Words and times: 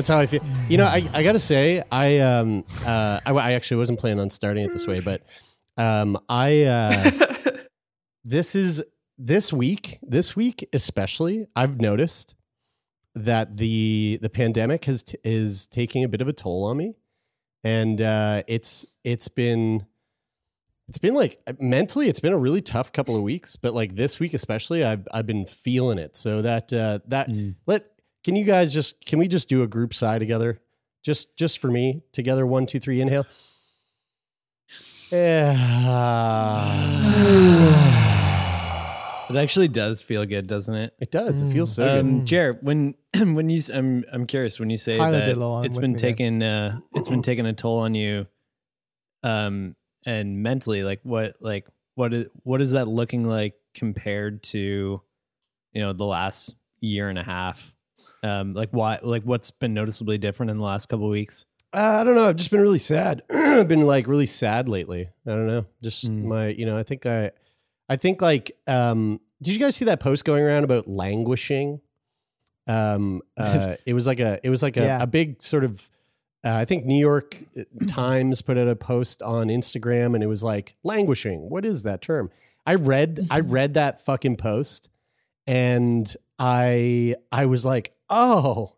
That's 0.00 0.08
how 0.08 0.18
I 0.18 0.24
feel. 0.24 0.42
You 0.70 0.78
know, 0.78 0.86
I, 0.86 1.06
I 1.12 1.22
gotta 1.22 1.38
say, 1.38 1.82
I 1.92 2.20
um 2.20 2.64
uh 2.86 3.20
I, 3.26 3.32
I 3.32 3.52
actually 3.52 3.76
wasn't 3.76 3.98
planning 3.98 4.18
on 4.18 4.30
starting 4.30 4.64
it 4.64 4.72
this 4.72 4.86
way, 4.86 5.00
but 5.00 5.20
um 5.76 6.18
I 6.26 6.62
uh 6.62 7.10
this 8.24 8.54
is 8.54 8.82
this 9.18 9.52
week 9.52 9.98
this 10.00 10.34
week 10.34 10.66
especially 10.72 11.48
I've 11.54 11.82
noticed 11.82 12.34
that 13.14 13.58
the 13.58 14.18
the 14.22 14.30
pandemic 14.30 14.86
has 14.86 15.02
t- 15.02 15.18
is 15.22 15.66
taking 15.66 16.02
a 16.02 16.08
bit 16.08 16.22
of 16.22 16.28
a 16.28 16.32
toll 16.32 16.64
on 16.64 16.78
me, 16.78 16.94
and 17.62 18.00
uh 18.00 18.42
it's 18.48 18.86
it's 19.04 19.28
been 19.28 19.84
it's 20.88 20.96
been 20.96 21.12
like 21.12 21.42
mentally 21.60 22.08
it's 22.08 22.20
been 22.20 22.32
a 22.32 22.38
really 22.38 22.62
tough 22.62 22.90
couple 22.90 23.16
of 23.16 23.22
weeks 23.22 23.56
but 23.56 23.74
like 23.74 23.96
this 23.96 24.18
week 24.18 24.32
especially 24.32 24.82
i've 24.82 25.06
i've 25.12 25.26
been 25.26 25.44
feeling 25.44 25.98
it. 25.98 26.16
So 26.16 26.40
that 26.40 26.72
uh 26.72 27.00
that 27.08 27.28
let 27.66 27.84
can 28.24 28.36
you 28.36 28.44
guys 28.44 28.72
just 28.72 29.04
can 29.04 29.18
we 29.18 29.28
just 29.28 29.48
do 29.48 29.62
a 29.62 29.66
group 29.66 29.94
sigh 29.94 30.18
together 30.18 30.60
just 31.02 31.36
just 31.36 31.58
for 31.58 31.68
me 31.68 32.02
together 32.12 32.46
one 32.46 32.66
two 32.66 32.78
three 32.78 33.00
inhale 33.00 33.26
yeah. 35.10 35.56
It 39.30 39.36
actually 39.36 39.68
does 39.68 40.02
feel 40.02 40.26
good, 40.26 40.48
doesn't 40.48 40.74
it? 40.74 40.92
it 40.98 41.12
does 41.12 41.40
it 41.42 41.52
feels 41.52 41.72
so 41.72 41.86
um, 42.00 42.18
good 42.18 42.26
Jared, 42.26 42.58
when 42.62 42.96
when 43.14 43.48
you, 43.48 43.58
s- 43.58 43.70
I'm 43.70 44.04
I'm 44.12 44.26
curious 44.26 44.58
when 44.58 44.70
you 44.70 44.76
say 44.76 44.96
Tyler 44.98 45.18
that 45.18 45.26
did 45.26 45.36
along 45.36 45.66
it's 45.66 45.78
been 45.78 45.94
taking 45.94 46.42
uh, 46.42 46.76
it's 46.94 47.08
been 47.08 47.22
taking 47.22 47.46
a 47.46 47.52
toll 47.52 47.78
on 47.78 47.94
you, 47.94 48.26
um, 49.22 49.76
and 50.04 50.42
mentally, 50.42 50.82
like 50.82 50.98
what 51.04 51.36
like 51.38 51.68
what 51.94 52.12
is 52.12 52.26
what 52.42 52.60
is 52.60 52.72
that 52.72 52.88
looking 52.88 53.22
like 53.22 53.54
compared 53.72 54.42
to, 54.42 55.00
you 55.72 55.80
know, 55.80 55.92
the 55.92 56.04
last 56.04 56.56
year 56.80 57.08
and 57.08 57.18
a 57.18 57.22
half? 57.22 57.72
Um, 58.22 58.54
like 58.54 58.70
why 58.70 58.98
like 59.02 59.22
what's 59.22 59.50
been 59.50 59.72
noticeably 59.74 60.18
different 60.18 60.50
in 60.50 60.58
the 60.58 60.64
last 60.64 60.88
couple 60.88 61.06
of 61.06 61.10
weeks? 61.10 61.46
Uh, 61.72 61.98
I 62.00 62.04
don't 62.04 62.14
know. 62.16 62.26
I've 62.28 62.36
just 62.36 62.50
been 62.50 62.60
really 62.60 62.78
sad. 62.78 63.22
I've 63.30 63.68
been 63.68 63.86
like 63.86 64.06
really 64.08 64.26
sad 64.26 64.68
lately. 64.68 65.08
I 65.26 65.30
don't 65.30 65.46
know. 65.46 65.66
Just 65.82 66.10
Mm. 66.10 66.24
my, 66.24 66.48
you 66.48 66.66
know, 66.66 66.76
I 66.76 66.82
think 66.82 67.06
I, 67.06 67.30
I 67.88 67.96
think 67.96 68.20
like, 68.20 68.56
um, 68.66 69.20
did 69.40 69.54
you 69.54 69.60
guys 69.60 69.76
see 69.76 69.84
that 69.84 70.00
post 70.00 70.24
going 70.24 70.42
around 70.42 70.64
about 70.64 70.88
languishing? 70.88 71.80
Um, 72.66 73.22
uh, 73.36 73.76
it 73.86 73.94
was 73.94 74.06
like 74.06 74.20
a, 74.20 74.40
it 74.42 74.50
was 74.50 74.62
like 74.62 74.76
a, 74.76 74.80
Yeah. 74.82 75.02
a 75.02 75.06
big 75.06 75.42
sort 75.42 75.62
of, 75.64 75.88
uh, 76.44 76.54
I 76.54 76.64
think 76.64 76.86
New 76.86 76.98
York 76.98 77.36
Times 77.86 78.42
put 78.42 78.58
out 78.58 78.66
a 78.68 78.74
post 78.76 79.22
on 79.22 79.46
Instagram 79.48 80.14
and 80.14 80.24
it 80.24 80.26
was 80.28 80.42
like 80.42 80.74
languishing. 80.82 81.48
What 81.50 81.64
is 81.64 81.84
that 81.84 82.02
term? 82.02 82.30
I 82.66 82.74
read, 82.74 83.28
I 83.30 83.40
read 83.58 83.74
that 83.74 84.04
fucking 84.04 84.36
post 84.38 84.88
and 85.46 86.14
I, 86.40 87.16
I 87.30 87.46
was 87.46 87.64
like, 87.64 87.92
oh, 88.08 88.74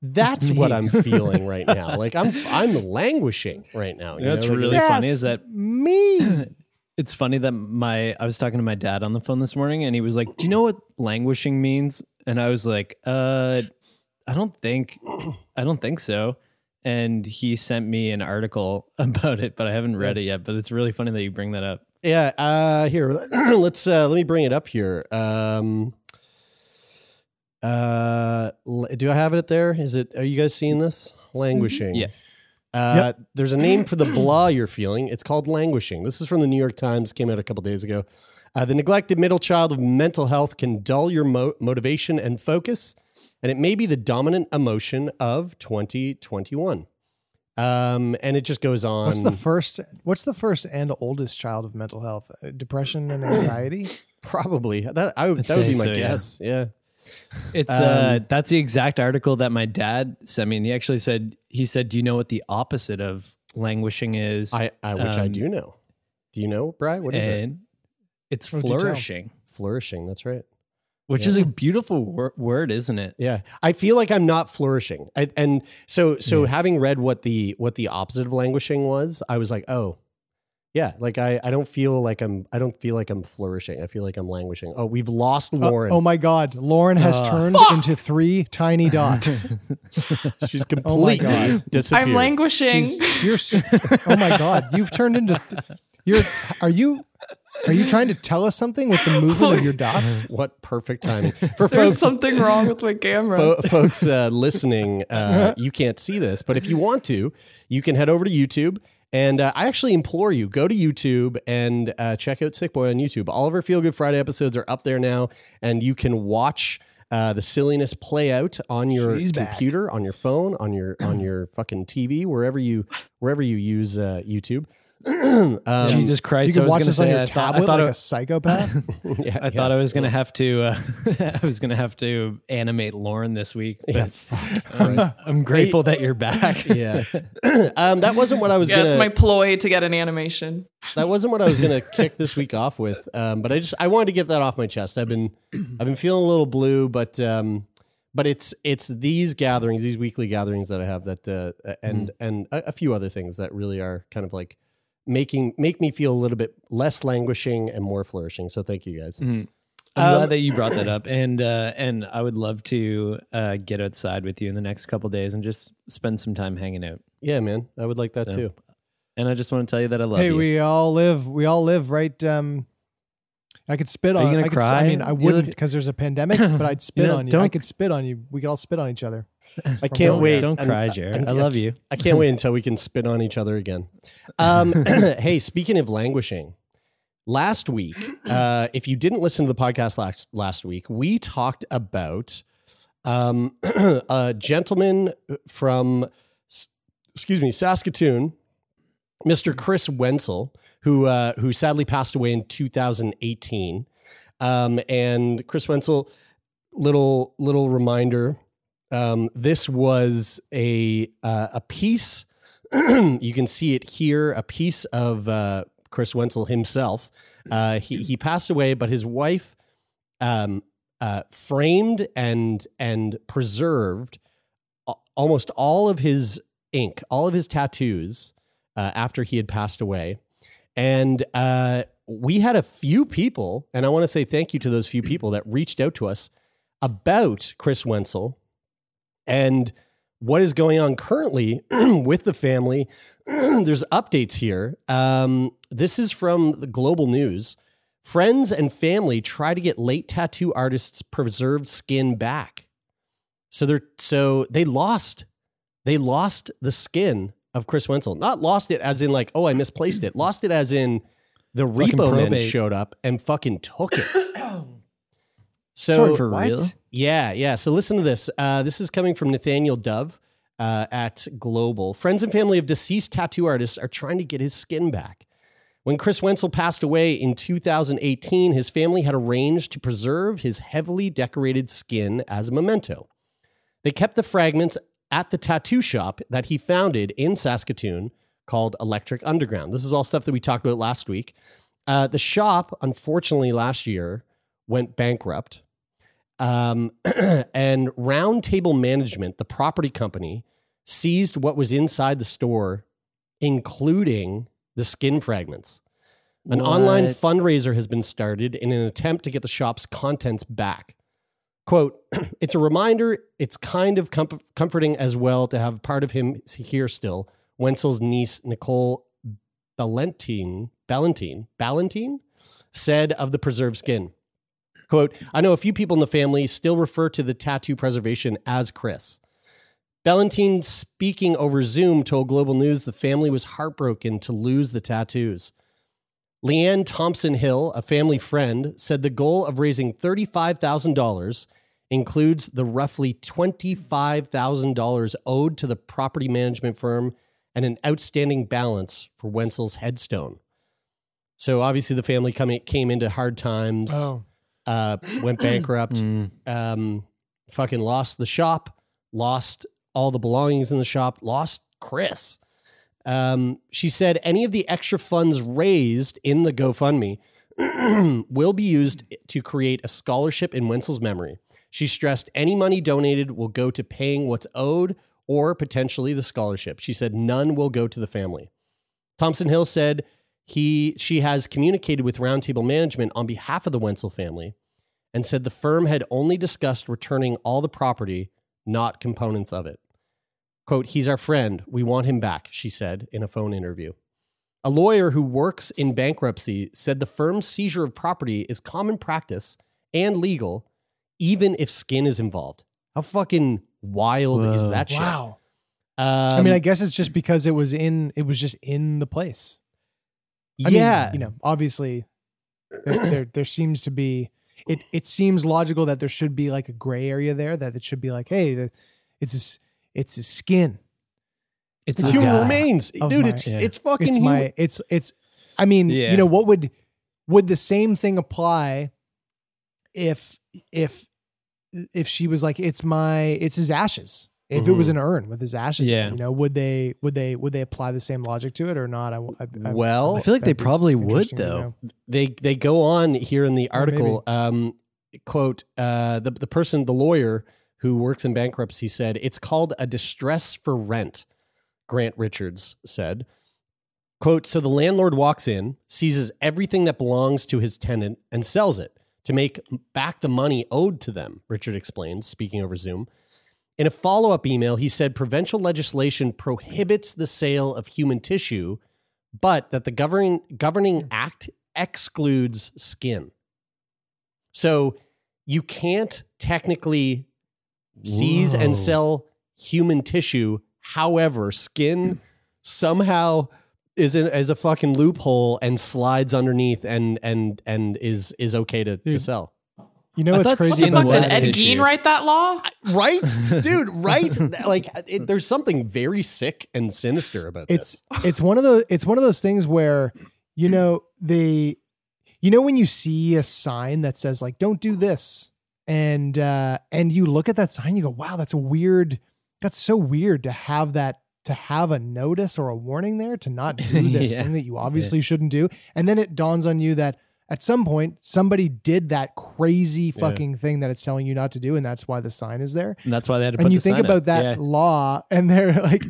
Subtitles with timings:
[0.00, 1.96] that's what I'm feeling right now.
[2.02, 4.18] Like I'm I'm languishing right now.
[4.18, 6.18] You know, Like, really funny is that me.
[6.96, 9.84] it's funny that my I was talking to my dad on the phone this morning
[9.84, 13.62] and he was like, "Do you know what languishing means?" And I was like, "Uh,
[14.26, 14.98] I don't think
[15.56, 16.36] I don't think so."
[16.84, 20.56] And he sent me an article about it, but I haven't read it yet, but
[20.56, 21.86] it's really funny that you bring that up.
[22.02, 22.32] yeah.
[22.36, 23.12] Uh, here,
[23.54, 25.06] let's uh, let me bring it up here.
[25.12, 25.94] Um,
[27.62, 28.50] uh,
[28.96, 29.72] do I have it there?
[29.72, 30.14] Is it?
[30.16, 31.14] Are you guys seeing this?
[31.34, 31.94] Languishing.
[31.94, 32.08] Yeah.
[32.74, 35.08] Uh, There's a name for the blah you're feeling.
[35.08, 36.04] It's called languishing.
[36.04, 37.12] This is from the New York Times.
[37.12, 38.04] Came out a couple days ago.
[38.54, 42.94] Uh, the neglected middle child of mental health can dull your mo- motivation and focus,
[43.42, 46.86] and it may be the dominant emotion of 2021.
[47.56, 49.06] Um, and it just goes on.
[49.06, 49.80] What's the first?
[50.04, 52.30] What's the first and oldest child of mental health?
[52.42, 53.88] Uh, Depression and anxiety.
[54.22, 55.12] Probably that.
[55.16, 55.94] I would, that would be my so, yeah.
[55.94, 56.38] guess.
[56.40, 56.66] Yeah.
[57.54, 60.56] It's uh Um, that's the exact article that my dad sent me.
[60.58, 64.52] And he actually said he said, "Do you know what the opposite of languishing is?"
[64.52, 65.74] I, I which I Um, do know.
[66.32, 66.98] Do you know, Bry?
[67.00, 67.50] What is it?
[68.30, 70.06] It's Oh, flourishing, Flourishing.
[70.06, 70.44] That's right.
[71.06, 71.28] which Yeah.
[71.28, 73.14] is a beautiful wor- word, isn't it?
[73.18, 77.54] Yeah, I feel like I'm not flourishing, I, and so so having read what the
[77.58, 79.98] what the opposite of languishing was, I was like, oh,
[80.74, 83.82] yeah, like I I don't feel like I'm I don't feel like I'm flourishing.
[83.82, 84.72] I feel like I'm languishing.
[84.76, 85.92] Oh, we've lost Oh, Lauren.
[85.92, 87.30] oh my God, Lauren has Ah.
[87.30, 89.42] turned into three tiny dots.
[90.48, 91.64] She's Oh completely God.
[91.70, 92.08] disappeared.
[92.08, 92.84] I'm languishing.
[92.84, 93.38] She's, you're.
[94.06, 95.34] Oh my God, you've turned into.
[95.34, 96.22] Th- you're.
[96.60, 97.04] Are you?
[97.66, 100.22] Are you trying to tell us something with the movement of your dots?
[100.28, 101.98] What perfect timing for There's folks.
[101.98, 103.38] something wrong with my camera.
[103.38, 107.32] Fo- folks uh, listening, uh, you can't see this, but if you want to,
[107.68, 108.78] you can head over to YouTube.
[109.12, 112.88] And uh, I actually implore you, go to YouTube and uh, check out Sick Boy
[112.88, 113.28] on YouTube.
[113.28, 115.28] All of our Feel Good Friday episodes are up there now,
[115.60, 116.80] and you can watch
[117.10, 119.50] uh, the silliness play out on your She's back.
[119.50, 122.86] computer, on your phone, on your on your fucking TV, wherever you
[123.18, 124.64] wherever you use uh, YouTube.
[125.66, 126.54] um, Jesus Christ!
[126.56, 127.78] you I can was watch gonna this on say, your I thought, tablet I thought,
[127.80, 128.84] like it- a psychopath.
[129.18, 130.62] yeah, I thought I was gonna have to.
[130.62, 130.80] Uh,
[131.42, 133.78] I was gonna have to animate Lauren this week.
[133.86, 134.80] But Yeah, fuck.
[134.80, 136.64] I'm, I'm grateful that you're back.
[136.66, 137.04] yeah.
[137.76, 138.90] um, that wasn't what I was Yeah, gonna.
[138.90, 140.66] it's my ploy to get an animation.
[140.94, 143.08] that wasn't what I was gonna kick this week off with.
[143.14, 144.98] Um, but I just I wanted to get that off my chest.
[144.98, 147.66] I've been I've been feeling a little blue, but um,
[148.14, 152.46] but it's it's these gatherings, these weekly gatherings that I have that uh, and and
[152.52, 154.56] a, a few other things that really are kind of like
[155.06, 158.48] making make me feel a little bit less languishing and more flourishing.
[158.48, 159.18] So thank you guys.
[159.18, 159.48] Mhm.
[159.94, 163.18] I'm Um, glad that you brought that up, and uh, and I would love to
[163.32, 166.56] uh, get outside with you in the next couple days and just spend some time
[166.56, 167.00] hanging out.
[167.20, 168.52] Yeah, man, I would like that So, too.
[169.18, 170.36] And I just want to tell you that I love hey, you.
[170.36, 171.28] we all live.
[171.28, 172.22] We all live right.
[172.24, 172.66] Um,
[173.68, 174.34] I could spit Are you on.
[174.34, 174.86] gonna I, could, s- I cry?
[174.88, 177.30] mean, I You wouldn't look- because there's a pandemic, but I'd spit know, on you.
[177.30, 178.24] I don't- could spit on you.
[178.30, 179.26] We could all spit on each other.
[179.64, 180.40] I From can't Don't- wait.
[180.40, 181.14] Don't I'm- cry, Jared.
[181.16, 181.74] I'm- I love you.
[181.90, 183.88] I can't wait until we can spit on each other again.
[184.38, 186.54] Um, hey, speaking of languishing,
[187.26, 191.64] last week, uh, if you didn't listen to the podcast last last week, we talked
[191.70, 192.42] about
[193.04, 195.12] um, a gentleman
[195.46, 196.06] from,
[196.50, 196.68] s-
[197.14, 198.32] excuse me, Saskatoon,
[199.24, 199.56] Mr.
[199.56, 200.52] Chris Wenzel,
[200.82, 203.86] who uh, who sadly passed away in 2018.
[204.40, 206.10] Um, and Chris Wenzel,
[206.72, 208.36] little little reminder.
[208.90, 212.24] Um, this was a uh, a piece.
[212.72, 214.32] you can see it here.
[214.32, 217.10] A piece of uh, Chris Wenzel himself.
[217.50, 219.56] Uh, he he passed away, but his wife
[220.20, 220.62] um,
[221.00, 224.18] uh, framed and and preserved
[225.14, 226.40] almost all of his
[226.72, 228.32] ink, all of his tattoos
[228.76, 230.18] uh, after he had passed away.
[230.76, 234.70] And uh, we had a few people, and I want to say thank you to
[234.70, 236.30] those few people that reached out to us
[236.80, 238.38] about Chris Wenzel
[239.26, 239.72] and
[240.18, 242.88] what is going on currently with the family.
[243.26, 244.78] There's updates here.
[244.88, 247.56] Um, this is from the Global News.
[248.02, 252.66] Friends and family try to get late tattoo artists' preserved skin back.
[253.48, 255.24] So they're so they lost,
[255.84, 258.14] they lost the skin of Chris Wenzel.
[258.14, 260.16] Not lost it as in like, oh, I misplaced it.
[260.16, 261.02] Lost it as in
[261.54, 262.50] the Fucking repo men probate.
[262.50, 264.06] showed up and fucking took it.
[265.74, 266.50] So Sorry for what?
[266.50, 266.64] real.
[266.90, 267.54] yeah, yeah.
[267.54, 268.28] So listen to this.
[268.36, 270.20] Uh, this is coming from Nathaniel Dove
[270.58, 271.94] uh, at Global.
[271.94, 275.26] Friends and family of deceased tattoo artists are trying to get his skin back.
[275.82, 281.08] When Chris Wenzel passed away in 2018, his family had arranged to preserve his heavily
[281.08, 283.08] decorated skin as a memento.
[283.82, 284.76] They kept the fragments
[285.12, 288.10] at the tattoo shop that he founded in Saskatoon
[288.46, 289.72] called Electric Underground.
[289.72, 291.34] This is all stuff that we talked about last week.
[291.86, 294.24] Uh, the shop, unfortunately, last year
[294.66, 295.62] went bankrupt.
[296.38, 296.92] Um,
[297.54, 300.44] and Round Table Management, the property company,
[300.84, 302.84] seized what was inside the store,
[303.40, 305.82] including the skin fragments.
[306.50, 310.96] An online fundraiser has been started in an attempt to get the shop's contents back.
[311.66, 312.00] Quote,
[312.40, 316.40] it's a reminder, it's kind of com- comforting as well to have part of him
[316.54, 317.28] here still.
[317.58, 319.06] Wenzel's niece, Nicole
[319.78, 322.20] Ballantine, Ballantine, Ballantine
[322.72, 324.12] said of the preserved skin.
[324.88, 328.36] Quote, I know a few people in the family still refer to the tattoo preservation
[328.44, 329.20] as Chris.
[330.04, 335.52] Ballantine, speaking over Zoom, told Global News the family was heartbroken to lose the tattoos.
[336.44, 341.46] Leanne Thompson Hill, a family friend, said the goal of raising $35,000
[341.90, 347.14] includes the roughly $25,000 owed to the property management firm
[347.54, 350.38] and an outstanding balance for Wenzel's headstone.
[351.36, 354.24] So obviously the family coming, came into hard times, Oh,
[354.66, 356.30] uh, went bankrupt, Mm.
[356.46, 357.04] um,
[357.50, 358.80] fucking lost the shop,
[359.12, 362.38] lost all the belongings in the shop, lost Chris.
[363.04, 367.18] Um, she said any of the extra funds raised in the GoFundMe
[368.30, 371.38] will be used to create a scholarship in Wenzel's memory.
[371.70, 376.78] She stressed any money donated will go to paying what's owed or potentially the scholarship.
[376.78, 378.50] She said none will go to the family.
[379.18, 380.04] Thompson Hill said
[380.44, 384.54] he she has communicated with Roundtable Management on behalf of the Wenzel family
[385.14, 388.30] and said the firm had only discussed returning all the property,
[388.66, 389.78] not components of it.
[390.72, 391.62] Quote, he's our friend.
[391.66, 393.92] We want him back, she said in a phone interview.
[394.64, 399.58] A lawyer who works in bankruptcy said the firm's seizure of property is common practice
[399.92, 400.66] and legal,
[401.18, 402.64] even if skin is involved.
[402.94, 404.98] How fucking wild is that shit?
[404.98, 405.36] wow.
[405.98, 408.10] Um, I mean, I guess it's just because it was in.
[408.16, 409.60] It was just in the place.
[410.64, 411.12] I mean, yeah.
[411.12, 412.06] you know, obviously,
[412.86, 414.30] there, there there seems to be.
[414.66, 417.58] It it seems logical that there should be like a gray area there.
[417.58, 418.70] That it should be like, hey, the,
[419.20, 419.58] it's a, s-
[419.94, 420.78] it's his skin.
[421.86, 422.42] It's, It's human guy.
[422.42, 423.22] remains, dude.
[423.22, 423.58] my- it's Yeah.
[423.58, 424.32] it's fucking it's human.
[424.32, 425.12] my it's it's
[425.58, 426.12] i mean Yeah.
[426.12, 426.70] you know what would
[427.28, 428.92] would the same thing apply
[429.94, 430.38] if
[430.70, 431.06] if
[431.92, 434.98] if she was like it's my it's his ashes if it was Mm-hmm.
[434.98, 436.10] an urn with his ashes in Yeah.
[436.10, 438.86] you know would they would they would they apply the same logic to it or
[438.86, 441.60] not i, I, I well, I feel like they probably would interesting to though.
[441.60, 441.74] know.
[442.06, 443.92] they they go on here in the Or maybe.
[443.96, 444.74] article um
[445.26, 447.44] quote uh the, the person the lawyer
[447.82, 451.26] who works in bankruptcy said it's called a distress for rent
[451.88, 453.26] grant richards said.
[454.20, 458.78] Quote so the landlord walks in seizes everything that belongs to his tenant and sells
[458.78, 459.60] it to make
[459.92, 463.08] back the money owed to them richard explains speaking over zoom.
[463.76, 468.76] In a follow-up email he said provincial legislation prohibits the sale of human tissue
[469.38, 473.32] but that the governing governing act excludes skin.
[474.52, 474.96] So
[475.46, 477.26] you can't technically
[478.04, 479.26] seize and sell
[479.58, 480.58] human tissue.
[480.80, 482.20] However, skin
[482.62, 483.48] somehow
[483.96, 488.84] is in, is a fucking loophole and slides underneath and and and is is okay
[488.84, 489.52] to, to sell.
[490.16, 491.32] you know I what's crazy skin about Fuck, did?
[491.32, 491.76] Ed tissue.
[491.76, 492.62] Gein write that law?
[492.90, 493.20] Right,
[493.62, 493.88] dude.
[493.92, 494.34] Right.
[494.66, 498.24] like it, there's something very sick and sinister about it's this.
[498.24, 500.12] it's one of those it's one of those things where
[500.54, 501.76] you know they
[502.40, 505.50] you know when you see a sign that says like don't do this
[505.92, 509.18] and uh and you look at that sign you go wow that's a weird
[509.60, 513.50] that's so weird to have that to have a notice or a warning there to
[513.50, 514.42] not do this Yeah.
[514.42, 517.18] thing that you obviously shouldn't do and then it dawns on you that
[517.48, 521.60] at some point somebody did that crazy fucking thing that it's telling you not to
[521.60, 523.64] do and that's why the sign is there And that's why they had to put
[523.70, 523.98] the sign up.
[523.98, 524.24] and you think about up.
[524.24, 524.54] that Yeah.
[524.58, 526.04] law and they're like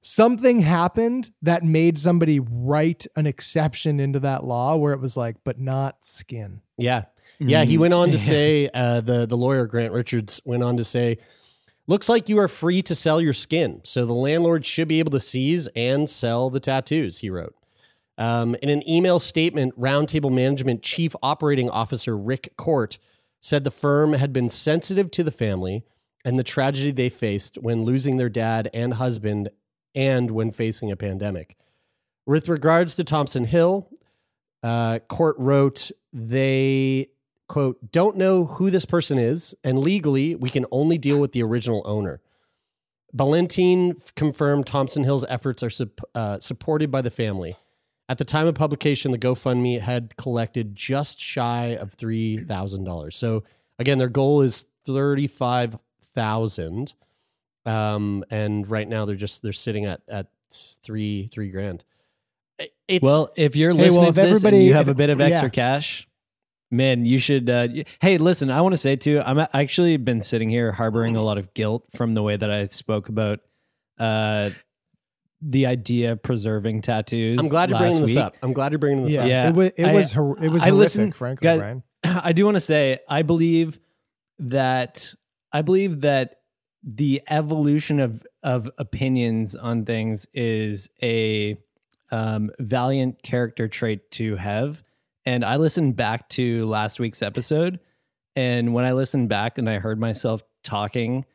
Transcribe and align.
something 0.00 0.60
happened 0.60 1.30
that 1.42 1.62
made 1.62 1.98
somebody 1.98 2.40
write 2.40 3.06
an 3.16 3.26
exception 3.26 4.00
into 4.00 4.20
that 4.20 4.44
law 4.44 4.76
where 4.76 4.92
it 4.92 5.00
was 5.00 5.16
like 5.16 5.36
but 5.44 5.58
not 5.60 6.04
skin 6.04 6.62
Yeah. 6.76 7.04
Yeah, 7.38 7.64
he 7.64 7.76
Mhm. 7.76 7.80
went 7.80 7.94
on 7.94 8.10
to 8.10 8.18
say 8.18 8.68
uh, 8.74 9.00
the 9.00 9.26
the 9.26 9.36
lawyer 9.36 9.66
Grant 9.66 9.92
Richards 9.92 10.40
went 10.44 10.62
on 10.62 10.76
to 10.76 10.84
say, 10.84 11.18
"Looks 11.86 12.08
like 12.08 12.28
you 12.28 12.38
are 12.38 12.48
free 12.48 12.82
to 12.82 12.94
sell 12.94 13.20
your 13.20 13.32
skin, 13.32 13.80
so 13.84 14.04
the 14.04 14.12
landlord 14.14 14.66
should 14.66 14.88
be 14.88 14.98
able 14.98 15.12
to 15.12 15.20
seize 15.20 15.68
and 15.76 16.08
sell 16.08 16.50
the 16.50 16.60
tattoos." 16.60 17.18
He 17.18 17.30
wrote. 17.30 17.54
Um, 18.16 18.56
in 18.62 18.68
an 18.68 18.88
email 18.88 19.20
statement, 19.20 19.78
Roundtable 19.78 20.32
Management 20.32 20.82
Chief 20.82 21.14
Operating 21.22 21.70
Officer 21.70 22.16
Rick 22.18 22.54
Court 22.56 22.98
said 23.40 23.62
the 23.62 23.70
firm 23.70 24.14
had 24.14 24.32
been 24.32 24.48
sensitive 24.48 25.08
to 25.12 25.22
the 25.22 25.30
family 25.30 25.84
and 26.24 26.36
the 26.36 26.42
tragedy 26.42 26.90
they 26.90 27.08
faced 27.08 27.56
when 27.58 27.84
losing 27.84 28.16
their 28.16 28.28
dad 28.28 28.68
and 28.74 28.94
husband, 28.94 29.50
and 29.94 30.32
when 30.32 30.50
facing 30.50 30.90
a 30.90 30.96
pandemic. 30.96 31.56
With 32.26 32.48
regards 32.48 32.96
to 32.96 33.04
Thompson 33.04 33.44
Hill, 33.44 33.88
uh, 34.64 34.98
Court 35.08 35.36
wrote 35.38 35.92
they 36.12 37.06
quote 37.48 37.90
don't 37.92 38.16
know 38.16 38.44
who 38.44 38.70
this 38.70 38.84
person 38.84 39.18
is 39.18 39.54
and 39.64 39.78
legally 39.78 40.34
we 40.36 40.50
can 40.50 40.64
only 40.70 40.98
deal 40.98 41.18
with 41.18 41.32
the 41.32 41.42
original 41.42 41.82
owner. 41.84 42.20
Ballantine 43.12 43.94
f- 43.98 44.14
confirmed 44.14 44.66
thompson 44.66 45.04
hill's 45.04 45.24
efforts 45.28 45.62
are 45.62 45.70
sup- 45.70 46.00
uh, 46.14 46.38
supported 46.40 46.90
by 46.90 47.02
the 47.02 47.10
family. 47.10 47.56
At 48.08 48.18
the 48.18 48.24
time 48.24 48.46
of 48.46 48.54
publication 48.54 49.12
the 49.12 49.18
gofundme 49.18 49.80
had 49.80 50.16
collected 50.16 50.74
just 50.76 51.20
shy 51.20 51.66
of 51.68 51.96
$3000 51.96 53.12
so 53.12 53.44
again 53.78 53.98
their 53.98 54.08
goal 54.08 54.40
is 54.42 54.66
35000 54.84 56.94
um, 57.66 58.24
and 58.30 58.70
right 58.70 58.88
now 58.88 59.04
they're 59.04 59.16
just 59.16 59.42
they're 59.42 59.52
sitting 59.52 59.84
at 59.84 60.00
at 60.08 60.28
three 60.50 61.26
three 61.26 61.50
grand. 61.50 61.84
It's 62.88 63.04
well, 63.04 63.30
if 63.36 63.54
you're 63.54 63.72
Hey, 63.72 63.76
well, 63.76 63.84
listening 63.84 64.08
if 64.08 64.14
to 64.14 64.20
this 64.22 64.24
and 64.24 64.36
everybody- 64.46 64.64
you 64.64 64.72
have 64.74 64.88
a 64.88 64.94
bit 64.94 65.10
of 65.10 65.20
extra 65.20 65.46
yeah. 65.46 65.50
cash, 65.50 66.08
man, 66.70 67.04
you 67.06 67.18
should. 67.18 67.48
Uh, 67.50 67.68
hey, 68.00 68.18
listen, 68.18 68.50
I 68.50 68.60
want 68.60 68.72
to 68.74 68.78
say 68.78 68.96
too, 68.96 69.20
I'm 69.24 69.38
actually 69.52 69.96
been 69.96 70.20
sitting 70.22 70.50
here 70.50 70.72
harboring 70.72 71.16
a 71.16 71.22
lot 71.22 71.38
of 71.38 71.54
guilt 71.54 71.84
from 71.96 72.14
the 72.14 72.22
way 72.22 72.36
that 72.36 72.50
I 72.50 72.64
spoke 72.66 73.08
about 73.08 73.40
uh, 73.98 74.50
the 75.40 75.66
idea 75.66 76.12
of 76.12 76.22
preserving 76.22 76.82
tattoos. 76.82 77.38
i'm 77.38 77.48
glad 77.48 77.70
you're 77.70 77.78
bringing 77.78 78.00
last 78.00 78.06
this 78.08 78.16
up 78.16 78.36
i'm 78.42 78.52
glad 78.52 78.72
you're 78.72 78.78
bringing 78.80 79.04
this 79.04 79.12
yeah, 79.14 79.22
up 79.22 79.28
Yeah, 79.28 79.48
it 79.50 79.54
was 79.54 79.68
it 79.76 79.84
I- 79.84 79.94
was 79.94 80.12
hor- 80.12 80.36
it 80.42 80.48
was 80.48 80.62
I 80.62 80.66
horrific 80.66 80.78
listened- 80.78 81.14
frankly 81.16 81.44
guys- 81.44 81.58
brian 81.58 81.82
I 82.04 82.32
do 82.32 82.44
want 82.44 82.56
to 82.56 82.60
say 82.60 82.98
I 83.08 83.22
believe 83.22 83.78
that 84.40 85.14
I 85.52 85.62
believe 85.62 86.00
that 86.02 86.40
the 86.82 87.22
evolution 87.28 88.00
of 88.00 88.24
of 88.42 88.68
opinions 88.78 89.54
on 89.54 89.84
things 89.84 90.26
is 90.34 90.90
a 91.02 91.56
um, 92.10 92.50
valiant 92.58 93.22
character 93.22 93.68
trait 93.68 94.10
to 94.12 94.36
have. 94.36 94.82
And 95.28 95.44
I 95.44 95.56
listened 95.56 95.94
back 95.94 96.28
to 96.30 96.64
last 96.64 96.98
week's 96.98 97.20
episode, 97.20 97.80
and 98.34 98.72
when 98.72 98.86
I 98.86 98.92
listened 98.92 99.28
back 99.28 99.58
and 99.58 99.68
I 99.68 99.78
heard 99.78 100.00
myself 100.00 100.42
talking 100.64 101.26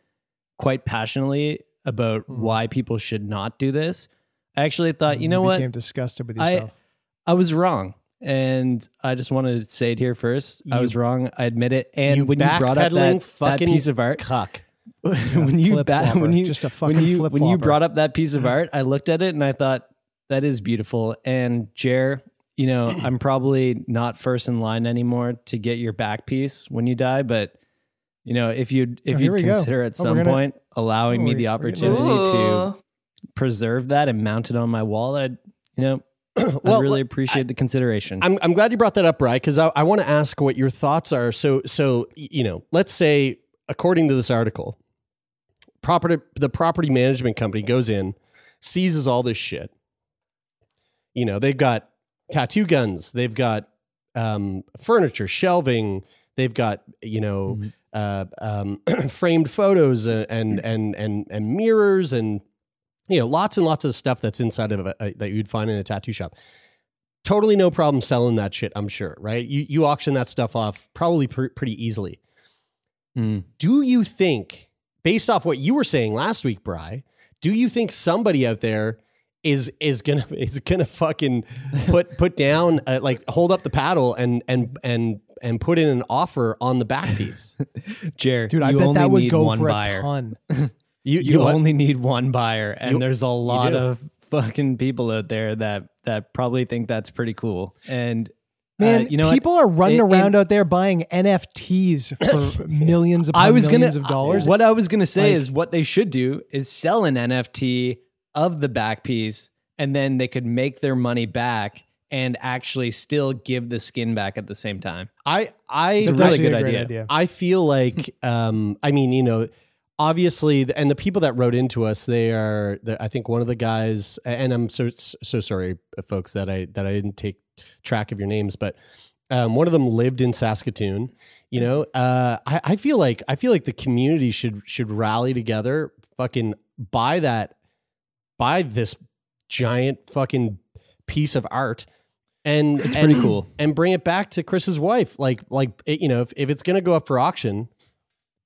quite 0.57 0.83
passionately 0.83 1.59
about 1.85 2.21
Mhm. 2.27 2.37
why 2.39 2.65
people 2.65 2.97
should 2.97 3.23
not 3.23 3.59
do 3.59 3.71
this, 3.71 4.09
I 4.57 4.63
actually 4.63 4.93
thought, 4.93 5.17
you 5.17 5.23
You 5.23 5.27
know 5.29 5.43
what, 5.43 5.57
became 5.57 5.69
disgusted 5.69 6.27
with 6.27 6.39
I- 6.39 6.53
yourself 6.53 6.79
I 7.27 7.33
was 7.33 7.53
wrong. 7.53 7.93
And 8.19 8.87
I 9.03 9.13
just 9.13 9.31
wanted 9.31 9.59
to 9.63 9.69
say 9.69 9.91
it 9.91 9.99
here 9.99 10.15
first. 10.15 10.63
I 10.71 10.81
was 10.81 10.95
wrong. 10.95 11.29
I 11.37 11.45
admit 11.45 11.71
it. 11.71 11.91
And 11.93 12.17
you 12.17 12.25
when 12.25 12.39
you 12.39 12.45
brought 12.57 12.77
up 12.79 12.91
that, 12.93 13.21
that 13.39 13.59
piece 13.59 13.85
of 13.85 13.99
art, 13.99 14.17
cuck 14.19 14.63
when 15.01 15.59
you 15.59 15.83
ba- 15.83 16.13
when 16.15 16.33
you 16.33 16.45
Just 16.45 16.63
a 16.63 16.67
when 16.67 16.95
fucking 16.95 17.07
you 17.07 17.21
when 17.29 17.43
you 17.43 17.57
brought 17.59 17.83
up 17.83 17.93
that 17.93 18.15
piece 18.15 18.33
of 18.33 18.45
art, 18.55 18.69
I 18.73 18.81
looked 18.81 19.07
at 19.09 19.21
it 19.21 19.35
and 19.35 19.43
I 19.43 19.51
thought 19.51 19.87
that 20.29 20.43
is 20.43 20.61
beautiful. 20.61 21.15
And 21.25 21.67
Jer, 21.75 22.21
you 22.57 22.67
know, 22.67 22.89
I'm 22.89 23.17
probably 23.19 23.83
not 23.87 24.17
first 24.19 24.47
in 24.47 24.59
line 24.59 24.85
anymore 24.85 25.33
to 25.45 25.57
get 25.57 25.79
your 25.79 25.93
back 25.93 26.25
piece 26.25 26.69
when 26.69 26.85
you 26.87 26.95
die, 26.95 27.23
but 27.23 27.53
you 28.23 28.33
know, 28.33 28.49
if 28.51 28.71
you 28.71 28.95
if 29.03 29.15
Oh, 29.15 29.19
you 29.19 29.23
here 29.25 29.33
we 29.33 29.43
go. 29.43 29.53
consider 29.53 29.81
at 29.81 29.99
Oh, 29.99 30.03
we're 30.03 30.07
some 30.09 30.17
gonna- 30.17 30.29
point 30.29 30.55
allowing 30.75 31.21
oh, 31.21 31.25
me 31.25 31.33
the 31.33 31.47
opportunity 31.47 32.31
to 32.31 32.75
preserve 33.35 33.89
that 33.89 34.07
and 34.09 34.23
mount 34.23 34.49
it 34.49 34.55
on 34.55 34.69
my 34.69 34.83
wall, 34.83 35.15
I'd 35.15 35.37
you 35.75 35.83
know, 35.83 36.03
Well, 36.63 36.77
I'd 36.77 36.81
really 36.81 36.99
look, 36.99 37.11
appreciate 37.11 37.47
the 37.47 37.53
consideration. 37.53 38.19
I'm, 38.21 38.37
I'm 38.41 38.53
glad 38.53 38.71
you 38.71 38.77
brought 38.77 38.93
that 38.95 39.05
up, 39.05 39.19
Bry, 39.19 39.35
because 39.35 39.57
I, 39.57 39.71
I 39.75 39.83
want 39.83 40.01
to 40.01 40.07
ask 40.09 40.39
what 40.41 40.55
your 40.55 40.69
thoughts 40.69 41.11
are. 41.11 41.31
So, 41.31 41.61
so 41.65 42.07
you 42.15 42.43
know, 42.43 42.63
let's 42.71 42.91
say, 42.93 43.39
according 43.67 44.07
to 44.09 44.15
this 44.15 44.29
article, 44.31 44.77
property 45.81 46.17
the 46.35 46.49
property 46.49 46.89
management 46.91 47.35
company 47.35 47.63
goes 47.63 47.89
in, 47.89 48.13
seizes 48.59 49.07
all 49.07 49.23
this 49.23 49.37
shit. 49.37 49.71
You 51.13 51.25
know, 51.25 51.39
they've 51.39 51.57
got 51.57 51.89
tattoo 52.31 52.65
guns, 52.65 53.11
they've 53.11 53.33
got 53.33 53.69
um, 54.15 54.63
furniture, 54.79 55.27
shelving, 55.27 56.03
they've 56.37 56.53
got 56.53 56.83
you 57.01 57.19
know 57.21 57.55
Mhm. 57.59 57.73
uh, 57.93 58.25
um, 58.41 58.81
framed 59.09 59.49
photos 59.49 60.07
uh, 60.07 60.25
and 60.29 60.59
and 60.63 60.95
and 60.95 61.27
and 61.29 61.53
mirrors 61.55 62.13
and 62.13 62.41
you 63.09 63.19
know 63.19 63.25
lots 63.27 63.57
and 63.57 63.65
lots 63.65 63.85
of 63.85 63.93
stuff 63.95 64.21
that's 64.21 64.39
inside 64.39 64.71
of 64.71 64.85
a, 64.85 64.93
a, 64.99 65.13
that 65.13 65.31
you'd 65.31 65.49
find 65.49 65.69
in 65.69 65.77
a 65.77 65.83
tattoo 65.83 66.11
shop. 66.11 66.35
Totally 67.23 67.55
no 67.55 67.71
problem 67.71 68.01
selling 68.01 68.35
that 68.35 68.53
shit 68.53 68.73
i'm 68.75 68.87
sure 68.89 69.15
right? 69.19 69.45
You 69.45 69.65
you 69.69 69.85
auction 69.85 70.13
that 70.15 70.27
stuff 70.27 70.55
off 70.57 70.89
probably 70.93 71.25
pr- 71.27 71.47
pretty 71.55 71.81
easily. 71.83 72.19
Mm. 73.17 73.43
do 73.59 73.81
you 73.83 74.03
think 74.03 74.69
based 75.03 75.29
off 75.29 75.45
what 75.45 75.57
you 75.59 75.75
were 75.75 75.83
saying 75.83 76.13
last 76.15 76.43
week 76.43 76.63
bry 76.63 77.03
do 77.41 77.51
you 77.53 77.69
think 77.69 77.91
somebody 77.91 78.45
out 78.47 78.61
there 78.61 78.97
is 79.43 79.71
is 79.79 80.01
gonna 80.01 80.25
is 80.31 80.59
gonna 80.59 80.85
fucking 80.85 81.43
put 81.87 82.17
put 82.17 82.35
down 82.35 82.79
uh, 82.87 82.99
like 83.01 83.23
hold 83.29 83.51
up 83.51 83.63
the 83.63 83.69
paddle 83.69 84.13
and 84.15 84.43
and 84.47 84.77
and 84.83 85.19
and 85.41 85.59
put 85.59 85.77
in 85.77 85.87
an 85.89 86.03
offer 86.09 86.55
on 86.61 86.79
the 86.79 86.85
back 86.85 87.15
piece 87.17 87.57
Jared, 88.15 88.49
dude 88.51 88.63
i 88.63 88.69
you 88.71 88.77
bet 88.77 88.87
only 88.87 88.99
that 89.01 89.11
would 89.11 89.29
go 89.29 89.43
one 89.43 89.57
for 89.59 89.67
buyer. 89.67 89.99
a 89.99 90.01
ton 90.01 90.37
You 91.05 91.19
you, 91.19 91.33
you 91.33 91.41
only 91.41 91.73
need 91.73 91.97
one 91.97 92.31
buyer, 92.31 92.71
and 92.71 92.91
You- 92.93 92.99
there's 92.99 93.23
a 93.23 93.27
lot 93.27 93.73
of 93.73 93.99
fucking 94.31 94.77
people 94.77 95.11
out 95.11 95.27
there 95.27 95.53
that 95.53 95.89
that 96.05 96.33
probably 96.33 96.63
think 96.63 96.87
that's 96.87 97.11
pretty 97.11 97.33
cool. 97.33 97.75
And 97.89 98.29
uh, 98.29 98.85
Man, 98.85 99.07
you 99.09 99.17
know 99.17 99.27
what? 99.27 99.33
people 99.33 99.51
are 99.51 99.67
running 99.67 99.99
In- 99.99 100.05
in- 100.05 100.11
around 100.13 100.35
out 100.37 100.47
there 100.47 100.63
buying 100.63 101.03
NFTs 101.11 102.55
for 102.55 102.67
millions 102.69 103.27
upon 103.27 103.43
I 103.43 103.51
was 103.51 103.67
gonna 103.67 103.87
of 103.87 104.07
dollars. 104.07 104.47
What 104.47 104.61
I 104.61 104.71
was 104.71 104.87
gonna 104.87 105.05
say 105.05 105.31
Like- 105.33 105.41
is 105.41 105.51
what 105.51 105.71
they 105.71 105.83
should 105.83 106.09
do 106.09 106.41
is 106.51 106.71
sell 106.71 107.03
an 107.03 107.15
NFT 107.15 107.97
of 108.35 108.61
the 108.61 108.69
back 108.69 109.03
piece, 109.03 109.49
and 109.77 109.95
then 109.95 110.17
they 110.17 110.27
could 110.27 110.45
make 110.45 110.81
their 110.81 110.95
money 110.95 111.25
back 111.25 111.87
and 112.11 112.37
actually 112.41 112.91
still 112.91 113.33
give 113.33 113.69
the 113.69 113.79
skin 113.79 114.13
back 114.13 114.37
at 114.37 114.45
the 114.47 114.55
same 114.55 114.79
time. 114.79 115.09
I 115.25 115.49
I 115.67 115.93
It's 115.93 116.11
a 116.11 116.13
really 116.13 116.37
good 116.37 116.53
a 116.53 116.57
idea. 116.57 116.81
idea. 116.81 117.05
I 117.09 117.25
feel 117.25 117.65
like, 117.65 118.15
um, 118.23 118.77
I 118.83 118.91
mean, 118.91 119.11
you 119.11 119.23
know, 119.23 119.47
obviously, 119.97 120.65
and 120.75 120.91
the 120.91 120.95
people 120.95 121.21
that 121.21 121.33
wrote 121.33 121.55
into 121.55 121.85
us, 121.85 122.05
they 122.05 122.31
are, 122.31 122.79
the, 122.83 123.01
I 123.01 123.07
think 123.07 123.27
one 123.29 123.41
of 123.41 123.47
the 123.47 123.55
guys, 123.55 124.19
and 124.25 124.53
I'm 124.53 124.69
so 124.69 124.89
so 124.95 125.39
sorry, 125.39 125.77
folks, 126.07 126.33
that 126.33 126.49
I 126.49 126.67
that 126.73 126.85
I 126.85 126.93
didn't 126.93 127.17
take 127.17 127.37
track 127.83 128.11
of 128.11 128.19
your 128.19 128.27
names, 128.27 128.55
but 128.55 128.75
um, 129.31 129.55
one 129.55 129.67
of 129.67 129.73
them 129.73 129.87
lived 129.87 130.21
in 130.21 130.33
Saskatoon. 130.33 131.11
You 131.49 131.61
know, 131.61 131.85
uh, 131.93 132.37
I, 132.45 132.61
I 132.63 132.75
feel 132.75 132.97
like 132.97 133.23
I 133.27 133.35
feel 133.35 133.51
like 133.51 133.63
the 133.63 133.73
community 133.73 134.31
should 134.31 134.61
should 134.65 134.91
rally 134.91 135.33
together, 135.33 135.93
fucking 136.17 136.55
buy 136.91 137.19
that, 137.19 137.55
buy 138.43 138.61
this 138.61 138.95
giant 139.49 140.09
fucking 140.09 140.57
piece 141.07 141.35
of 141.35 141.47
art. 141.49 141.85
And 142.45 142.79
It's 142.81 142.93
and- 142.95 143.05
pretty 143.05 143.21
cool. 143.21 143.49
and 143.57 143.73
bring 143.73 143.93
it 143.93 144.03
back 144.03 144.29
to 144.31 144.43
Chris's 144.43 144.77
wife. 144.79 145.17
Like, 145.17 145.41
like 145.49 145.81
it, 145.85 146.01
you 146.01 146.09
know, 146.09 146.21
if, 146.21 146.33
if 146.35 146.49
it's 146.49 146.61
going 146.61 146.75
to 146.75 146.81
go 146.81 146.93
up 146.93 147.07
for 147.07 147.17
auction, 147.17 147.69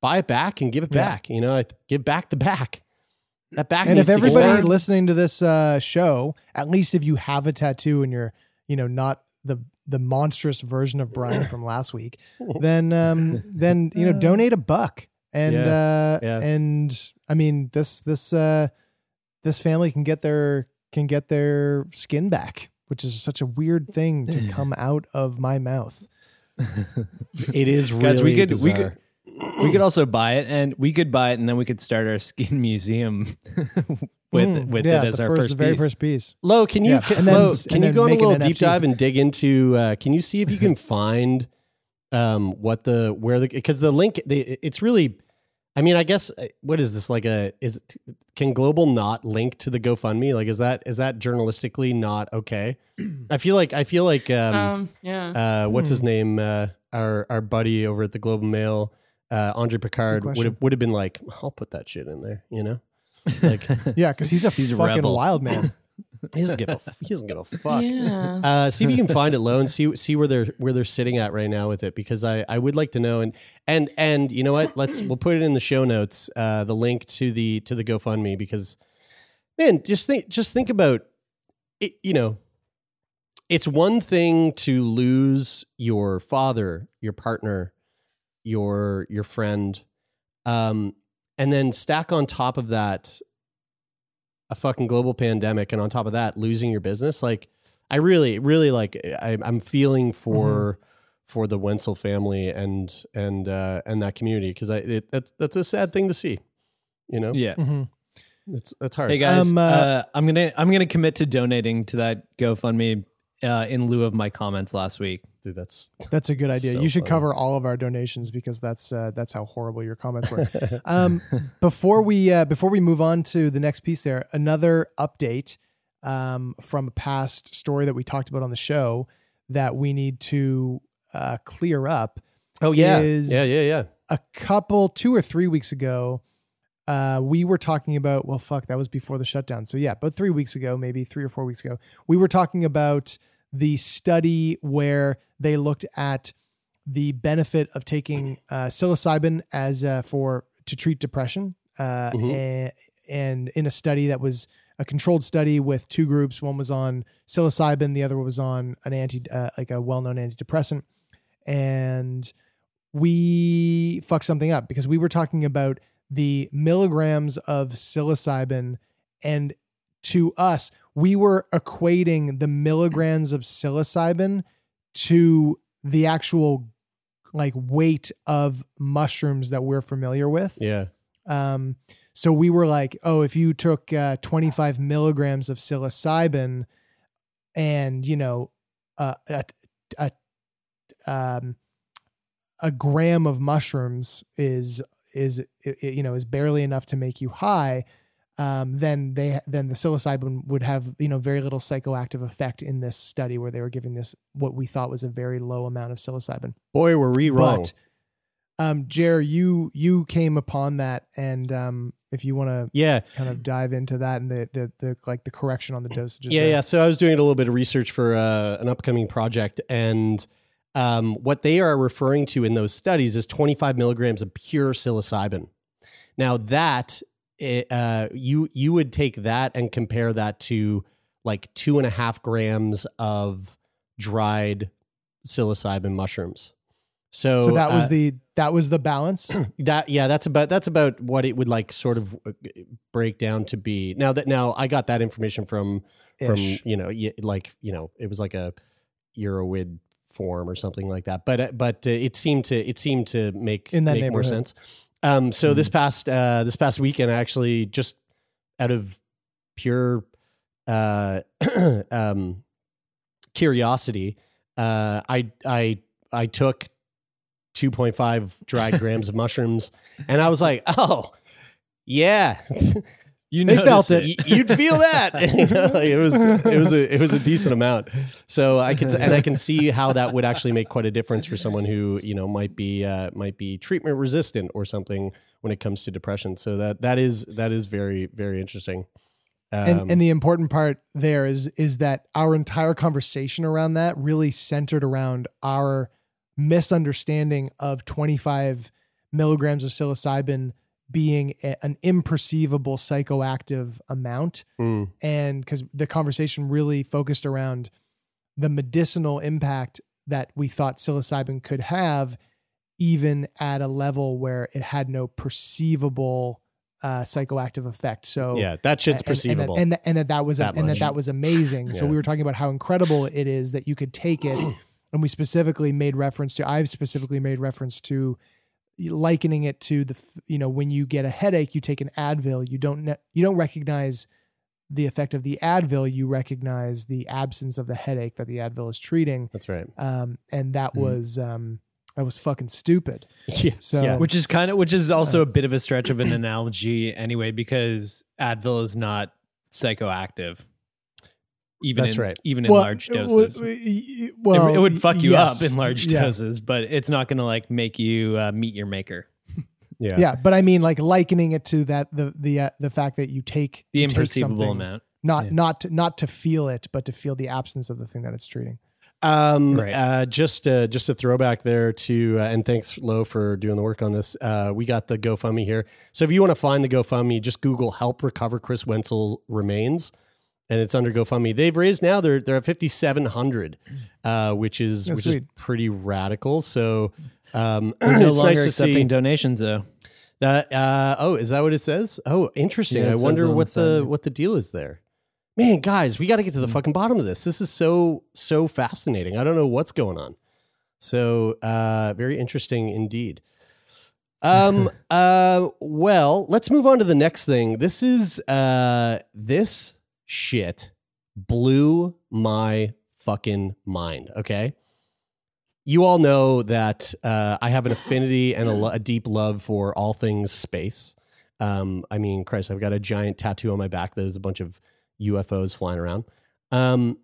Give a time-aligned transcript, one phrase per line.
[0.01, 1.01] buy it back and give it Yeah.
[1.01, 1.29] back.
[1.31, 2.83] You know, like, give back the back.
[3.53, 3.87] That back.
[3.87, 8.03] and if everybody listening to this uh, show, at least if you have a tattoo
[8.03, 8.33] and you're,
[8.67, 9.57] you know, not the
[9.89, 12.19] the monstrous version of Brian from last week,
[12.59, 15.07] then um, then you know, donate a buck.
[15.33, 15.61] And Yeah.
[15.61, 16.39] uh, Yeah.
[16.41, 18.67] and I mean this this uh,
[19.47, 23.87] this family can get their can get their skin back, which is such a weird
[23.93, 26.07] thing to come out of my mouth.
[27.53, 28.97] it is really Guys, we could we could
[29.63, 32.07] we could also buy it, and we could buy it, and then we could start
[32.07, 33.25] our skin museum
[34.31, 35.81] with Mm, with yeah, it as our first, first, the very piece.
[35.81, 36.35] first piece.
[36.43, 38.57] Lo, can you Yeah, can, then- Lo, and can you go on a little deep
[38.57, 39.75] dive and dig into?
[39.77, 41.47] Uh, can you see if you can find
[42.11, 45.17] um, what the where the because the link the, it's really.
[45.77, 47.79] I mean, I guess uh, what is this like a is
[48.35, 50.33] can global not link to the GoFundMe?
[50.33, 52.77] Like, is that is that journalistically not okay?
[53.29, 55.29] I feel like I feel like um, Um, yeah.
[55.65, 55.93] uh, what's Hmm.
[55.93, 56.39] his name?
[56.39, 58.91] Uh, our our buddy over at the Global Mail,
[59.29, 62.43] uh, Andre Picard would have would have been like, I'll put that shit in there,
[62.49, 62.79] you know.
[63.43, 65.15] Like Yeah, because he's a He's a fucking rebel.
[65.15, 65.73] wild man.
[66.33, 67.83] he doesn't give a he doesn't give a fuck.
[67.83, 68.41] Yeah.
[68.43, 70.83] Uh, see if you can find it low and see see where they're where they're
[70.83, 73.35] sitting at right now with it because I, I would like to know and
[73.67, 76.75] and and you know what let's we'll put it in the show notes uh, the
[76.75, 78.77] link to the to the GoFundMe because
[79.57, 81.01] man just think just think about
[81.79, 82.37] it you know
[83.49, 87.73] it's one thing to lose your father your partner
[88.43, 89.83] your your friend
[90.45, 90.95] um,
[91.37, 93.19] and then stack on top of that
[94.49, 97.47] a fucking global pandemic and on top of that losing your business like
[97.89, 100.79] i really really like I, i'm feeling for
[101.25, 105.55] for the wenzel family and and uh and that community because i it, that's that's
[105.55, 106.39] a sad thing to see
[107.09, 107.55] you know Yeah.
[107.55, 107.83] mm-hmm.
[108.55, 111.83] it's that's hard Hey guys, Um, uh, uh, I'm gonna I'm gonna commit to donating
[111.85, 113.03] to that GoFundMe
[113.43, 115.21] uh, in lieu of my comments last week.
[115.47, 116.73] Dude that's That's a good idea.
[116.73, 117.09] So you should funny.
[117.09, 120.47] cover all of our donations because that's uh, that's how horrible your comments were.
[120.85, 121.21] um,
[121.61, 125.57] before we uh, before we move on to the next piece, there another update
[126.03, 129.07] um, from a past story that we talked about on the show
[129.49, 130.81] that we need to
[131.13, 132.19] uh, clear up.
[132.61, 136.21] oh yeah is- yeah yeah yeah A couple two or three weeks ago,
[136.87, 139.65] uh, we were talking about well, fuck, that was before the shutdown.
[139.65, 142.63] So yeah, about three weeks ago, maybe three or four weeks ago, we were talking
[142.65, 143.17] about
[143.57, 146.33] the study where they looked at
[146.85, 152.33] the benefit of taking uh, psilocybin as uh, for to treat depression, uh, Mhm.
[152.33, 152.71] and,
[153.09, 154.47] and in a study that was
[154.79, 156.41] a controlled study with two groups.
[156.41, 160.83] One was on psilocybin, the other was on an anti, uh, like a well-known antidepressant,
[161.45, 162.31] and
[162.93, 168.77] we fucked something up because we were talking about the milligrams of psilocybin
[169.23, 169.53] and
[170.03, 174.43] to us we were equating the milligrams of psilocybin
[174.95, 176.67] to the actual
[177.33, 180.85] like weight of mushrooms that we're familiar with yeah
[181.27, 181.75] um,
[182.13, 186.65] so we were like, oh, if you took uh, 25 milligrams of psilocybin
[187.55, 188.51] and, you know,
[188.97, 189.43] uh, a,
[189.99, 190.11] a,
[191.05, 191.55] um,
[192.61, 194.81] a gram of mushrooms is,
[195.13, 195.43] is,
[195.81, 197.83] you know, is barely enough to make you high.
[198.39, 202.81] Um, then they, then the psilocybin would have, you know, very little psychoactive effect in
[202.81, 205.91] this study where they were giving this, what we thought was a very low amount
[205.91, 206.53] of psilocybin.
[206.71, 207.73] boy were we wrong But
[208.59, 213.29] um, Jer, you you came upon that, and um, if you want to yeah kind
[213.29, 216.27] of dive into that and the the, the like the correction on the dosages.
[216.31, 216.49] Yeah, there.
[216.49, 216.61] yeah.
[216.61, 220.25] So I was doing a little bit of research for uh, an upcoming project, and
[220.73, 225.49] um, what they are referring to in those studies is 25 milligrams of pure psilocybin.
[226.17, 227.01] Now that
[227.39, 230.83] it, uh, you you would take that and compare that to
[231.23, 233.57] like two and a half grams of
[233.99, 234.69] dried
[235.25, 236.53] psilocybin mushrooms.
[237.11, 239.35] So, So that was uh, the that was the balance.
[239.59, 242.31] that yeah that's about that's about what it would like sort of uh,
[242.91, 243.93] break down to be.
[243.95, 245.83] Now that now i got that information from
[246.25, 248.53] from you know like you know it was like a
[249.17, 251.25] Erowid form or something like that.
[251.25, 254.23] But uh, but uh, it seemed to it seemed to make In that make more
[254.23, 254.53] sense
[255.03, 255.57] um so Mm-hmm.
[255.57, 257.95] this past uh this past weekend I actually just
[258.59, 258.99] out of
[259.55, 260.03] pure
[260.67, 261.21] uh
[261.91, 262.43] um
[263.33, 264.17] curiosity
[264.57, 265.77] uh i i
[266.11, 266.65] i took
[267.55, 269.71] 2.5 dried grams of mushrooms
[270.07, 271.11] and i was like oh
[271.85, 272.41] yeah
[273.29, 274.27] You They felt noticed it.
[274.27, 275.11] You'd feel that.
[275.87, 277.89] It was it was a it was a decent amount.
[278.27, 281.25] So i could and i can see how that would actually make quite a difference
[281.25, 285.11] for someone who you know might be uh, might be treatment resistant or something
[285.41, 286.37] when it comes to depression.
[286.37, 288.85] So that that is that is very very interesting.
[289.51, 293.97] Um, and, and the important part there is is that our entire conversation around that
[293.97, 295.89] really centered around our
[296.35, 298.71] misunderstanding of 25
[299.11, 300.51] milligrams of psilocybin
[300.89, 307.69] being a- an imperceivable psychoactive amount mm, and because the conversation really focused around
[308.37, 312.17] the medicinal impact that we thought psilocybin could have
[312.79, 316.41] even at a level where it had no perceivable
[316.83, 320.25] uh, psychoactive effect so yeah that shit's perceivable and, that, and, that, and that that
[320.25, 320.79] was That and that much.
[320.79, 321.73] that was amazing.
[321.73, 324.37] So we were talking about how incredible it is that you could take it,
[324.93, 326.47] and we specifically made reference to.
[326.47, 328.17] I've specifically made reference to
[328.79, 329.95] likening it to the
[330.27, 332.49] you know when you get a headache, you take an Advil.
[332.49, 334.07] You don't ne- you don't recognize
[334.69, 335.91] the effect of the Advil.
[335.91, 339.29] You recognize the absence of the headache that the Advil is treating.
[339.31, 340.81] that's right Um, and that Mhm.
[340.81, 341.59] was um,
[341.95, 343.05] that was fucking stupid.
[343.27, 343.97] yeah So yeah.
[343.97, 346.93] Which is kind of, which is also a bit of a stretch of an analogy
[346.95, 349.13] anyway, because Advil is not
[349.51, 350.45] psychoactive.
[351.63, 352.19] Even That's in, right.
[352.23, 353.33] Even in Well, large doses.
[353.35, 355.41] w- It- well, it, would fuck you yes.
[355.41, 356.01] up in large Yeah.
[356.03, 359.07] doses, but it's not going to like make you uh, meet your maker.
[359.79, 362.97] yeah yeah but i mean like likening it to that the the uh, the fact
[362.97, 364.83] that you take The you imperceivable something, amount.
[365.03, 365.29] not Yeah.
[365.33, 368.13] not to, not to feel it but to feel the absence of the thing that
[368.15, 368.57] it's treating
[369.03, 369.73] Um, Right.
[369.75, 373.61] uh, just uh, just a throwback there to, uh, and thanks Lo for doing the
[373.61, 374.17] work on this.
[374.19, 377.41] Uh, we got the GoFundMe here, so if you want to find the GoFundMe, just
[377.41, 379.91] Google "Help Recover Chris Wenzel Remains,"
[380.49, 381.35] and it's under GoFundMe.
[381.35, 383.57] They've raised now they're they're at fifty seven hundred,
[384.03, 386.41] uh, which is Oh, which is pretty radical.
[386.41, 386.93] So
[387.33, 389.65] um, no it's longer nice to accepting see donations though.
[390.19, 390.51] that.
[390.51, 391.99] Uh, oh, is that what it says?
[392.05, 392.83] Oh, interesting.
[392.83, 394.81] Yeah, I wonder what the the what the deal is there.
[395.35, 397.23] Man, guys, we got to get to the fucking bottom of this.
[397.23, 399.17] This is so so fascinating.
[399.17, 400.15] I don't know what's going on.
[400.79, 403.21] So, uh very interesting indeed.
[404.23, 407.57] Um uh well, let's move on to the next thing.
[407.59, 409.73] This is uh this
[410.07, 410.71] shit
[411.15, 414.53] blew my fucking mind, okay?
[415.65, 419.41] You all know that uh, I have an affinity and a, lo- a deep love
[419.41, 420.95] for all things space.
[421.39, 424.19] Um, I mean, Christ, I've got a giant tattoo on my back that is a
[424.19, 424.59] bunch of
[425.01, 426.05] UFOs flying around.
[426.51, 426.97] Um,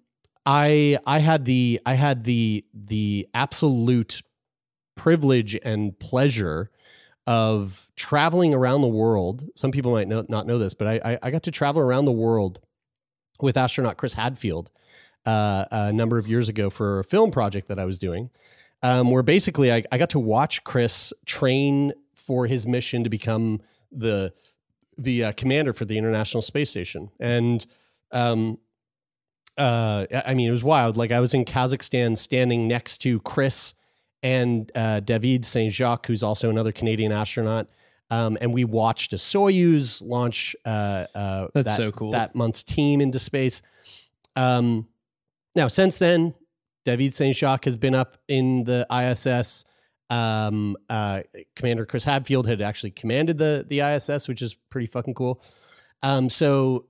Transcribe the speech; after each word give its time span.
I 0.46 0.98
I 1.06 1.20
had 1.20 1.46
the 1.46 1.80
I 1.86 1.94
had 1.94 2.24
the 2.24 2.66
the 2.74 3.28
absolute 3.34 4.22
privilege 4.96 5.58
and 5.64 5.98
pleasure 6.00 6.72
of 7.28 7.90
traveling 7.96 8.54
around 8.54 8.82
the 8.82 8.88
world. 8.88 9.50
Some 9.56 9.72
people 9.72 9.92
might 9.92 10.08
know, 10.08 10.26
not 10.28 10.48
know 10.48 10.58
this, 10.58 10.74
but 10.74 10.88
I, 10.88 11.14
I 11.14 11.20
I 11.24 11.32
got 11.32 11.44
to 11.44 11.52
travel 11.52 11.82
around 11.82 12.06
the 12.06 12.12
world 12.12 12.60
with 13.44 13.58
astronaut 13.58 13.98
Chris 13.98 14.14
Hadfield 14.14 14.72
uh, 15.26 15.66
a 15.70 15.92
number 15.92 16.18
of 16.18 16.28
years 16.28 16.48
ago 16.48 16.70
for 16.70 17.00
a 17.00 17.04
film 17.04 17.30
project 17.30 17.68
that 17.68 17.78
I 17.78 17.84
was 17.84 18.00
doing, 18.00 18.30
um, 18.82 19.12
where 19.12 19.22
basically 19.22 19.72
I, 19.72 19.84
I 19.92 19.98
got 19.98 20.10
to 20.12 20.20
watch 20.20 20.64
Chris 20.64 21.14
train 21.26 21.92
for 22.16 22.48
his 22.48 22.66
mission 22.66 23.04
to 23.04 23.10
become 23.10 23.62
the 23.92 24.34
the 24.98 25.26
uh, 25.26 25.32
commander 25.34 25.74
for 25.74 25.86
the 25.86 25.98
International 25.98 26.42
Space 26.42 26.70
Station, 26.70 27.10
and 27.20 27.66
um, 28.12 28.60
uh, 29.58 30.06
I 30.26 30.34
mean 30.34 30.48
it 30.48 30.52
was 30.52 30.64
wild. 30.64 30.96
Like 30.96 31.12
I 31.12 31.20
was 31.20 31.34
in 31.34 31.44
Kazakhstan, 31.44 32.18
standing 32.18 32.68
next 32.68 33.00
to 33.00 33.20
Chris 33.20 33.74
and 34.22 34.72
uh, 34.74 35.02
David 35.02 35.44
Saint 35.46 35.74
Jacques, 35.74 36.06
who's 36.06 36.24
also 36.24 36.50
another 36.50 36.72
Canadian 36.72 37.12
astronaut. 37.12 37.68
Um, 38.14 38.38
and 38.42 38.54
we 38.54 38.64
watched 38.64 39.12
a 39.14 39.16
Soyuz 39.16 40.00
launch 40.06 40.56
uh, 40.66 41.08
uh, 41.16 41.48
That's 41.56 41.70
that, 41.70 41.78
so 41.78 41.92
cool. 41.92 42.12
that 42.12 42.36
month's 42.36 42.62
team 42.62 43.02
into 43.02 43.18
space. 43.18 43.64
Um, 44.36 44.88
now, 45.56 45.68
since 45.68 45.98
then, 45.98 46.36
David 46.86 47.16
Saint 47.16 47.36
Jacques 47.36 47.66
has 47.66 47.76
been 47.76 47.96
up 47.96 48.18
in 48.28 48.66
the 48.66 48.86
ISS. 48.92 49.66
Um, 50.12 50.78
uh, 50.90 51.24
Commander 51.56 51.88
Chris 51.88 52.04
Hadfield 52.04 52.48
had 52.48 52.62
actually 52.62 52.92
commanded 52.92 53.40
the 53.40 53.66
the 53.68 53.80
ISS, 53.80 54.28
which 54.28 54.44
is 54.44 54.54
pretty 54.70 54.86
fucking 54.86 55.16
cool. 55.16 55.42
Um, 56.04 56.30
so, 56.30 56.86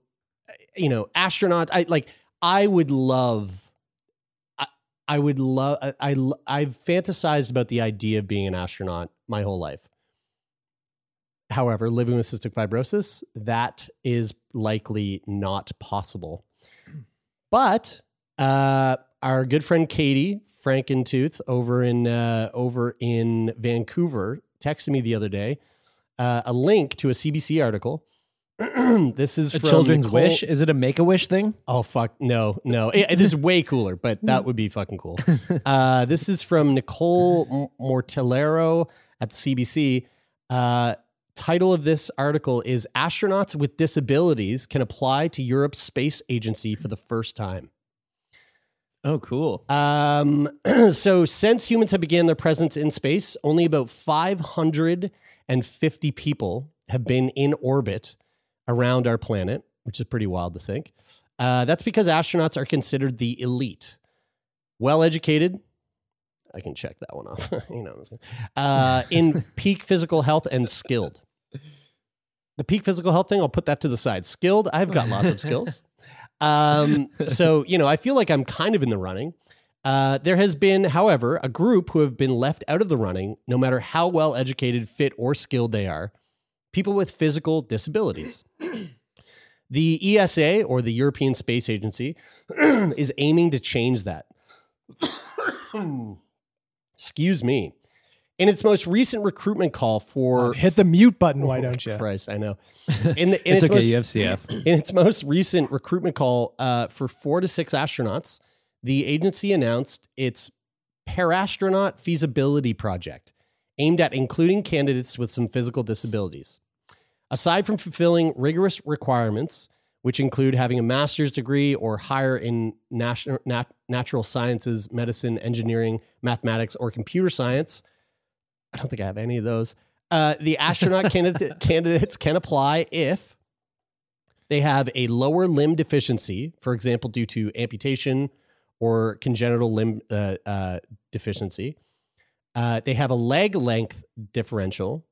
you 0.76 0.90
know, 0.90 1.08
astronaut. 1.16 1.70
I 1.72 1.86
like. 1.88 2.10
I 2.42 2.68
would 2.68 2.92
love. 2.92 3.72
I, 4.60 4.68
I 5.08 5.20
would 5.20 5.40
love. 5.40 5.78
I, 5.82 5.94
I 6.02 6.16
I've 6.46 6.76
fantasized 6.76 7.50
about 7.50 7.70
the 7.70 7.80
idea 7.80 8.20
of 8.20 8.28
being 8.28 8.46
an 8.46 8.56
astronaut 8.56 9.10
my 9.30 9.44
whole 9.44 9.60
life. 9.60 9.88
However, 11.54 11.89
living 11.89 12.16
with 12.16 12.26
cystic 12.26 12.54
fibrosis, 12.54 13.24
that 13.36 13.88
is 14.04 14.34
likely 14.54 15.22
not 15.28 15.72
possible. 15.80 16.44
But 17.52 18.02
uh, 18.38 18.98
our 19.22 19.46
good 19.46 19.63
friend 19.63 19.88
Katie 19.88 20.42
Frankentooth 20.63 21.39
over 21.48 21.84
in 21.84 22.08
uh, 22.08 22.50
over 22.54 22.96
in 23.00 23.54
Vancouver 23.58 24.39
texted 24.63 24.89
me 24.89 25.02
the 25.02 25.13
other 25.16 25.30
day 25.30 25.60
uh, 26.18 26.42
a 26.46 26.54
link 26.54 26.96
to 26.98 27.10
a 27.10 27.13
CBC 27.13 27.63
article. 27.63 28.04
this 29.16 29.38
is 29.38 29.54
A 29.54 29.60
from 29.60 29.70
children's 29.70 30.06
Nicole- 30.06 30.22
wish? 30.22 30.44
Is 30.44 30.62
it 30.62 30.70
a 30.70 30.74
make 30.74 31.00
a 31.00 31.04
wish 31.04 31.28
thing? 31.28 31.54
Oh 31.68 31.84
fuck 31.84 32.13
no 32.20 32.60
no! 32.63 32.89
It- 32.94 33.10
this 33.10 33.28
is 33.28 33.36
way 33.36 33.62
cooler, 33.63 33.96
but 33.96 34.20
that 34.24 34.46
would 34.46 34.56
be 34.56 34.70
fucking 34.70 34.98
cool. 34.98 35.18
Uh, 35.66 36.06
this 36.06 36.30
is 36.30 36.42
from 36.42 36.74
Nicole 36.74 37.72
Mortillaro 37.80 38.89
at 39.20 39.30
the 39.32 39.36
CBC. 39.36 40.06
Uh, 40.50 40.96
title 41.36 41.74
of 41.74 41.84
this 41.84 42.10
article 42.17 42.62
is 42.65 42.88
"Astronauts 42.96 43.56
with 43.56 43.78
Disabilities 43.78 44.65
Can 44.65 44.82
Apply 44.82 45.28
to 45.30 45.41
Europe's 45.41 45.80
Space 45.80 46.22
Agency 46.30 46.76
for 46.76 46.88
the 46.88 46.98
First 46.98 47.36
Time." 47.36 47.69
Oh, 49.04 49.19
cool. 49.19 49.65
Um, 49.67 50.48
so 50.91 51.26
since 51.26 51.69
humans 51.69 51.91
have 51.91 52.02
began 52.02 52.26
their 52.26 52.36
presence 52.36 52.78
in 52.78 52.89
space, 52.89 53.36
only 53.43 53.65
about 53.65 53.89
550 53.89 56.12
people 56.12 56.72
have 56.89 57.04
been 57.04 57.30
in 57.30 57.54
orbit 57.62 58.15
around 58.67 59.08
our 59.08 59.17
planet, 59.17 59.63
which 59.84 60.00
is 60.00 60.06
pretty 60.06 60.28
wild 60.28 60.54
to 60.54 60.60
think. 60.60 60.93
Uh, 61.38 61.65
that's 61.65 61.84
because 61.84 62.08
astronauts 62.08 62.56
are 62.56 62.65
considered 62.65 63.17
the 63.17 63.41
elite, 63.41 63.98
well 64.80 65.04
educated. 65.04 65.60
I 66.56 66.62
can 66.62 66.76
check 66.76 66.98
that 67.00 67.16
one 67.16 67.28
off. 67.28 67.52
you 67.70 67.84
know, 67.84 68.04
uh, 68.56 69.04
in 69.10 69.42
peak 69.56 69.84
physical 69.84 70.24
health 70.24 70.48
and 70.52 70.70
skilled. 70.70 71.22
The 72.58 72.63
peak 72.63 72.84
physical 72.86 73.12
health 73.12 73.30
thing, 73.30 73.42
I'll 73.42 73.50
put 73.50 73.66
that 73.66 73.82
to 73.82 73.88
the 73.88 73.98
side. 73.98 74.26
Skilled, 74.26 74.70
I've 74.72 74.92
got 74.92 75.10
lots 75.10 75.30
of 75.30 75.39
skills. 75.39 75.82
Um, 76.42 77.08
so, 77.28 77.63
you 77.68 77.78
know, 77.78 77.88
I 77.88 77.96
feel 77.96 78.16
like 78.16 78.30
I'm 78.30 78.44
kind 78.44 78.76
of 78.76 78.84
in 78.84 78.89
the 78.89 78.98
running. 78.98 79.34
Uh, 79.86 80.18
there 80.18 80.36
has 80.36 80.56
been, 80.56 80.84
however, 80.84 81.39
a 81.42 81.48
group 81.48 81.92
who 81.92 82.00
have 82.00 82.18
been 82.18 82.32
left 82.32 82.66
out 82.68 82.82
of 82.82 82.89
the 82.89 82.98
running, 82.98 83.38
no 83.48 83.58
matter 83.58 83.80
how 83.80 84.10
well 84.10 84.36
educated, 84.36 84.89
fit, 84.89 85.13
or 85.18 85.34
skilled 85.34 85.72
they 85.72 85.88
are 85.88 86.12
people 86.74 86.94
with 86.94 87.12
physical 87.12 87.62
disabilities. 87.62 88.44
The 89.70 90.18
ESA, 90.20 90.63
or 90.63 90.82
the 90.82 90.92
European 90.92 91.34
Space 91.34 91.70
Agency, 91.70 92.18
is 92.50 93.13
aiming 93.18 93.52
to 93.52 93.60
change 93.60 94.04
that. 94.04 94.26
Excuse 97.04 97.44
me. 97.44 97.74
In 98.39 98.48
its 98.50 98.63
most 98.63 98.88
recent 98.88 99.26
recruitment 99.26 99.74
call 99.74 100.00
for 100.00 100.54
Hit 100.54 100.76
the 100.76 100.86
mute 100.86 101.20
button, 101.20 101.44
why 101.44 101.60
don't 101.60 101.86
you? 101.86 101.98
Christ, 101.98 102.30
I 102.30 102.38
know. 102.38 102.58
In, 103.18 103.32
the, 103.32 103.48
in 103.48 103.56
It's 103.56 103.63
okay, 103.66 103.76
most, 103.76 103.86
you 103.86 103.96
have 103.96 104.06
CF. 104.06 104.50
in 104.66 104.80
its 104.80 104.94
most 104.94 105.24
recent 105.24 105.70
recruitment 105.70 106.16
call 106.16 106.56
uh, 106.58 106.88
for 106.88 107.08
four 107.10 107.42
to 107.42 107.48
six 107.48 107.74
astronauts, 107.74 108.39
the 108.82 109.06
agency 109.06 109.52
announced 109.52 110.08
its 110.16 110.50
Parastronaut 111.08 112.00
Feasibility 112.00 112.74
Project, 112.74 113.34
aimed 113.78 114.00
at 114.00 114.13
including 114.13 114.63
candidates 114.63 115.20
with 115.20 115.30
some 115.30 115.48
physical 115.48 115.84
disabilities. 115.84 116.62
Aside 117.30 117.66
from 117.66 117.78
fulfilling 117.78 118.34
rigorous 118.36 118.82
requirements, 118.86 119.68
which 120.04 120.20
include 120.20 120.54
having 120.54 120.78
a 120.78 120.84
master's 120.84 121.32
degree 121.32 121.74
or 121.74 121.98
higher 121.98 122.38
in 122.38 122.76
nat- 122.92 123.26
nat- 123.46 123.74
natural 123.89 124.22
sciences, 124.22 124.92
medicine, 124.92 125.39
engineering, 125.39 126.00
mathematics, 126.22 126.76
or 126.76 126.92
computer 126.92 127.30
science, 127.30 127.82
I 128.74 128.78
don't 128.78 128.89
think 128.89 129.02
I 129.02 129.06
have 129.06 129.18
any 129.18 129.38
of 129.38 129.46
those. 129.46 129.76
Uh, 130.12 130.36
the 130.39 130.58
astronaut 130.60 131.10
candidate, 131.10 131.60
candidates 131.60 132.18
can 132.18 132.36
apply 132.36 132.86
if 132.92 133.38
they 134.50 134.60
have 134.60 134.89
a 134.94 135.08
lower 135.08 135.48
limb 135.48 135.76
deficiency, 135.76 136.54
for 136.62 136.74
example, 136.74 137.10
due 137.10 137.26
to 137.28 137.50
amputation 137.56 138.30
or 138.82 139.16
congenital 139.16 139.72
limb 139.74 140.02
uh, 140.12 140.36
uh, 140.46 140.80
deficiency. 141.13 141.78
Uh, 142.54 142.82
they 142.84 142.94
have 142.94 143.10
a 143.10 143.16
leg 143.16 143.56
length 143.56 144.04
differential, 144.34 145.06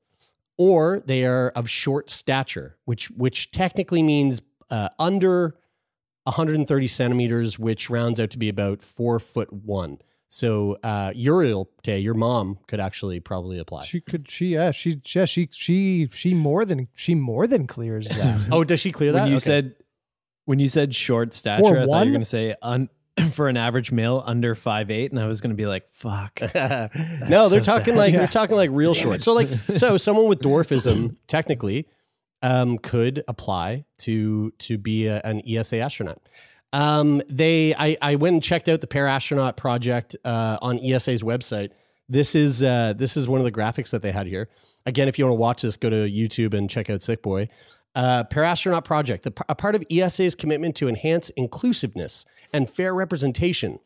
or 0.58 1.00
they 1.06 1.24
are 1.24 1.48
of 1.56 1.68
short 1.68 2.10
stature, 2.10 2.76
which 2.84 3.10
which 3.10 3.50
technically 3.50 4.02
means 4.02 4.42
uh, 4.72 4.88
under 4.98 5.54
130 6.24 6.86
centimeters, 6.86 7.58
which 7.58 7.88
rounds 7.90 8.18
out 8.18 8.30
to 8.30 8.38
be 8.38 8.48
about 8.48 8.82
four 8.82 9.18
foot 9.20 9.52
one. 9.52 9.98
So 10.28 10.78
uh, 10.82 11.12
Uriel, 11.14 11.68
Tay, 11.82 11.98
your 11.98 12.14
mom 12.14 12.58
could 12.66 12.80
actually 12.80 13.20
probably 13.20 13.58
apply. 13.58 13.84
She 13.84 14.00
could. 14.00 14.30
She 14.30 14.46
yeah. 14.54 14.70
She 14.70 15.00
yeah. 15.14 15.26
She 15.26 15.48
she 15.52 16.08
she 16.10 16.32
more 16.32 16.64
than 16.64 16.88
she 16.94 17.14
more 17.14 17.46
than 17.46 17.66
clears 17.66 18.08
that. 18.08 18.48
oh, 18.52 18.64
does 18.64 18.80
she 18.80 18.92
clear 18.92 19.12
that? 19.12 19.22
When 19.24 19.30
you 19.30 19.36
Okay. 19.36 19.44
said 19.44 19.74
when 20.46 20.58
you 20.58 20.68
said 20.68 20.94
short 20.94 21.34
stature, 21.34 21.62
For 21.62 21.78
I 21.78 21.86
thought 21.86 22.06
you 22.06 22.12
were 22.12 22.14
going 22.14 22.20
to 22.20 22.24
say 22.24 22.54
un, 22.62 22.88
for 23.32 23.48
an 23.48 23.58
average 23.58 23.92
male 23.92 24.22
under 24.24 24.54
five 24.54 24.90
eight, 24.90 25.10
and 25.10 25.20
I 25.20 25.26
was 25.26 25.42
going 25.42 25.50
to 25.50 25.56
be 25.56 25.66
like, 25.66 25.86
"Fuck." 25.92 26.40
no, 26.54 27.48
they're 27.48 27.48
so 27.48 27.60
talking 27.60 27.92
sad. 27.92 27.96
like 27.96 28.12
Yeah. 28.14 28.20
they're 28.20 28.26
talking 28.28 28.56
like 28.56 28.70
real 28.72 28.94
short. 28.94 29.20
So 29.22 29.34
like 29.34 29.50
so 29.76 29.98
someone 29.98 30.28
with 30.28 30.38
dwarfism 30.40 31.16
technically 31.26 31.88
um, 32.42 32.78
could 32.78 33.24
apply 33.28 33.84
to 33.98 34.50
to 34.58 34.78
be 34.78 35.06
a, 35.06 35.20
an 35.24 35.42
ESA 35.46 35.78
astronaut. 35.78 36.20
Um, 36.72 37.22
they 37.28 37.74
I, 37.74 37.96
I 38.00 38.16
went 38.16 38.34
and 38.34 38.42
checked 38.42 38.68
out 38.68 38.80
the 38.80 38.86
Parastronaut 38.86 39.56
project 39.56 40.16
uh, 40.24 40.58
on 40.62 40.78
ESA's 40.78 41.22
website. 41.22 41.70
This 42.08 42.34
is 42.34 42.62
uh, 42.62 42.94
this 42.96 43.16
is 43.16 43.28
one 43.28 43.40
of 43.40 43.44
the 43.44 43.52
graphics 43.52 43.90
that 43.90 44.02
they 44.02 44.12
had 44.12 44.26
here. 44.26 44.48
Again, 44.84 45.08
if 45.08 45.18
you 45.18 45.24
want 45.24 45.36
to 45.36 45.40
watch 45.40 45.62
this, 45.62 45.76
go 45.76 45.90
to 45.90 46.08
YouTube 46.08 46.54
and 46.54 46.68
check 46.68 46.90
out 46.90 47.02
Sick 47.02 47.22
Boy. 47.22 47.48
Uh, 47.94 48.24
Parastronaut 48.24 48.84
project, 48.84 49.22
the, 49.22 49.32
a 49.48 49.54
part 49.54 49.74
of 49.74 49.84
ESA's 49.90 50.34
commitment 50.34 50.74
to 50.76 50.88
enhance 50.88 51.28
inclusiveness 51.30 52.24
and 52.52 52.68
fair 52.68 52.94
representation 52.94 53.78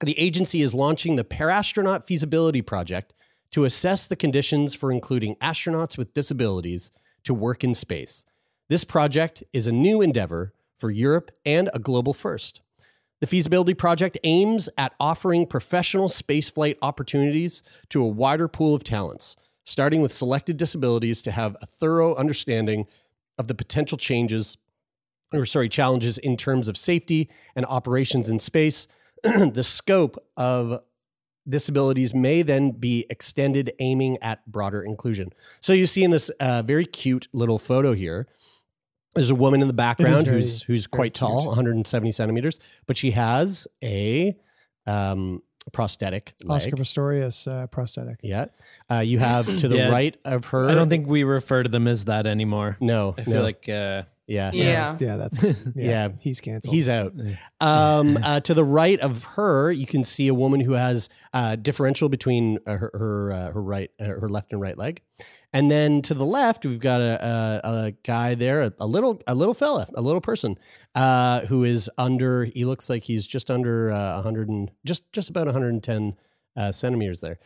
the 0.00 0.18
agency 0.18 0.62
is 0.62 0.74
launching 0.74 1.16
the 1.16 1.24
Parastronaut 1.24 2.06
Feasibility 2.06 2.62
Project 2.62 3.12
to 3.50 3.64
assess 3.64 4.06
the 4.06 4.16
conditions 4.16 4.74
for 4.74 4.92
including 4.92 5.34
astronauts 5.36 5.98
with 5.98 6.14
disabilities 6.14 6.92
to 7.24 7.34
work 7.34 7.64
in 7.64 7.74
space. 7.74 8.24
This 8.68 8.84
project 8.84 9.42
is 9.52 9.66
a 9.66 9.72
new 9.72 10.00
endeavor 10.02 10.52
for 10.76 10.90
Europe 10.90 11.30
and 11.44 11.70
a 11.72 11.78
global 11.78 12.12
first. 12.12 12.60
The 13.20 13.26
feasibility 13.26 13.74
project 13.74 14.18
aims 14.22 14.68
at 14.78 14.94
offering 15.00 15.46
professional 15.46 16.08
spaceflight 16.08 16.76
opportunities 16.82 17.62
to 17.88 18.02
a 18.02 18.08
wider 18.08 18.46
pool 18.46 18.74
of 18.74 18.84
talents, 18.84 19.34
starting 19.64 20.02
with 20.02 20.12
selected 20.12 20.56
disabilities 20.56 21.20
to 21.22 21.32
have 21.32 21.56
a 21.60 21.66
thorough 21.66 22.14
understanding 22.14 22.86
of 23.36 23.48
the 23.48 23.54
potential 23.54 23.98
changes 23.98 24.56
or 25.32 25.46
sorry, 25.46 25.68
challenges 25.68 26.18
in 26.18 26.36
terms 26.36 26.68
of 26.68 26.76
safety 26.76 27.28
and 27.54 27.66
operations 27.66 28.28
in 28.28 28.38
space. 28.38 28.86
the 29.22 29.64
scope 29.64 30.16
of 30.36 30.80
disabilities 31.48 32.14
may 32.14 32.42
then 32.42 32.72
be 32.72 33.06
extended, 33.10 33.72
aiming 33.78 34.18
at 34.22 34.44
broader 34.50 34.82
inclusion. 34.82 35.32
So 35.60 35.72
you 35.72 35.86
see 35.86 36.04
in 36.04 36.10
this 36.10 36.28
uh, 36.40 36.62
very 36.62 36.84
cute 36.86 37.28
little 37.32 37.58
photo 37.58 37.92
here, 37.94 38.26
there's 39.14 39.30
a 39.30 39.34
woman 39.34 39.62
in 39.62 39.68
the 39.68 39.74
background 39.74 40.26
very- 40.26 40.38
who's 40.40 40.62
who's 40.62 40.86
quite 40.86 41.14
tall, 41.14 41.40
cute. 41.40 41.46
170 41.48 42.12
centimeters, 42.12 42.60
but 42.86 42.96
she 42.96 43.12
has 43.12 43.66
a 43.82 44.36
um, 44.86 45.42
prosthetic 45.72 46.34
leg. 46.44 46.56
Oscar 46.56 46.76
Pistorius 46.76 47.50
uh, 47.50 47.66
prosthetic. 47.66 48.20
Yeah, 48.22 48.46
uh, 48.90 49.00
you 49.00 49.18
have 49.18 49.46
to 49.58 49.68
the 49.68 49.76
Yeah. 49.76 49.90
right 49.90 50.16
of 50.24 50.46
her. 50.46 50.68
I 50.68 50.74
don't 50.74 50.88
think 50.88 51.08
we 51.08 51.24
refer 51.24 51.62
to 51.62 51.68
them 51.70 51.88
as 51.88 52.04
that 52.04 52.26
anymore. 52.26 52.76
No, 52.80 53.14
I 53.18 53.24
feel 53.24 53.34
no. 53.34 53.42
like 53.42 53.68
uh, 53.68 54.02
yeah, 54.28 54.50
Yeah. 54.52 54.96
Yeah, 55.00 55.16
that's 55.16 55.42
yeah. 55.42 55.52
Yeah. 55.74 56.08
he's 56.20 56.40
canceled. 56.40 56.74
He's 56.74 56.88
out. 56.88 57.14
Um, 57.60 58.16
uh, 58.22 58.40
to 58.40 58.54
the 58.54 58.64
right 58.64 59.00
of 59.00 59.24
her, 59.24 59.72
you 59.72 59.86
can 59.86 60.04
see 60.04 60.28
a 60.28 60.34
woman 60.34 60.60
who 60.60 60.72
has 60.72 61.08
uh, 61.32 61.56
differential 61.56 62.08
between 62.08 62.58
uh, 62.66 62.76
her 62.76 62.90
her, 62.94 63.32
uh, 63.32 63.52
her 63.52 63.62
right, 63.62 63.90
uh, 63.98 64.04
her 64.04 64.28
left 64.28 64.52
and 64.52 64.60
right 64.60 64.76
leg, 64.76 65.00
and 65.52 65.70
then 65.70 66.02
to 66.02 66.14
the 66.14 66.26
left, 66.26 66.66
we've 66.66 66.78
got 66.78 67.00
a, 67.00 67.60
a, 67.64 67.70
a 67.86 67.90
guy 68.04 68.34
there, 68.34 68.62
a, 68.62 68.72
a 68.78 68.86
little 68.86 69.20
a 69.26 69.34
little 69.34 69.54
fella, 69.54 69.88
a 69.94 70.02
little 70.02 70.20
person, 70.20 70.58
uh, 70.94 71.40
who 71.46 71.64
is 71.64 71.90
under. 71.96 72.44
He 72.44 72.64
looks 72.64 72.90
like 72.90 73.04
he's 73.04 73.26
just 73.26 73.50
under 73.50 73.90
uh, 73.90 74.20
hundred 74.20 74.48
and 74.48 74.70
just 74.84 75.10
just 75.12 75.30
about 75.30 75.46
110 75.46 76.16
uh, 76.56 76.72
centimeters 76.72 77.22
there. 77.22 77.38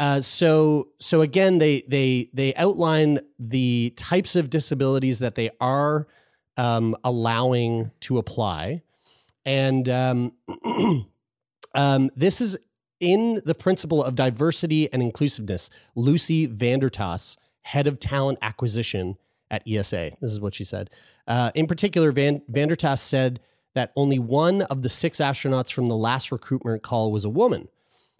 Uh, 0.00 0.20
so 0.20 0.88
so 0.98 1.20
again, 1.20 1.58
they 1.58 1.84
they 1.86 2.28
they 2.32 2.54
outline 2.56 3.20
the 3.38 3.92
types 3.96 4.34
of 4.34 4.50
disabilities 4.50 5.20
that 5.20 5.36
they 5.36 5.50
are 5.60 6.08
um, 6.56 6.96
allowing 7.04 7.90
to 8.00 8.18
apply, 8.18 8.82
and 9.44 9.88
um, 9.88 10.32
um, 11.74 12.10
this 12.16 12.40
is 12.40 12.58
in 13.00 13.42
the 13.44 13.54
principle 13.54 14.02
of 14.02 14.14
diversity 14.14 14.90
and 14.92 15.02
inclusiveness. 15.02 15.68
Lucy 15.94 16.48
Vandertas, 16.48 17.36
head 17.62 17.86
of 17.86 17.98
talent 17.98 18.38
acquisition 18.40 19.16
at 19.50 19.62
ESA, 19.68 20.12
this 20.20 20.32
is 20.32 20.40
what 20.40 20.54
she 20.54 20.64
said. 20.64 20.90
Uh, 21.26 21.50
in 21.54 21.66
particular, 21.66 22.12
Van 22.12 22.40
Vandertas 22.50 23.00
said 23.00 23.40
that 23.74 23.92
only 23.96 24.18
one 24.18 24.62
of 24.62 24.82
the 24.82 24.88
six 24.88 25.18
astronauts 25.18 25.72
from 25.72 25.88
the 25.88 25.96
last 25.96 26.30
recruitment 26.30 26.82
call 26.82 27.10
was 27.12 27.24
a 27.24 27.30
woman 27.30 27.68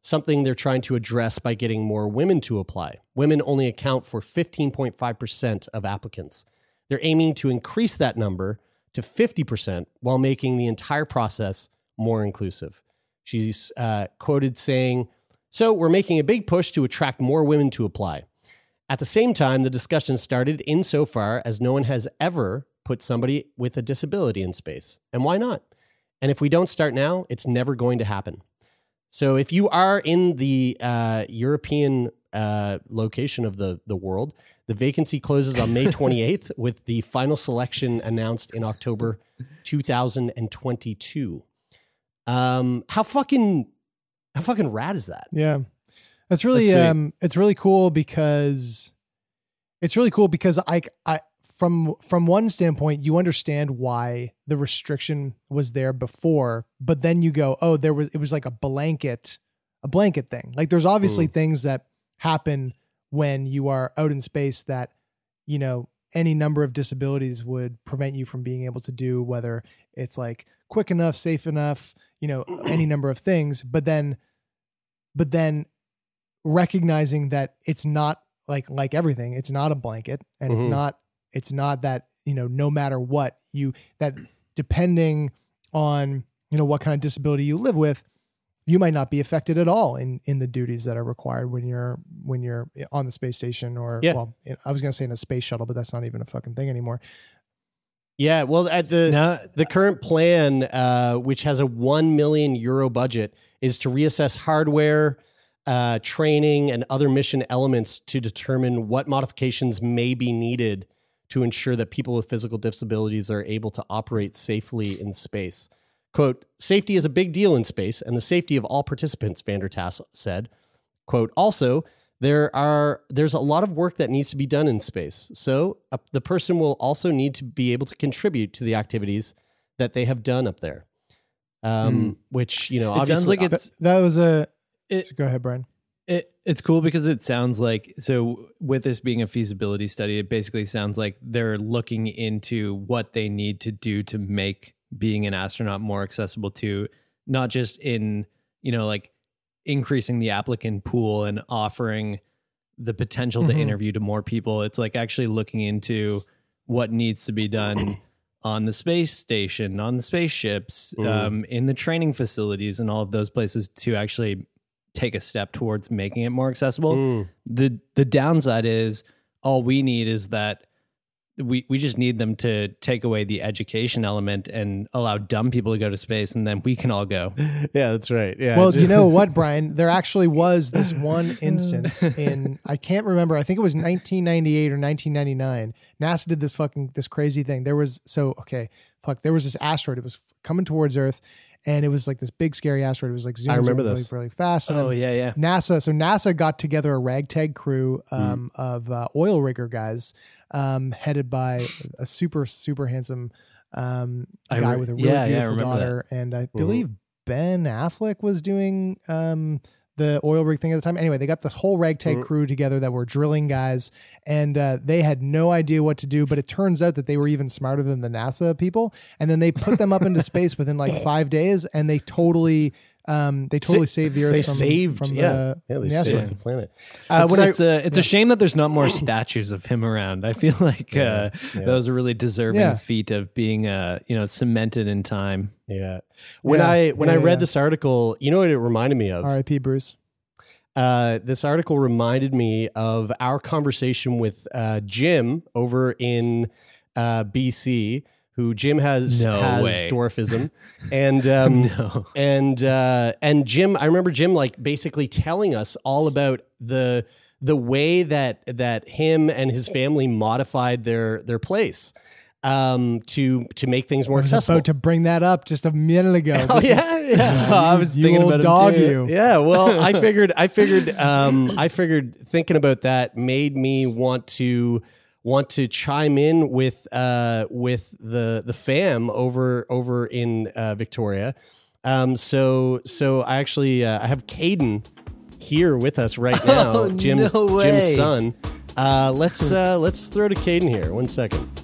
something 0.04 0.44
they're 0.44 0.54
trying 0.54 0.82
to 0.82 0.94
address 0.94 1.38
by 1.38 1.54
getting 1.54 1.82
more 1.82 2.06
women 2.06 2.40
to 2.42 2.58
apply. 2.58 2.98
Women 3.14 3.40
only 3.44 3.66
account 3.66 4.04
for 4.04 4.20
15.5% 4.20 5.68
of 5.72 5.84
applicants. 5.84 6.44
They're 6.88 7.00
aiming 7.02 7.34
to 7.36 7.50
increase 7.50 7.96
that 7.96 8.16
number 8.16 8.58
to 8.92 9.02
50% 9.02 9.86
while 10.00 10.18
making 10.18 10.56
the 10.56 10.66
entire 10.66 11.04
process 11.04 11.68
more 11.96 12.24
inclusive. 12.24 12.82
She's 13.24 13.72
uh, 13.76 14.08
quoted 14.18 14.58
saying, 14.58 15.08
So 15.50 15.72
we're 15.72 15.88
making 15.88 16.18
a 16.18 16.24
big 16.24 16.46
push 16.46 16.70
to 16.72 16.84
attract 16.84 17.20
more 17.20 17.44
women 17.44 17.70
to 17.70 17.84
apply. 17.84 18.24
At 18.88 18.98
the 18.98 19.06
same 19.06 19.32
time, 19.32 19.62
the 19.62 19.70
discussion 19.70 20.18
started 20.18 20.62
insofar 20.66 21.42
as 21.44 21.60
no 21.60 21.72
one 21.72 21.84
has 21.84 22.06
ever 22.20 22.66
put 22.84 23.00
somebody 23.00 23.46
with 23.56 23.76
a 23.76 23.82
disability 23.82 24.42
in 24.42 24.52
space. 24.52 25.00
And 25.12 25.24
why 25.24 25.38
not? 25.38 25.62
And 26.20 26.30
if 26.30 26.40
we 26.40 26.48
don't 26.48 26.68
start 26.68 26.92
now, 26.94 27.24
it's 27.30 27.46
never 27.46 27.74
going 27.74 27.98
to 27.98 28.04
happen. 28.04 28.42
So 29.08 29.36
if 29.36 29.52
you 29.52 29.68
are 29.70 30.00
in 30.00 30.36
the 30.36 30.76
uh, 30.80 31.24
European 31.28 32.10
uh, 32.34 32.80
location 32.90 33.46
of 33.46 33.56
the, 33.56 33.80
the 33.86 33.96
world, 33.96 34.34
the 34.66 34.74
vacancy 34.74 35.20
closes 35.20 35.58
on 35.58 35.72
May 35.72 35.84
28th 35.86 36.50
with 36.58 36.84
the 36.84 37.00
final 37.00 37.36
selection 37.36 38.00
announced 38.02 38.52
in 38.54 38.64
October 38.64 39.20
2022. 39.62 41.42
Um, 42.26 42.84
how 42.88 43.02
fucking 43.02 43.70
how 44.34 44.40
fucking 44.40 44.68
rad 44.68 44.96
is 44.96 45.06
that? 45.06 45.28
Yeah. 45.30 45.60
That's 46.28 46.44
really 46.44 46.72
um 46.74 47.12
it's 47.20 47.36
really 47.36 47.54
cool 47.54 47.90
because 47.90 48.92
it's 49.82 49.96
really 49.96 50.10
cool 50.10 50.26
because 50.28 50.58
I 50.66 50.80
I 51.06 51.20
from 51.42 51.94
from 52.00 52.26
one 52.26 52.48
standpoint 52.50 53.04
you 53.04 53.18
understand 53.18 53.72
why 53.72 54.32
the 54.46 54.56
restriction 54.56 55.34
was 55.48 55.72
there 55.72 55.92
before, 55.92 56.66
but 56.80 57.02
then 57.02 57.22
you 57.22 57.30
go, 57.30 57.56
"Oh, 57.60 57.76
there 57.76 57.94
was 57.94 58.08
it 58.08 58.18
was 58.18 58.32
like 58.32 58.46
a 58.46 58.50
blanket 58.50 59.38
a 59.82 59.88
blanket 59.88 60.30
thing." 60.30 60.54
Like 60.56 60.70
there's 60.70 60.86
obviously 60.86 61.26
things 61.26 61.62
that 61.64 61.86
happen 62.18 62.74
when 63.10 63.46
you 63.46 63.68
are 63.68 63.92
out 63.96 64.10
in 64.10 64.20
space 64.20 64.62
that 64.64 64.90
you 65.46 65.58
know 65.58 65.88
any 66.14 66.32
number 66.34 66.62
of 66.62 66.72
disabilities 66.72 67.44
would 67.44 67.82
prevent 67.84 68.14
you 68.14 68.24
from 68.24 68.42
being 68.42 68.64
able 68.64 68.80
to 68.80 68.92
do 68.92 69.22
whether 69.22 69.62
it's 69.94 70.16
like 70.16 70.46
quick 70.68 70.90
enough 70.90 71.16
safe 71.16 71.46
enough 71.46 71.94
you 72.20 72.28
know 72.28 72.42
any 72.66 72.86
number 72.86 73.10
of 73.10 73.18
things 73.18 73.62
but 73.62 73.84
then 73.84 74.16
but 75.14 75.30
then 75.30 75.66
recognizing 76.44 77.30
that 77.30 77.54
it's 77.66 77.84
not 77.84 78.22
like 78.46 78.68
like 78.68 78.94
everything 78.94 79.32
it's 79.34 79.50
not 79.50 79.72
a 79.72 79.74
blanket 79.74 80.20
and 80.40 80.52
it's 80.52 80.66
Mhm. 80.66 80.70
not 80.70 80.98
it's 81.32 81.52
not 81.52 81.82
that 81.82 82.08
you 82.26 82.34
know 82.34 82.46
no 82.46 82.70
matter 82.70 82.98
what 83.00 83.38
you 83.52 83.72
that 83.98 84.14
depending 84.54 85.30
on 85.72 86.24
you 86.50 86.58
know 86.58 86.64
what 86.64 86.80
kind 86.80 86.94
of 86.94 87.00
disability 87.00 87.44
you 87.44 87.56
live 87.58 87.76
with 87.76 88.04
you 88.66 88.78
might 88.78 88.94
not 88.94 89.10
be 89.10 89.20
affected 89.20 89.58
at 89.58 89.68
all 89.68 89.96
in 89.96 90.20
in 90.24 90.38
the 90.38 90.46
duties 90.46 90.84
that 90.84 90.96
are 90.96 91.04
required 91.04 91.50
when 91.50 91.66
you're 91.66 91.98
when 92.24 92.42
you're 92.42 92.68
on 92.92 93.04
the 93.04 93.10
space 93.12 93.36
station 93.36 93.76
or 93.76 94.00
Yeah. 94.02 94.14
well 94.14 94.36
I 94.64 94.72
was 94.72 94.80
going 94.80 94.90
to 94.92 94.96
say 94.96 95.04
in 95.04 95.12
a 95.12 95.16
space 95.16 95.44
shuttle 95.44 95.66
but 95.66 95.76
that's 95.76 95.92
not 95.92 96.04
even 96.04 96.20
a 96.22 96.24
fucking 96.24 96.54
thing 96.54 96.68
anymore 96.70 97.00
Yeah, 98.16 98.44
well, 98.44 98.68
at 98.68 98.88
the 98.90 99.10
Now- 99.10 99.40
the 99.56 99.66
current 99.66 100.00
plan, 100.00 100.62
uh, 100.64 101.14
which 101.16 101.42
has 101.42 101.58
a 101.60 101.66
one 101.66 102.14
million 102.14 102.54
euro 102.54 102.88
budget, 102.88 103.34
is 103.60 103.76
to 103.80 103.90
reassess 103.90 104.36
hardware, 104.36 105.18
uh, 105.66 105.98
training, 106.00 106.70
and 106.70 106.84
other 106.88 107.08
mission 107.08 107.44
elements 107.50 107.98
to 108.00 108.20
determine 108.20 108.86
what 108.86 109.08
modifications 109.08 109.82
may 109.82 110.14
be 110.14 110.30
needed 110.32 110.86
to 111.30 111.42
ensure 111.42 111.74
that 111.74 111.90
people 111.90 112.14
with 112.14 112.28
physical 112.30 112.56
disabilities 112.58 113.30
are 113.30 113.42
able 113.46 113.70
to 113.70 113.84
operate 113.90 114.36
safely 114.36 115.00
in 115.00 115.12
space. 115.12 115.68
"Quote: 116.14 116.46
Safety 116.58 116.96
is 116.96 117.04
a 117.04 117.10
big 117.10 117.32
deal 117.32 117.54
in 117.54 117.64
space, 117.64 118.00
and 118.00 118.16
the 118.16 118.22
safety 118.22 118.56
of 118.56 118.64
all 118.64 118.82
participants," 118.82 119.42
Vandertass 119.42 120.00
said. 120.12 120.48
"Quote: 121.06 121.32
Also." 121.36 121.84
there 122.20 122.54
are 122.54 123.02
there's 123.10 123.34
a 123.34 123.40
lot 123.40 123.64
of 123.64 123.72
work 123.72 123.96
that 123.96 124.08
needs 124.08 124.30
to 124.30 124.36
be 124.36 124.46
done 124.46 124.68
in 124.68 124.78
space 124.78 125.32
so 125.34 125.78
uh, 125.90 125.98
the 126.12 126.20
person 126.20 126.60
will 126.60 126.74
also 126.78 127.10
need 127.10 127.34
to 127.34 127.42
be 127.44 127.72
able 127.72 127.84
to 127.84 127.96
contribute 127.96 128.52
to 128.52 128.62
the 128.62 128.72
activities 128.74 129.34
that 129.78 129.94
they 129.94 130.04
have 130.04 130.22
done 130.22 130.46
up 130.46 130.60
there 130.60 130.86
um, 131.64 132.18
which 132.28 132.70
you 132.70 132.78
know. 132.78 132.94
It 132.94 132.98
obviously 132.98 133.14
sounds 133.14 133.28
like 133.28 133.38
Th- 133.40 133.52
it's 133.52 133.70
that 133.80 133.98
was 134.00 134.18
a 134.18 134.46
it, 134.88 135.06
so 135.06 135.14
go 135.16 135.24
ahead 135.24 135.42
brian 135.42 135.66
It, 136.06 136.30
it's 136.44 136.60
cool 136.60 136.82
because 136.82 137.06
it 137.06 137.22
sounds 137.22 137.58
like 137.58 137.94
so 137.98 138.50
with 138.60 138.84
this 138.84 139.00
being 139.00 139.22
a 139.22 139.26
feasibility 139.26 139.86
study, 139.86 140.18
it 140.18 140.28
basically 140.28 140.66
sounds 140.66 140.98
like 140.98 141.16
they're 141.22 141.56
looking 141.56 142.06
into 142.06 142.74
what 142.74 143.14
they 143.14 143.30
need 143.30 143.60
to 143.60 143.72
do 143.72 144.02
to 144.04 144.18
make 144.18 144.74
being 144.96 145.26
an 145.26 145.34
astronaut 145.34 145.80
more 145.80 146.02
accessible 146.02 146.50
to 146.50 146.88
not 147.26 147.48
just 147.50 147.80
in 147.80 148.26
you 148.62 148.72
know 148.72 148.86
like 148.86 149.10
increasing 149.64 150.18
the 150.18 150.30
applicant 150.30 150.84
pool 150.84 151.24
and 151.24 151.42
offering 151.48 152.20
the 152.76 152.92
potential 152.94 153.46
to 153.46 153.52
Mhm. 153.52 153.58
interview 153.58 153.92
to 153.92 154.00
more 154.00 154.22
people. 154.22 154.62
It's 154.62 154.78
like 154.78 154.94
actually 154.96 155.26
looking 155.28 155.60
into 155.60 156.22
what 156.66 156.90
needs 156.92 157.24
to 157.26 157.32
be 157.32 157.48
done 157.48 157.96
on 158.42 158.64
the 158.66 158.72
space 158.72 159.12
station, 159.16 159.80
on 159.80 159.96
the 159.96 160.02
spaceships, 160.02 160.92
Mm. 160.98 161.06
um, 161.06 161.44
in 161.46 161.66
the 161.66 161.72
training 161.74 162.12
facilities, 162.12 162.78
and 162.80 162.90
all 162.90 163.00
of 163.00 163.10
those 163.10 163.30
places 163.30 163.68
to 163.76 163.94
actually 163.94 164.44
take 164.92 165.14
a 165.14 165.20
step 165.20 165.52
towards 165.52 165.90
making 165.90 166.24
it 166.24 166.30
more 166.30 166.50
accessible. 166.50 166.94
Mm. 166.94 167.28
The 167.46 167.78
the 167.94 168.04
downside 168.04 168.66
is 168.66 169.02
all 169.42 169.62
we 169.62 169.82
need 169.82 170.06
is 170.08 170.28
that 170.28 170.66
we 171.36 171.66
we 171.68 171.78
just 171.78 171.98
need 171.98 172.18
them 172.18 172.36
to 172.36 172.68
take 172.80 173.02
away 173.04 173.24
the 173.24 173.42
education 173.42 174.04
element 174.04 174.46
and 174.48 174.86
allow 174.92 175.18
dumb 175.18 175.50
people 175.50 175.72
to 175.72 175.78
go 175.78 175.90
to 175.90 175.96
space, 175.96 176.32
and 176.32 176.46
then 176.46 176.62
we 176.64 176.76
can 176.76 176.90
all 176.90 177.06
go. 177.06 177.32
yeah 177.38 177.92
that's 177.92 178.10
right 178.10 178.36
yeah 178.38 178.56
well, 178.56 178.70
just- 178.70 178.80
you 178.82 178.88
know 178.88 179.08
what, 179.08 179.34
Brian? 179.34 179.74
There 179.74 179.88
actually 179.88 180.28
was 180.28 180.70
this 180.70 180.92
one 180.92 181.36
instance 181.42 182.02
in 182.02 182.58
I 182.64 182.76
can't 182.76 183.06
remember. 183.06 183.36
I 183.36 183.42
think 183.42 183.58
it 183.58 183.62
was 183.62 183.74
1998 183.74 184.72
or 184.72 184.78
1999. 184.78 185.74
NASA 186.00 186.26
did 186.26 186.40
this 186.40 186.52
fucking 186.52 186.92
this 186.94 187.08
crazy 187.08 187.42
thing. 187.42 187.64
There 187.64 187.76
was 187.76 188.00
so 188.06 188.34
okay, 188.40 188.70
fuck. 189.02 189.22
There 189.22 189.32
was 189.32 189.44
this 189.44 189.56
asteroid. 189.60 189.98
It 189.98 190.04
was 190.04 190.20
coming 190.42 190.64
towards 190.64 190.96
Earth, 190.96 191.20
and 191.66 191.84
it 191.84 191.88
was 191.88 192.06
like 192.06 192.18
this 192.18 192.30
big 192.30 192.54
scary 192.54 192.82
asteroid. 192.84 193.10
It 193.10 193.14
was 193.14 193.24
like 193.26 193.38
zooming, 193.38 193.60
remember 193.60 193.82
zooming 193.82 193.96
this. 193.96 194.12
really, 194.12 194.20
really 194.20 194.30
fast. 194.30 194.70
And 194.70 194.78
Oh 194.78 194.90
yeah, 194.90 195.12
yeah. 195.12 195.32
NASA. 195.34 195.80
So 195.82 195.92
NASA 195.92 196.36
got 196.36 196.58
together 196.58 196.92
a 196.94 196.98
ragtag 196.98 197.54
crew 197.54 198.02
um, 198.10 198.50
Mm. 198.56 198.60
of 198.60 198.90
uh, 198.90 199.08
oil 199.16 199.40
rigger 199.42 199.68
guys, 199.68 200.14
um, 200.50 200.92
headed 200.92 201.30
by 201.30 201.66
a 201.98 202.06
super 202.06 202.46
super 202.46 202.86
handsome 202.86 203.30
um, 203.72 204.26
guy 204.50 204.72
re- 204.72 204.76
with 204.76 204.90
a 204.90 204.94
really 204.94 205.08
yeah, 205.08 205.24
yeah, 205.26 205.36
I 205.38 205.40
beautiful 205.48 205.56
that. 205.56 205.62
daughter, 205.78 206.06
and 206.10 206.32
Mm-hmm. 206.32 206.42
I 206.42 206.48
believe 206.58 206.90
Ben 207.24 207.64
Affleck 207.64 208.22
was 208.22 208.42
doing 208.42 208.98
um, 209.08 209.60
the 209.96 210.20
oil 210.24 210.44
rig 210.44 210.58
thing 210.60 210.72
at 210.72 210.76
the 210.76 210.82
time. 210.82 210.96
Anyway, 210.96 211.18
they 211.18 211.26
got 211.26 211.42
this 211.42 211.54
whole 211.54 211.78
ragtag 211.78 212.16
Mhm. 212.18 212.24
crew 212.24 212.46
together 212.46 212.80
that 212.80 212.92
were 212.92 213.04
drilling 213.04 213.46
guys, 213.48 213.90
and 214.26 214.58
uh, 214.58 214.78
they 214.84 215.02
had 215.02 215.22
no 215.22 215.50
idea 215.52 215.82
what 215.82 215.96
to 215.98 216.06
do. 216.06 216.26
But 216.26 216.38
it 216.38 216.46
turns 216.48 216.82
out 216.82 216.94
that 216.96 217.06
they 217.06 217.16
were 217.16 217.28
even 217.28 217.48
smarter 217.48 217.82
than 217.82 218.00
the 218.00 218.08
NASA 218.08 218.56
people, 218.58 218.92
and 219.20 219.30
then 219.30 219.38
they 219.38 219.52
put 219.52 219.78
them 219.78 219.92
up 219.92 220.02
into 220.02 220.20
space 220.32 220.58
within 220.58 220.76
like 220.76 220.92
five 221.02 221.30
days, 221.30 221.64
and 221.66 221.88
they 221.88 221.98
totally. 222.00 222.72
Um, 223.06 223.48
they 223.48 223.58
totally 223.58 223.86
saved 223.86 224.14
the 224.14 224.24
Earth 224.24 224.32
they 224.32 224.42
from, 224.42 224.54
saved 224.54 224.98
from 224.98 225.14
yeah 225.14 225.32
the, 225.32 225.62
yeah 225.68 225.78
they 225.78 225.88
the 225.88 225.94
asteroid. 225.96 226.20
saved 226.28 226.30
the 226.30 226.42
planet 226.42 226.72
uh, 227.10 227.20
it's, 227.24 227.30
when 227.32 227.40
I, 227.40 227.48
it's 227.48 227.60
a 227.60 227.86
it's 227.86 227.98
a 227.98 228.02
shame 228.02 228.28
that 228.28 228.38
there's 228.38 228.56
not 228.56 228.70
more 228.70 228.88
statues 228.88 229.50
of 229.50 229.66
him 229.66 229.84
around. 229.84 230.24
I 230.24 230.32
feel 230.32 230.54
like 230.60 230.96
uh, 230.96 231.28
yeah. 231.30 231.30
that 231.54 231.66
was 231.66 231.86
a 231.86 231.92
really 231.92 232.14
deserving 232.14 232.60
Yeah. 232.62 232.76
feat 232.76 233.10
of 233.10 233.34
being 233.34 233.66
uh 233.66 233.98
you 234.06 234.16
know 234.16 234.24
cemented 234.24 234.88
in 234.88 235.02
time. 235.02 235.52
yeah 235.68 236.00
when 236.42 236.60
Yeah, 236.60 236.70
i 236.70 236.90
when 236.92 237.08
yeah, 237.10 237.16
i 237.16 237.18
read 237.18 237.32
yeah. 237.32 237.36
this 237.36 237.56
article 237.56 238.16
you 238.20 238.30
know 238.30 238.38
what 238.38 238.48
it 238.48 238.56
reminded 238.58 238.96
me 238.96 239.10
of 239.10 239.24
R.I.P. 239.24 239.58
Bruce. 239.58 239.96
Uh, 240.76 241.20
this 241.22 241.44
article 241.44 241.78
reminded 241.78 242.34
me 242.34 242.68
of 242.70 243.12
our 243.20 243.38
conversation 243.38 244.18
with 244.18 244.48
uh, 244.54 244.80
Jim 244.80 245.42
over 245.54 245.94
in 246.00 246.50
uh, 246.96 247.22
BC, 247.24 248.02
who 248.36 248.54
Jim 248.54 248.78
has 248.78 249.22
No 249.22 249.32
has 249.40 249.62
way. 249.64 249.88
dwarfism, 249.90 250.50
and 250.92 251.26
um, 251.26 251.62
No. 251.62 252.06
and 252.16 252.62
uh, 252.62 253.12
and 253.22 253.46
Jim, 253.46 253.76
I 253.76 253.84
remember 253.86 254.10
Jim 254.10 254.34
like 254.34 254.60
basically 254.62 255.06
telling 255.08 255.54
us 255.54 255.76
all 255.84 256.06
about 256.06 256.40
the 256.60 257.06
the 257.40 257.56
way 257.56 258.02
that 258.04 258.42
that 258.46 258.88
him 258.88 259.28
and 259.30 259.50
his 259.50 259.68
family 259.68 260.06
modified 260.08 260.84
their 260.84 261.20
their 261.22 261.38
place 261.38 261.92
um, 262.42 263.00
to 263.08 263.44
to 263.56 263.66
make 263.66 263.86
things 263.88 264.08
more 264.08 264.18
I 264.18 264.22
was 264.22 264.32
accessible. 264.32 264.56
about 264.56 264.64
to 264.66 264.74
bring 264.74 265.04
that 265.04 265.22
up 265.22 265.44
just 265.44 265.64
a 265.66 265.70
minute 265.72 266.14
ago. 266.14 266.46
oh 266.50 266.60
This 266.60 266.70
is- 266.70 266.76
yeah, 266.76 266.98
yeah. 266.98 267.48
I 267.54 267.74
was 267.76 267.96
you 267.96 268.02
thinking 268.02 268.22
old 268.22 268.32
about 268.32 268.40
him 268.40 268.44
dog 268.44 268.74
too. 268.74 268.80
you. 268.80 269.06
Yeah, 269.08 269.38
well, 269.38 269.78
I 269.80 269.92
figured, 269.92 270.32
I 270.36 270.48
figured, 270.48 270.88
um, 270.98 271.52
I 271.58 271.68
figured 271.68 272.16
thinking 272.16 272.56
about 272.56 272.80
that 272.82 273.16
made 273.16 273.56
me 273.56 273.86
want 273.86 274.26
to 274.38 274.82
want 275.24 275.50
to 275.50 275.66
chime 275.66 276.16
in 276.18 276.50
with 276.50 276.86
uh, 276.92 277.46
with 277.50 277.94
the 277.98 278.42
the 278.46 278.52
fam 278.52 279.10
over 279.10 279.66
over 279.68 280.06
in 280.06 280.46
uh, 280.54 280.76
Victoria. 280.76 281.34
Um, 281.82 282.16
so 282.16 282.80
so 282.86 283.22
I 283.22 283.38
actually 283.38 283.84
uh, 283.84 284.00
I 284.02 284.06
have 284.06 284.26
Caden 284.26 284.86
here 285.40 285.76
with 285.76 285.98
us 285.98 286.16
right 286.16 286.42
now, 286.46 286.72
Oh, 286.76 286.90
Jim's 286.90 287.34
no 287.34 287.60
Jim's 287.60 287.96
son. 287.96 288.34
Uh, 288.76 289.12
let's 289.14 289.50
uh, 289.50 289.78
let's 289.78 290.08
throw 290.08 290.28
to 290.28 290.34
Caden 290.34 290.68
here. 290.68 290.92
One 290.92 291.08
second. 291.08 291.63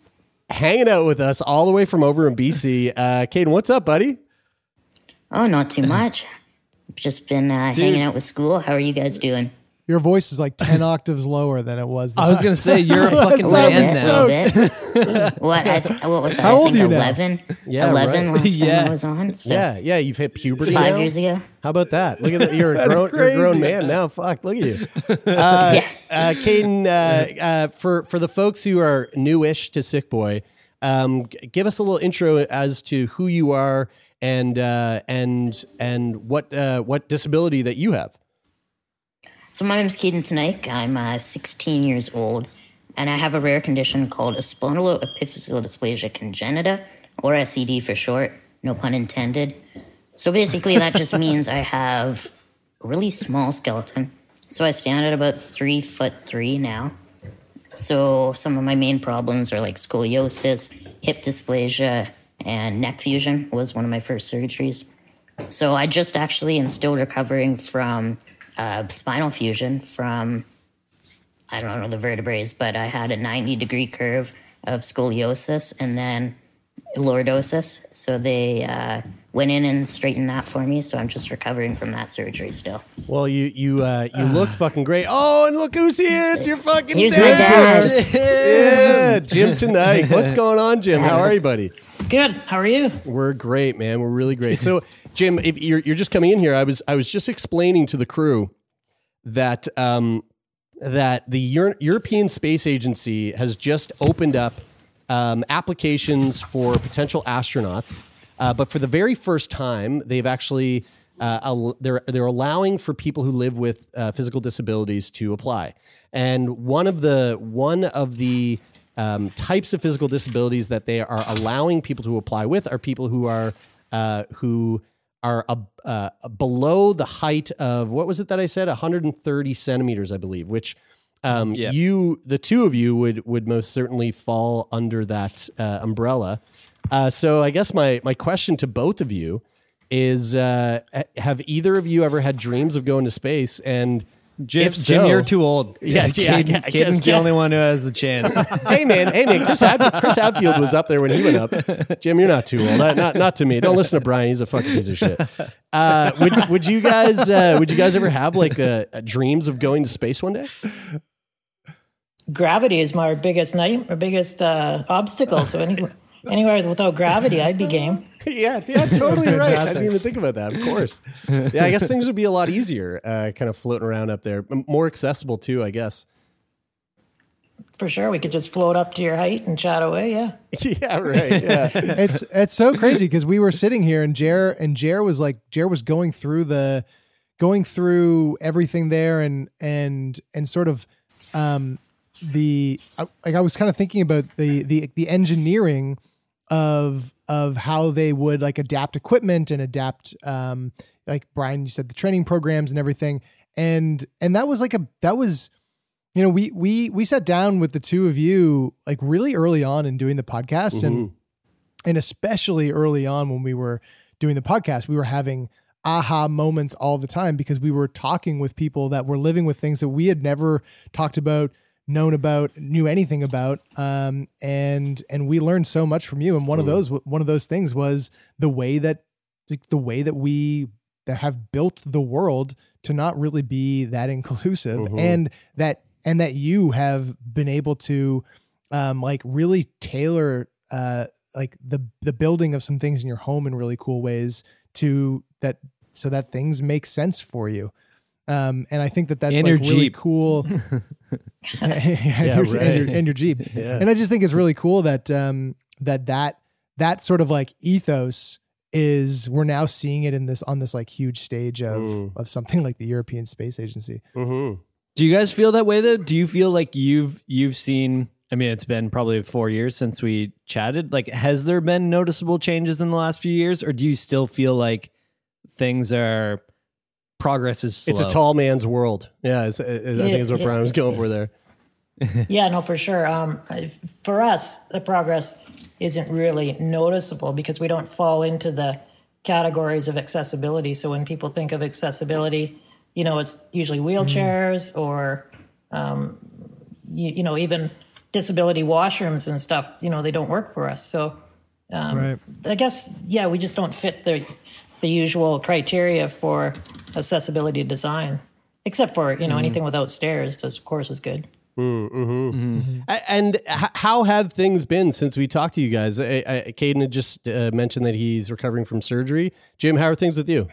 hanging 0.51 0.89
out 0.89 1.05
with 1.05 1.19
us 1.19 1.41
all 1.41 1.65
the 1.65 1.71
way 1.71 1.85
from 1.85 2.03
over 2.03 2.27
in 2.27 2.35
BC. 2.35 2.93
Uh, 2.95 3.25
Caden, 3.25 3.47
what's 3.47 3.69
up, 3.69 3.85
buddy? 3.85 4.17
Oh, 5.31 5.47
not 5.47 5.69
too 5.69 5.83
much. 5.83 6.25
Just 6.95 7.27
been 7.27 7.49
uh, 7.49 7.73
hanging 7.73 8.01
out 8.01 8.13
with 8.13 8.23
school. 8.23 8.59
How 8.59 8.73
are 8.73 8.79
you 8.79 8.93
guys 8.93 9.17
doing? 9.17 9.51
Your 9.91 9.99
voice 9.99 10.31
is 10.31 10.39
like 10.39 10.55
10 10.55 10.81
octaves 10.93 11.25
lower 11.25 11.61
than 11.61 11.77
it 11.77 11.87
was. 11.87 12.15
the 12.15 12.21
I 12.21 12.29
was 12.29 12.35
last 12.37 12.43
gonna 12.43 12.55
say, 12.55 12.79
you're 12.79 13.07
a 13.07 13.11
fucking 13.25 13.51
man 13.51 13.95
now. 13.95 14.23
what? 15.39 15.67
I 15.67 15.79
th- 15.81 16.03
what 16.03 16.23
was 16.23 16.37
that? 16.37 16.43
How 16.43 16.49
I 16.49 16.53
old 16.53 16.65
think 16.71 16.75
are 16.77 16.79
you 16.79 16.87
now? 16.87 16.95
11? 16.95 17.41
Yeah, 17.67 17.89
11 17.89 18.25
right. 18.31 18.35
last 18.41 18.59
time 18.59 18.67
Yeah. 18.69 18.85
I 18.85 18.89
was 18.89 19.03
on. 19.03 19.33
So 19.33 19.49
yeah, 19.53 19.77
yeah, 19.79 19.97
you've 19.97 20.15
hit 20.17 20.33
puberty 20.33 20.73
Five 20.73 20.93
now? 20.93 20.99
years 21.01 21.17
ago. 21.17 21.41
How 21.61 21.69
about 21.71 21.89
that? 21.89 22.21
Look 22.21 22.31
at 22.33 22.39
that. 22.39 22.53
You're 22.55 22.75
a 22.75 22.87
grown, 22.87 23.09
you're 23.11 23.27
a 23.27 23.35
grown 23.35 23.59
man 23.59 23.87
now. 23.87 24.07
Fuck, 24.07 24.43
look 24.45 24.55
at 24.57 24.63
you. 24.63 24.87
Uh, 25.27 25.81
uh, 26.09 26.33
Caden, 26.37 26.85
uh, 26.85 27.41
uh, 27.41 27.67
for 27.67 28.03
for 28.03 28.17
the 28.17 28.27
folks 28.29 28.63
who 28.63 28.79
are 28.79 29.09
newish 29.15 29.69
to 29.71 29.83
Sick 29.83 30.09
Boy, 30.09 30.41
um, 30.81 31.27
g- 31.27 31.47
give 31.51 31.67
us 31.67 31.77
a 31.79 31.83
little 31.83 31.99
intro 31.99 32.37
as 32.37 32.81
to 32.83 33.07
who 33.07 33.27
you 33.27 33.51
are 33.51 33.89
and 34.21 34.57
uh, 34.57 35.01
and 35.07 35.63
and 35.79 36.27
what 36.29 36.53
uh, 36.53 36.81
what 36.81 37.07
disability 37.09 37.61
that 37.63 37.75
you 37.77 37.91
have. 37.91 38.17
So 39.53 39.65
my 39.65 39.75
name 39.75 39.87
is 39.87 39.97
Caden 39.97 40.23
Teneycke. 40.23 40.71
I'm 40.71 40.95
uh, 40.95 41.17
16 41.17 41.83
years 41.83 42.09
old, 42.13 42.47
and 42.95 43.09
I 43.09 43.17
have 43.17 43.35
a 43.35 43.39
rare 43.41 43.59
condition 43.59 44.09
called 44.09 44.37
spondyloepiphyseal 44.37 45.61
dysplasia 45.61 46.09
congenita, 46.09 46.85
or 47.21 47.43
SED 47.43 47.83
for 47.83 47.93
short. 47.93 48.39
No 48.63 48.73
pun 48.73 48.93
intended. 48.93 49.53
So 50.15 50.31
basically, 50.31 50.77
that 50.77 50.95
just 50.95 51.17
means 51.19 51.49
I 51.49 51.55
have 51.55 52.31
a 52.81 52.87
really 52.87 53.09
small 53.09 53.51
skeleton. 53.51 54.13
So 54.47 54.63
I 54.63 54.71
stand 54.71 55.05
at 55.05 55.11
about 55.11 55.37
three 55.37 55.81
foot 55.81 56.17
three 56.17 56.57
now. 56.57 56.93
So 57.73 58.31
some 58.31 58.57
of 58.57 58.63
my 58.63 58.75
main 58.75 59.01
problems 59.01 59.51
are 59.51 59.59
like 59.59 59.75
scoliosis, 59.75 60.71
hip 61.01 61.23
dysplasia, 61.23 62.09
and 62.45 62.79
neck 62.79 63.01
fusion 63.01 63.49
was 63.51 63.75
one 63.75 63.83
of 63.83 63.91
my 63.91 63.99
first 63.99 64.31
surgeries. 64.31 64.85
So 65.49 65.73
I 65.73 65.87
just 65.87 66.15
actually 66.15 66.57
am 66.57 66.69
still 66.69 66.95
recovering 66.95 67.57
from 67.57 68.17
uh, 68.57 68.87
spinal 68.87 69.29
fusion 69.29 69.79
from 69.79 70.45
I 71.51 71.59
don't 71.59 71.81
know 71.81 71.87
the 71.87 71.97
vertebrae, 71.97 72.45
but 72.57 72.75
I 72.75 72.85
had 72.85 73.11
a 73.11 73.17
90 73.17 73.55
degree 73.57 73.87
curve 73.87 74.33
of 74.63 74.81
scoliosis 74.81 75.73
and 75.79 75.97
then 75.97 76.35
lordosis. 76.95 77.85
So 77.93 78.17
they 78.17 78.63
uh, 78.63 79.01
went 79.33 79.51
in 79.51 79.65
and 79.65 79.87
straightened 79.87 80.29
that 80.29 80.47
for 80.47 80.65
me. 80.65 80.81
So 80.81 80.97
I'm 80.97 81.07
just 81.07 81.29
recovering 81.29 81.75
from 81.75 81.91
that 81.91 82.09
surgery 82.09 82.51
still. 82.51 82.83
Well, 83.07 83.27
you 83.27 83.51
you 83.53 83.83
uh, 83.83 84.07
you 84.15 84.23
look 84.25 84.49
fucking 84.63 84.83
great. 84.83 85.05
Oh, 85.09 85.47
and 85.47 85.57
look 85.57 85.75
who's 85.75 85.97
here! 85.97 86.35
It's 86.35 86.47
your 86.47 86.57
fucking 86.57 86.97
Here's 86.97 87.11
my 87.13 87.17
dad. 87.17 87.87
dad. 87.87 88.13
yeah, 88.13 89.19
Jim 89.25 89.49
Teneycke. 89.55 90.11
What's 90.11 90.31
going 90.43 90.59
on, 90.59 90.81
Jim? 90.81 91.01
How 91.01 91.19
are 91.19 91.33
you, 91.33 91.41
buddy? 91.41 91.71
Good. 92.09 92.31
How 92.31 92.57
are 92.57 92.67
you? 92.67 92.91
We're 93.05 93.33
great, 93.33 93.77
man. 93.77 94.01
We're 94.01 94.09
really 94.09 94.35
great. 94.35 94.61
So, 94.61 94.81
Jim, 95.13 95.39
if 95.39 95.61
you're 95.61 95.79
you're 95.79 95.95
just 95.95 96.11
coming 96.11 96.31
in 96.31 96.39
here, 96.39 96.53
I 96.53 96.63
was 96.63 96.81
I 96.87 96.95
was 96.95 97.11
just 97.11 97.27
explaining 97.27 97.85
to 97.87 97.97
the 97.97 98.05
crew 98.05 98.51
that 99.23 99.67
um 99.77 100.23
that 100.79 101.29
the 101.29 101.39
Euro- 101.39 101.75
European 101.79 102.27
Space 102.27 102.65
Agency 102.65 103.33
has 103.33 103.55
just 103.55 103.91
opened 104.01 104.35
up 104.35 104.53
um, 105.09 105.43
applications 105.49 106.41
for 106.41 106.77
potential 106.79 107.21
astronauts, 107.27 108.03
uh, 108.39 108.53
but 108.53 108.69
for 108.69 108.79
the 108.79 108.87
very 108.87 109.13
first 109.13 109.51
time, 109.51 110.01
they've 110.05 110.25
actually 110.25 110.85
uh, 111.19 111.39
al- 111.43 111.77
they're 111.79 112.01
they're 112.07 112.25
allowing 112.25 112.77
for 112.77 112.93
people 112.93 113.23
who 113.23 113.31
live 113.31 113.57
with 113.57 113.91
uh, 113.95 114.11
physical 114.11 114.41
disabilities 114.41 115.11
to 115.11 115.33
apply. 115.33 115.73
And 116.13 116.65
one 116.65 116.87
of 116.87 117.01
the 117.01 117.37
one 117.39 117.83
of 117.85 118.17
the 118.17 118.57
um, 118.97 119.29
types 119.31 119.73
of 119.73 119.81
physical 119.81 120.07
disabilities 120.07 120.69
that 120.69 120.85
they 120.85 121.01
are 121.01 121.23
allowing 121.27 121.81
people 121.81 122.03
to 122.05 122.17
apply 122.17 122.45
with 122.45 122.71
are 122.71 122.79
people 122.79 123.07
who 123.09 123.25
are 123.25 123.53
uh, 123.91 124.23
who 124.35 124.81
are 125.23 125.45
uh, 125.47 125.55
uh, 125.85 126.09
below 126.29 126.93
the 126.93 127.05
height 127.05 127.51
of 127.51 127.89
what 127.89 128.07
was 128.07 128.19
it 128.19 128.27
that 128.29 128.39
I 128.39 128.45
said? 128.47 128.67
130 128.67 129.53
centimeters 129.53 130.11
I 130.11 130.17
believe 130.17 130.47
which 130.47 130.75
um, 131.23 131.53
Yeah. 131.53 131.71
you 131.71 132.19
the 132.25 132.37
two 132.37 132.65
of 132.65 132.73
you 132.73 132.95
would 132.95 133.25
would 133.25 133.47
most 133.47 133.71
certainly 133.71 134.11
fall 134.11 134.67
under 134.71 135.05
that 135.05 135.49
uh, 135.59 135.79
umbrella. 135.81 136.41
Uh, 136.89 137.09
so 137.09 137.43
I 137.43 137.51
guess 137.51 137.73
my 137.73 138.01
my 138.03 138.13
question 138.15 138.57
to 138.57 138.67
both 138.67 139.01
of 139.01 139.11
you 139.11 139.41
is 139.91 140.33
uh, 140.35 140.79
have 141.17 141.41
either 141.45 141.75
of 141.75 141.85
you 141.85 142.03
ever 142.03 142.21
had 142.21 142.37
dreams 142.37 142.75
of 142.75 142.85
going 142.85 143.05
to 143.05 143.11
space? 143.11 143.59
And 143.59 144.05
Jim, 144.45 144.63
if 144.67 144.75
Jim, 144.75 145.05
you're 145.05 145.23
too 145.23 145.43
old. 145.43 145.77
Yeah, 145.81 146.05
yeah, 146.13 146.35
I 146.35 146.43
Caden- 146.43 146.45
guess- 146.45 146.55
I 146.55 146.69
guess- 146.69 146.73
Caden's 146.73 147.05
the 147.05 147.13
only 147.13 147.31
one 147.31 147.51
who 147.51 147.57
has 147.57 147.85
a 147.85 147.91
chance. 147.91 148.33
hey 148.67 148.85
man, 148.85 149.13
hey 149.13 149.25
man, 149.25 149.45
Chris, 149.45 149.59
Had- 149.59 149.93
Chris 149.99 150.15
Hadfield 150.15 150.59
was 150.59 150.73
up 150.73 150.87
there 150.87 151.01
when 151.01 151.11
he 151.11 151.23
went 151.23 151.37
up. 151.37 151.99
Jim, 152.01 152.19
you're 152.19 152.27
not 152.27 152.45
too 152.45 152.59
old. 152.59 152.77
Not, 152.77 152.95
not 152.95 153.15
not 153.15 153.35
to 153.37 153.45
me. 153.45 153.59
Don't 153.59 153.75
listen 153.75 153.97
to 153.99 154.03
Brian. 154.03 154.27
He's 154.29 154.41
a 154.41 154.45
fucking 154.45 154.71
piece 154.71 154.87
of 154.87 154.97
shit. 154.97 155.19
Uh, 155.73 156.11
would 156.19 156.49
would 156.49 156.65
you 156.65 156.81
guys 156.81 157.29
uh, 157.29 157.55
would 157.59 157.69
you 157.71 157.77
guys 157.77 157.95
ever 157.95 158.09
have 158.09 158.35
like 158.35 158.57
a, 158.59 158.87
a 158.93 159.01
dreams 159.01 159.47
of 159.47 159.59
going 159.59 159.83
to 159.83 159.89
space 159.89 160.21
one 160.23 160.33
day? 160.33 160.47
Gravity 162.31 162.79
is 162.79 162.93
my 162.95 163.13
biggest 163.15 163.55
night, 163.55 163.89
my 163.89 163.95
biggest 163.95 164.41
uh, 164.41 164.83
obstacle. 164.87 165.45
So 165.45 165.59
any, 165.59 165.83
anywhere 166.29 166.65
without 166.67 166.95
gravity, 166.95 167.41
I'd 167.41 167.57
be 167.57 167.67
game. 167.67 168.05
yeah, 168.25 168.59
yeah, 168.67 168.85
totally 168.85 169.27
right. 169.35 169.57
I 169.57 169.65
didn't 169.65 169.85
even 169.85 169.99
think 169.99 170.17
about 170.17 170.35
that. 170.35 170.53
Of 170.53 170.61
course. 170.63 171.01
Yeah, 171.29 171.63
I 171.65 171.71
guess 171.71 171.87
things 171.87 172.05
would 172.07 172.15
be 172.15 172.23
a 172.25 172.31
lot 172.31 172.49
easier, 172.49 172.99
uh, 173.03 173.31
kind 173.35 173.49
of 173.49 173.57
floating 173.57 173.87
around 173.87 174.09
up 174.09 174.21
there, 174.21 174.45
more 174.67 174.87
accessible 174.87 175.37
too. 175.37 175.63
I 175.63 175.71
guess. 175.71 176.05
For 177.77 177.89
sure, 177.89 178.11
we 178.11 178.19
could 178.19 178.31
just 178.31 178.51
float 178.51 178.75
up 178.75 178.93
to 178.95 179.01
your 179.01 179.15
height 179.15 179.47
and 179.47 179.57
chat 179.57 179.81
away. 179.81 180.11
Yeah. 180.11 180.33
yeah, 180.61 180.97
right. 180.99 181.41
Yeah. 181.41 181.69
it's 181.73 182.21
it's 182.21 182.53
so 182.53 182.75
crazy 182.75 183.05
because 183.05 183.25
we 183.25 183.39
were 183.39 183.51
sitting 183.51 183.81
here 183.81 184.03
and 184.03 184.15
Jer 184.15 184.51
and 184.51 184.77
Jer 184.77 185.01
was 185.01 185.19
like 185.19 185.37
Jer 185.49 185.67
was 185.67 185.81
going 185.81 186.11
through 186.11 186.43
the 186.43 186.85
going 187.39 187.63
through 187.63 188.37
everything 188.39 188.89
there 188.89 189.21
and 189.21 189.49
and 189.59 190.19
and 190.35 190.47
sort 190.47 190.67
of 190.67 190.85
um 191.33 191.79
the 192.21 192.79
I- 192.99 193.07
like 193.25 193.33
I 193.33 193.41
was 193.41 193.57
kind 193.57 193.67
of 193.67 193.75
thinking 193.75 194.01
about 194.01 194.25
the 194.37 194.61
the 194.61 194.91
the 194.95 195.09
engineering 195.09 195.97
of 196.51 197.13
of 197.27 197.55
how 197.55 197.89
they 197.89 198.13
would 198.13 198.41
like 198.41 198.59
adapt 198.59 198.95
equipment 198.95 199.49
and 199.49 199.61
adapt 199.61 200.13
um 200.23 200.71
like 201.07 201.25
Brian 201.33 201.63
you 201.63 201.69
said 201.69 201.89
the 201.89 201.95
training 201.95 202.25
programs 202.25 202.69
and 202.69 202.77
everything. 202.77 203.21
And 203.57 204.05
and 204.19 204.35
that 204.35 204.47
was 204.47 204.61
like 204.61 204.73
a 204.73 204.87
that 205.01 205.17
was 205.17 205.49
you 206.13 206.21
know 206.21 206.29
we 206.29 206.51
we 206.53 206.89
we 206.89 207.05
sat 207.05 207.25
down 207.25 207.59
with 207.59 207.71
the 207.71 207.79
two 207.79 208.07
of 208.07 208.17
you 208.17 208.73
like 208.85 208.99
really 209.01 209.33
early 209.33 209.63
on 209.63 209.85
in 209.85 209.97
doing 209.97 210.17
the 210.17 210.23
podcast. 210.23 210.83
And 210.83 211.13
and 211.85 211.97
especially 211.97 212.71
early 212.71 213.07
on 213.07 213.29
when 213.29 213.41
we 213.43 213.53
were 213.53 213.81
doing 214.19 214.35
the 214.35 214.41
podcast 214.41 214.87
we 214.87 214.95
were 214.95 215.05
having 215.05 215.49
aha 215.83 216.27
moments 216.27 216.75
all 216.75 216.99
the 216.99 217.07
time 217.07 217.35
because 217.35 217.59
we 217.59 217.71
were 217.71 217.87
talking 217.87 218.37
with 218.39 218.55
people 218.55 218.89
that 218.89 219.05
were 219.07 219.17
living 219.17 219.45
with 219.45 219.59
things 219.59 219.79
that 219.79 219.89
we 219.89 220.07
had 220.07 220.21
never 220.21 220.61
talked 220.93 221.17
about 221.17 221.51
known 221.93 222.13
about 222.13 222.55
knew 222.57 222.87
anything 222.87 223.23
about 223.23 223.59
um 223.77 224.27
and 224.41 225.03
and 225.09 225.27
we 225.27 225.39
learned 225.39 225.67
so 225.67 225.85
much 225.85 226.07
from 226.07 226.21
you. 226.21 226.35
And 226.37 226.47
one 226.47 226.59
of 226.59 226.65
those 226.65 226.87
one 226.89 227.21
of 227.21 227.27
those 227.27 227.45
things 227.45 227.73
was 227.75 228.09
the 228.39 228.49
way 228.49 228.77
that 228.79 229.03
the 229.69 229.77
way 229.77 230.01
that 230.01 230.15
we 230.15 230.67
that 231.05 231.17
have 231.17 231.51
built 231.51 231.81
the 231.85 232.01
world 232.01 232.55
to 232.83 232.93
not 232.93 233.19
really 233.19 233.41
be 233.41 233.85
that 233.85 234.09
inclusive 234.09 234.79
Mhm. 234.79 234.99
and 234.99 235.29
that 235.57 235.81
and 236.05 236.19
that 236.21 236.33
you 236.33 236.71
have 236.71 237.15
been 237.33 237.47
able 237.47 237.75
to 237.75 238.23
um 238.71 239.01
like 239.01 239.21
really 239.25 239.65
tailor 239.79 240.47
uh 240.71 241.05
like 241.35 241.57
the 241.65 241.79
the 242.01 242.13
building 242.13 242.53
of 242.55 242.63
some 242.63 242.79
things 242.79 243.01
in 243.03 243.07
your 243.07 243.17
home 243.17 243.45
in 243.47 243.55
really 243.55 243.77
cool 243.77 244.01
ways 244.01 244.43
to 244.75 245.23
that 245.41 245.57
so 245.93 246.09
that 246.09 246.31
things 246.31 246.61
make 246.61 246.85
sense 246.85 247.19
for 247.19 247.49
you 247.49 247.71
um 248.31 248.65
and 248.71 248.81
i 248.81 248.89
think 248.89 249.09
that 249.09 249.19
that's 249.19 249.35
And 249.35 249.43
like 249.43 249.49
your 249.49 249.57
really 249.59 249.85
Jeep. 249.89 249.95
cool 249.95 250.45
and, 251.61 251.71
Yeah, 251.99 252.35
your, 252.35 252.43
right. 252.45 252.55
and, 252.55 252.87
your, 252.89 252.97
and 252.97 253.07
your 253.07 253.13
jeep 253.13 253.39
Yeah. 253.55 253.77
and 253.79 253.89
i 253.89 253.93
just 253.93 254.09
think 254.09 254.23
it's 254.23 254.33
really 254.33 254.53
cool 254.53 254.81
that 254.83 255.09
um 255.11 255.55
that 255.81 256.05
that 256.07 256.39
that 256.77 257.03
sort 257.03 257.21
of 257.21 257.29
like 257.29 257.53
ethos 257.61 258.39
is 258.73 259.29
we're 259.29 259.43
now 259.43 259.65
seeing 259.65 260.03
it 260.03 260.13
in 260.13 260.25
this 260.27 260.41
on 260.43 260.59
this 260.59 260.73
like 260.73 260.89
huge 260.89 261.19
stage 261.19 261.61
of 261.61 261.81
Mm. 261.81 262.11
of 262.15 262.27
something 262.27 262.63
like 262.63 262.77
the 262.77 262.85
european 262.85 263.25
space 263.25 263.59
agency 263.59 264.01
Mm-hmm. 264.15 264.61
Do 264.95 265.05
you 265.05 265.15
guys 265.15 265.31
feel 265.31 265.53
that 265.53 265.65
way 265.65 265.79
though? 265.79 265.95
Do 265.95 266.17
you 266.17 266.27
feel 266.27 266.51
like 266.51 266.75
you've 266.75 267.23
you've 267.25 267.55
seen 267.55 268.09
I 268.29 268.35
mean 268.35 268.51
it's 268.51 268.65
been 268.65 268.89
probably 268.89 269.23
4 269.23 269.49
years 269.49 269.73
since 269.75 270.01
we 270.01 270.33
chatted. 270.45 270.91
Like 270.91 271.07
has 271.07 271.45
there 271.45 271.61
been 271.61 271.89
noticeable 271.89 272.39
changes 272.39 272.81
in 272.81 272.89
the 272.89 272.97
last 272.97 273.21
few 273.21 273.31
years 273.31 273.63
or 273.63 273.71
do 273.71 273.85
you 273.85 273.95
still 273.95 274.27
feel 274.27 274.53
like 274.53 274.91
things 275.55 275.93
are 275.93 276.41
progress 277.21 277.63
is 277.63 277.77
slow? 277.77 277.91
It's 277.91 278.01
a 278.01 278.07
tall 278.07 278.33
man's 278.33 278.65
world. 278.65 279.09
Yeah, 279.21 279.45
is, 279.45 279.59
is, 279.59 279.99
I 279.99 280.03
think 280.03 280.19
is 280.19 280.31
what 280.31 280.41
Brian 280.41 280.61
was 280.61 280.71
going 280.71 280.95
for 280.95 281.07
there. 281.07 281.29
yeah, 282.27 282.49
no, 282.49 282.61
for 282.61 282.75
sure. 282.75 283.05
Um, 283.05 283.41
for 284.03 284.21
us, 284.21 284.59
the 284.67 284.81
progress 284.81 285.41
isn't 285.79 286.11
really 286.11 286.53
noticeable 286.59 287.33
because 287.33 287.59
we 287.59 287.67
don't 287.67 287.87
fall 287.87 288.23
into 288.23 288.51
the 288.51 288.79
categories 289.23 289.87
of 289.87 289.97
accessibility. 289.97 290.73
So 290.73 290.89
when 290.89 291.05
people 291.05 291.29
think 291.29 291.51
of 291.51 291.61
accessibility, 291.61 292.59
you 292.95 293.03
know, 293.03 293.19
it's 293.19 293.47
usually 293.51 293.79
wheelchairs 293.79 294.75
or, 294.75 295.29
um, 295.71 296.17
you, 296.89 297.11
you 297.11 297.23
know, 297.23 297.37
even 297.37 297.69
disability 298.11 298.63
washrooms 298.63 299.27
and 299.27 299.39
stuff, 299.39 299.71
you 299.79 299.89
know, 299.89 300.01
they 300.01 300.11
don't 300.11 300.29
work 300.29 300.53
for 300.53 300.69
us. 300.69 300.85
So 300.85 301.17
um, 301.71 301.97
Right. 301.97 302.19
I 302.45 302.55
guess, 302.55 302.93
yeah, 303.07 303.27
we 303.27 303.37
just 303.37 303.55
don't 303.55 303.73
fit 303.73 304.03
the, 304.03 304.25
the 304.81 304.89
usual 304.89 305.39
criteria 305.39 306.09
for 306.09 306.53
accessibility 306.95 307.63
design, 307.63 308.19
except 308.65 308.93
for, 308.95 309.13
you 309.13 309.27
know, 309.27 309.35
Mm. 309.35 309.39
anything 309.39 309.63
without 309.63 309.91
stairs, 309.91 310.43
of 310.43 310.63
course, 310.65 310.89
is 310.89 310.99
good. 310.99 311.27
Mm-hmm. 311.57 312.79
A- 312.87 313.11
And 313.11 313.37
how 313.47 314.03
have 314.03 314.31
things 314.33 314.65
been 314.65 314.91
since 314.93 315.17
we 315.17 315.27
talked 315.27 315.55
to 315.55 315.61
you 315.61 315.69
guys? 315.69 315.99
I, 315.99 316.23
I, 316.25 316.53
Caden 316.55 316.81
had 316.81 316.91
just 316.91 317.27
uh, 317.27 317.51
mentioned 317.53 317.85
that 317.85 317.95
he's 317.95 318.31
recovering 318.31 318.65
from 318.65 318.81
surgery. 318.81 319.33
Jim, 319.57 319.75
how 319.75 319.85
are 319.87 319.95
things 319.95 320.15
with 320.17 320.29
you? 320.29 320.47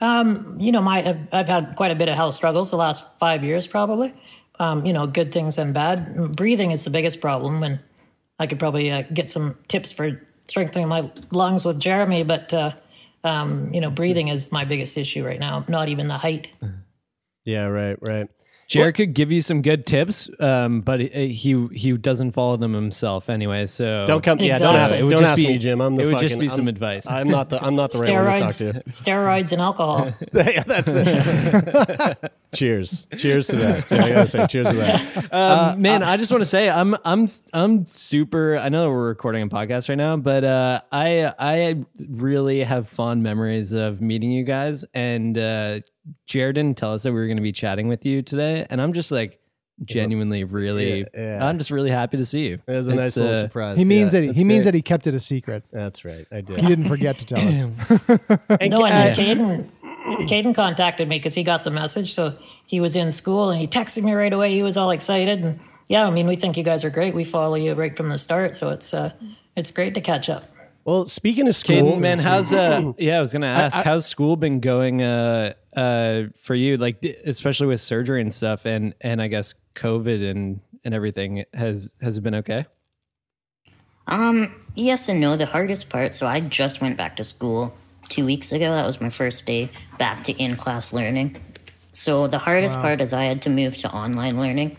Um, 0.00 0.56
you 0.58 0.72
know, 0.72 0.80
my 0.80 1.06
I've, 1.06 1.28
I've 1.32 1.48
had 1.48 1.76
quite 1.76 1.90
a 1.90 1.94
bit 1.94 2.08
of 2.08 2.16
health 2.16 2.34
struggles 2.34 2.70
the 2.70 2.76
last 2.76 3.04
five 3.18 3.44
years, 3.44 3.66
probably. 3.66 4.14
Um, 4.58 4.84
you 4.84 4.92
know, 4.92 5.06
good 5.06 5.32
things 5.32 5.58
and 5.58 5.72
bad. 5.74 6.06
Breathing 6.36 6.70
is 6.70 6.84
the 6.84 6.90
biggest 6.90 7.20
problem, 7.20 7.62
and 7.62 7.80
I 8.38 8.46
could 8.46 8.58
probably 8.58 8.90
uh, 8.90 9.02
get 9.12 9.28
some 9.28 9.56
tips 9.68 9.92
for 9.92 10.20
strengthening 10.46 10.88
my 10.88 11.10
lungs 11.32 11.64
with 11.64 11.78
Jeremy. 11.78 12.22
But 12.24 12.52
uh, 12.54 12.72
um, 13.24 13.72
you 13.72 13.80
know, 13.80 13.90
breathing 13.90 14.28
is 14.28 14.50
my 14.52 14.64
biggest 14.64 14.96
issue 14.96 15.24
right 15.24 15.40
now. 15.40 15.64
Not 15.68 15.88
even 15.88 16.06
the 16.06 16.18
height. 16.18 16.50
Yeah, 17.44 17.66
right, 17.66 17.96
right. 18.00 18.28
Jared 18.70 18.94
could 18.94 19.14
give 19.14 19.32
you 19.32 19.40
some 19.40 19.62
good 19.62 19.84
tips, 19.84 20.30
um, 20.38 20.80
but 20.82 21.00
he 21.00 21.28
he 21.28 21.66
he 21.74 21.92
doesn't 21.96 22.30
follow 22.32 22.56
them 22.56 22.72
himself 22.72 23.28
anyway. 23.28 23.66
So 23.66 24.04
Don't 24.06 24.22
come. 24.22 24.38
Yeah, 24.38 24.58
don't 24.58 24.76
ask. 24.76 24.96
It 24.96 25.02
would 25.02 25.10
Don't 25.10 25.18
just 25.20 25.32
ask 25.32 25.40
be- 25.40 25.48
me, 25.48 25.58
Jim. 25.58 25.80
I'm 25.80 25.96
the 25.96 26.02
it 26.02 26.06
would 26.06 26.14
fucking, 26.14 26.28
just 26.28 26.38
be 26.40 26.48
some 26.48 26.60
I'm- 26.60 26.68
advice. 26.68 27.06
I'm 27.10 27.26
not 27.28 27.48
the. 27.50 27.60
I'm 27.62 27.74
not 27.74 27.90
the 27.92 27.98
right 27.98 28.14
one 28.14 28.24
to 28.36 28.38
talk 28.38 28.48
Steroids, 28.50 28.72
to. 28.84 28.90
steroids, 28.90 29.52
and 29.52 29.60
alcohol. 29.60 30.14
yeah, 30.32 30.62
that's 30.62 30.92
it. 30.94 32.32
cheers. 32.54 33.06
Cheers 33.16 33.48
to 33.48 33.56
that. 33.56 33.90
Yeah, 33.90 34.04
I 34.04 34.08
gotta 34.10 34.26
say, 34.26 34.46
cheers 34.46 34.68
to 34.68 34.74
that. 34.76 35.16
Um, 35.32 35.50
Uh, 35.50 35.74
man, 35.78 36.02
I 36.02 36.16
just 36.16 36.30
want 36.32 36.42
to 36.42 36.48
say 36.48 36.68
I'm 36.70 36.96
I'm 37.04 37.26
I'm 37.52 37.86
super. 37.86 38.56
I 38.56 38.68
know 38.68 38.88
we're 38.90 39.08
recording 39.08 39.42
a 39.42 39.48
podcast 39.48 39.88
right 39.88 39.96
now, 39.98 40.16
but 40.16 40.44
uh, 40.44 40.80
I 40.92 41.32
I 41.38 41.84
really 42.08 42.62
have 42.62 42.88
fond 42.88 43.22
memories 43.22 43.72
of 43.72 44.00
meeting 44.00 44.30
you 44.30 44.44
guys. 44.44 44.84
And 44.94 45.36
uh, 45.36 45.80
Jared 46.26 46.54
didn't 46.56 46.76
tell 46.78 46.92
us 46.94 47.02
that 47.02 47.12
we 47.12 47.18
were 47.20 47.26
going 47.26 47.36
to 47.36 47.42
be 47.42 47.52
chatting 47.52 47.88
with 47.88 48.04
you 48.06 48.22
today, 48.22 48.66
and 48.70 48.80
I'm 48.80 48.92
just 48.92 49.10
like 49.12 49.38
genuinely 49.84 50.44
really. 50.44 51.00
Yeah, 51.00 51.04
yeah. 51.14 51.46
I'm 51.46 51.58
just 51.58 51.70
really 51.70 51.90
happy 51.90 52.16
to 52.18 52.24
see 52.26 52.48
you. 52.48 52.54
It 52.66 52.72
was 52.72 52.88
a 52.88 52.94
nice 52.94 53.08
It's, 53.08 53.16
little 53.16 53.32
uh, 53.32 53.34
surprise. 53.38 53.78
He 53.78 53.84
means 53.84 54.12
Yeah, 54.12 54.20
that 54.20 54.22
he, 54.22 54.26
that's 54.28 54.38
he 54.38 54.44
means 54.44 54.64
great. 54.64 54.72
that 54.72 54.74
he 54.76 54.82
kept 54.82 55.06
it 55.06 55.14
a 55.14 55.18
secret. 55.18 55.64
That's 55.72 56.04
right. 56.04 56.26
I 56.32 56.40
did. 56.42 56.60
He 56.60 56.66
didn't 56.66 56.88
forget 56.88 57.18
to 57.18 57.26
tell 57.26 57.38
us. 57.38 57.66
And 58.60 58.70
no, 58.72 58.84
uh, 58.84 58.88
and 58.88 59.16
Caden, 59.16 59.70
Caden 60.28 60.54
contacted 60.54 61.08
me 61.08 61.18
because 61.18 61.34
he 61.34 61.42
got 61.42 61.64
the 61.64 61.70
message. 61.70 62.12
So 62.14 62.36
he 62.66 62.80
was 62.80 62.96
in 62.96 63.10
school 63.10 63.50
and 63.50 63.60
he 63.60 63.66
texted 63.66 64.02
me 64.02 64.12
right 64.12 64.32
away. 64.32 64.52
He 64.54 64.62
was 64.62 64.76
all 64.76 64.90
excited, 64.90 65.42
and 65.44 65.60
yeah, 65.88 66.06
I 66.06 66.10
mean, 66.10 66.26
we 66.26 66.36
think 66.36 66.56
you 66.56 66.62
guys 66.62 66.84
are 66.84 66.90
great. 66.90 67.14
We 67.14 67.24
follow 67.24 67.56
you 67.56 67.74
right 67.74 67.96
from 67.96 68.08
the 68.10 68.18
start, 68.18 68.54
so 68.54 68.70
it's 68.70 68.92
uh, 68.94 69.12
it's 69.56 69.70
great 69.70 69.94
to 69.94 70.00
catch 70.00 70.28
up. 70.30 70.44
Well, 70.84 71.04
speaking 71.06 71.46
of 71.48 71.54
school, 71.54 71.92
Caden, 71.92 72.00
man, 72.00 72.18
how's 72.18 72.52
uh? 72.52 72.92
Yeah, 72.98 73.18
I 73.18 73.20
was 73.20 73.32
gonna 73.32 73.46
ask, 73.46 73.76
I- 73.78 73.82
how's 73.82 74.06
school 74.06 74.36
been 74.36 74.60
going 74.60 75.02
uh 75.02 75.54
uh 75.76 76.24
for 76.36 76.54
you? 76.54 76.76
Like, 76.76 77.04
especially 77.24 77.66
with 77.68 77.80
surgery 77.80 78.20
and 78.20 78.32
stuff, 78.32 78.66
and 78.66 78.94
and 79.00 79.20
I 79.22 79.28
guess 79.28 79.54
COVID 79.74 80.30
and 80.30 80.60
and 80.84 80.94
everything 80.94 81.44
has 81.54 81.94
has 82.00 82.16
it 82.18 82.22
been 82.22 82.34
okay? 82.36 82.66
Um, 84.06 84.54
yes 84.74 85.08
and 85.08 85.20
no. 85.20 85.36
The 85.36 85.46
hardest 85.46 85.88
part, 85.88 86.14
so 86.14 86.26
I 86.26 86.40
just 86.40 86.80
went 86.80 86.96
back 86.96 87.16
to 87.16 87.24
school 87.24 87.74
two 88.08 88.24
weeks 88.26 88.50
ago. 88.52 88.72
That 88.72 88.86
was 88.86 89.00
my 89.00 89.10
first 89.10 89.46
day 89.46 89.70
back 89.98 90.24
to 90.24 90.32
in 90.32 90.56
class 90.56 90.92
learning. 90.92 91.36
So 91.92 92.26
the 92.26 92.38
hardest 92.38 92.76
Wow. 92.76 92.82
part 92.82 93.00
is 93.00 93.12
I 93.12 93.24
had 93.24 93.42
to 93.42 93.50
move 93.50 93.76
to 93.78 93.92
online 93.92 94.38
learning 94.38 94.76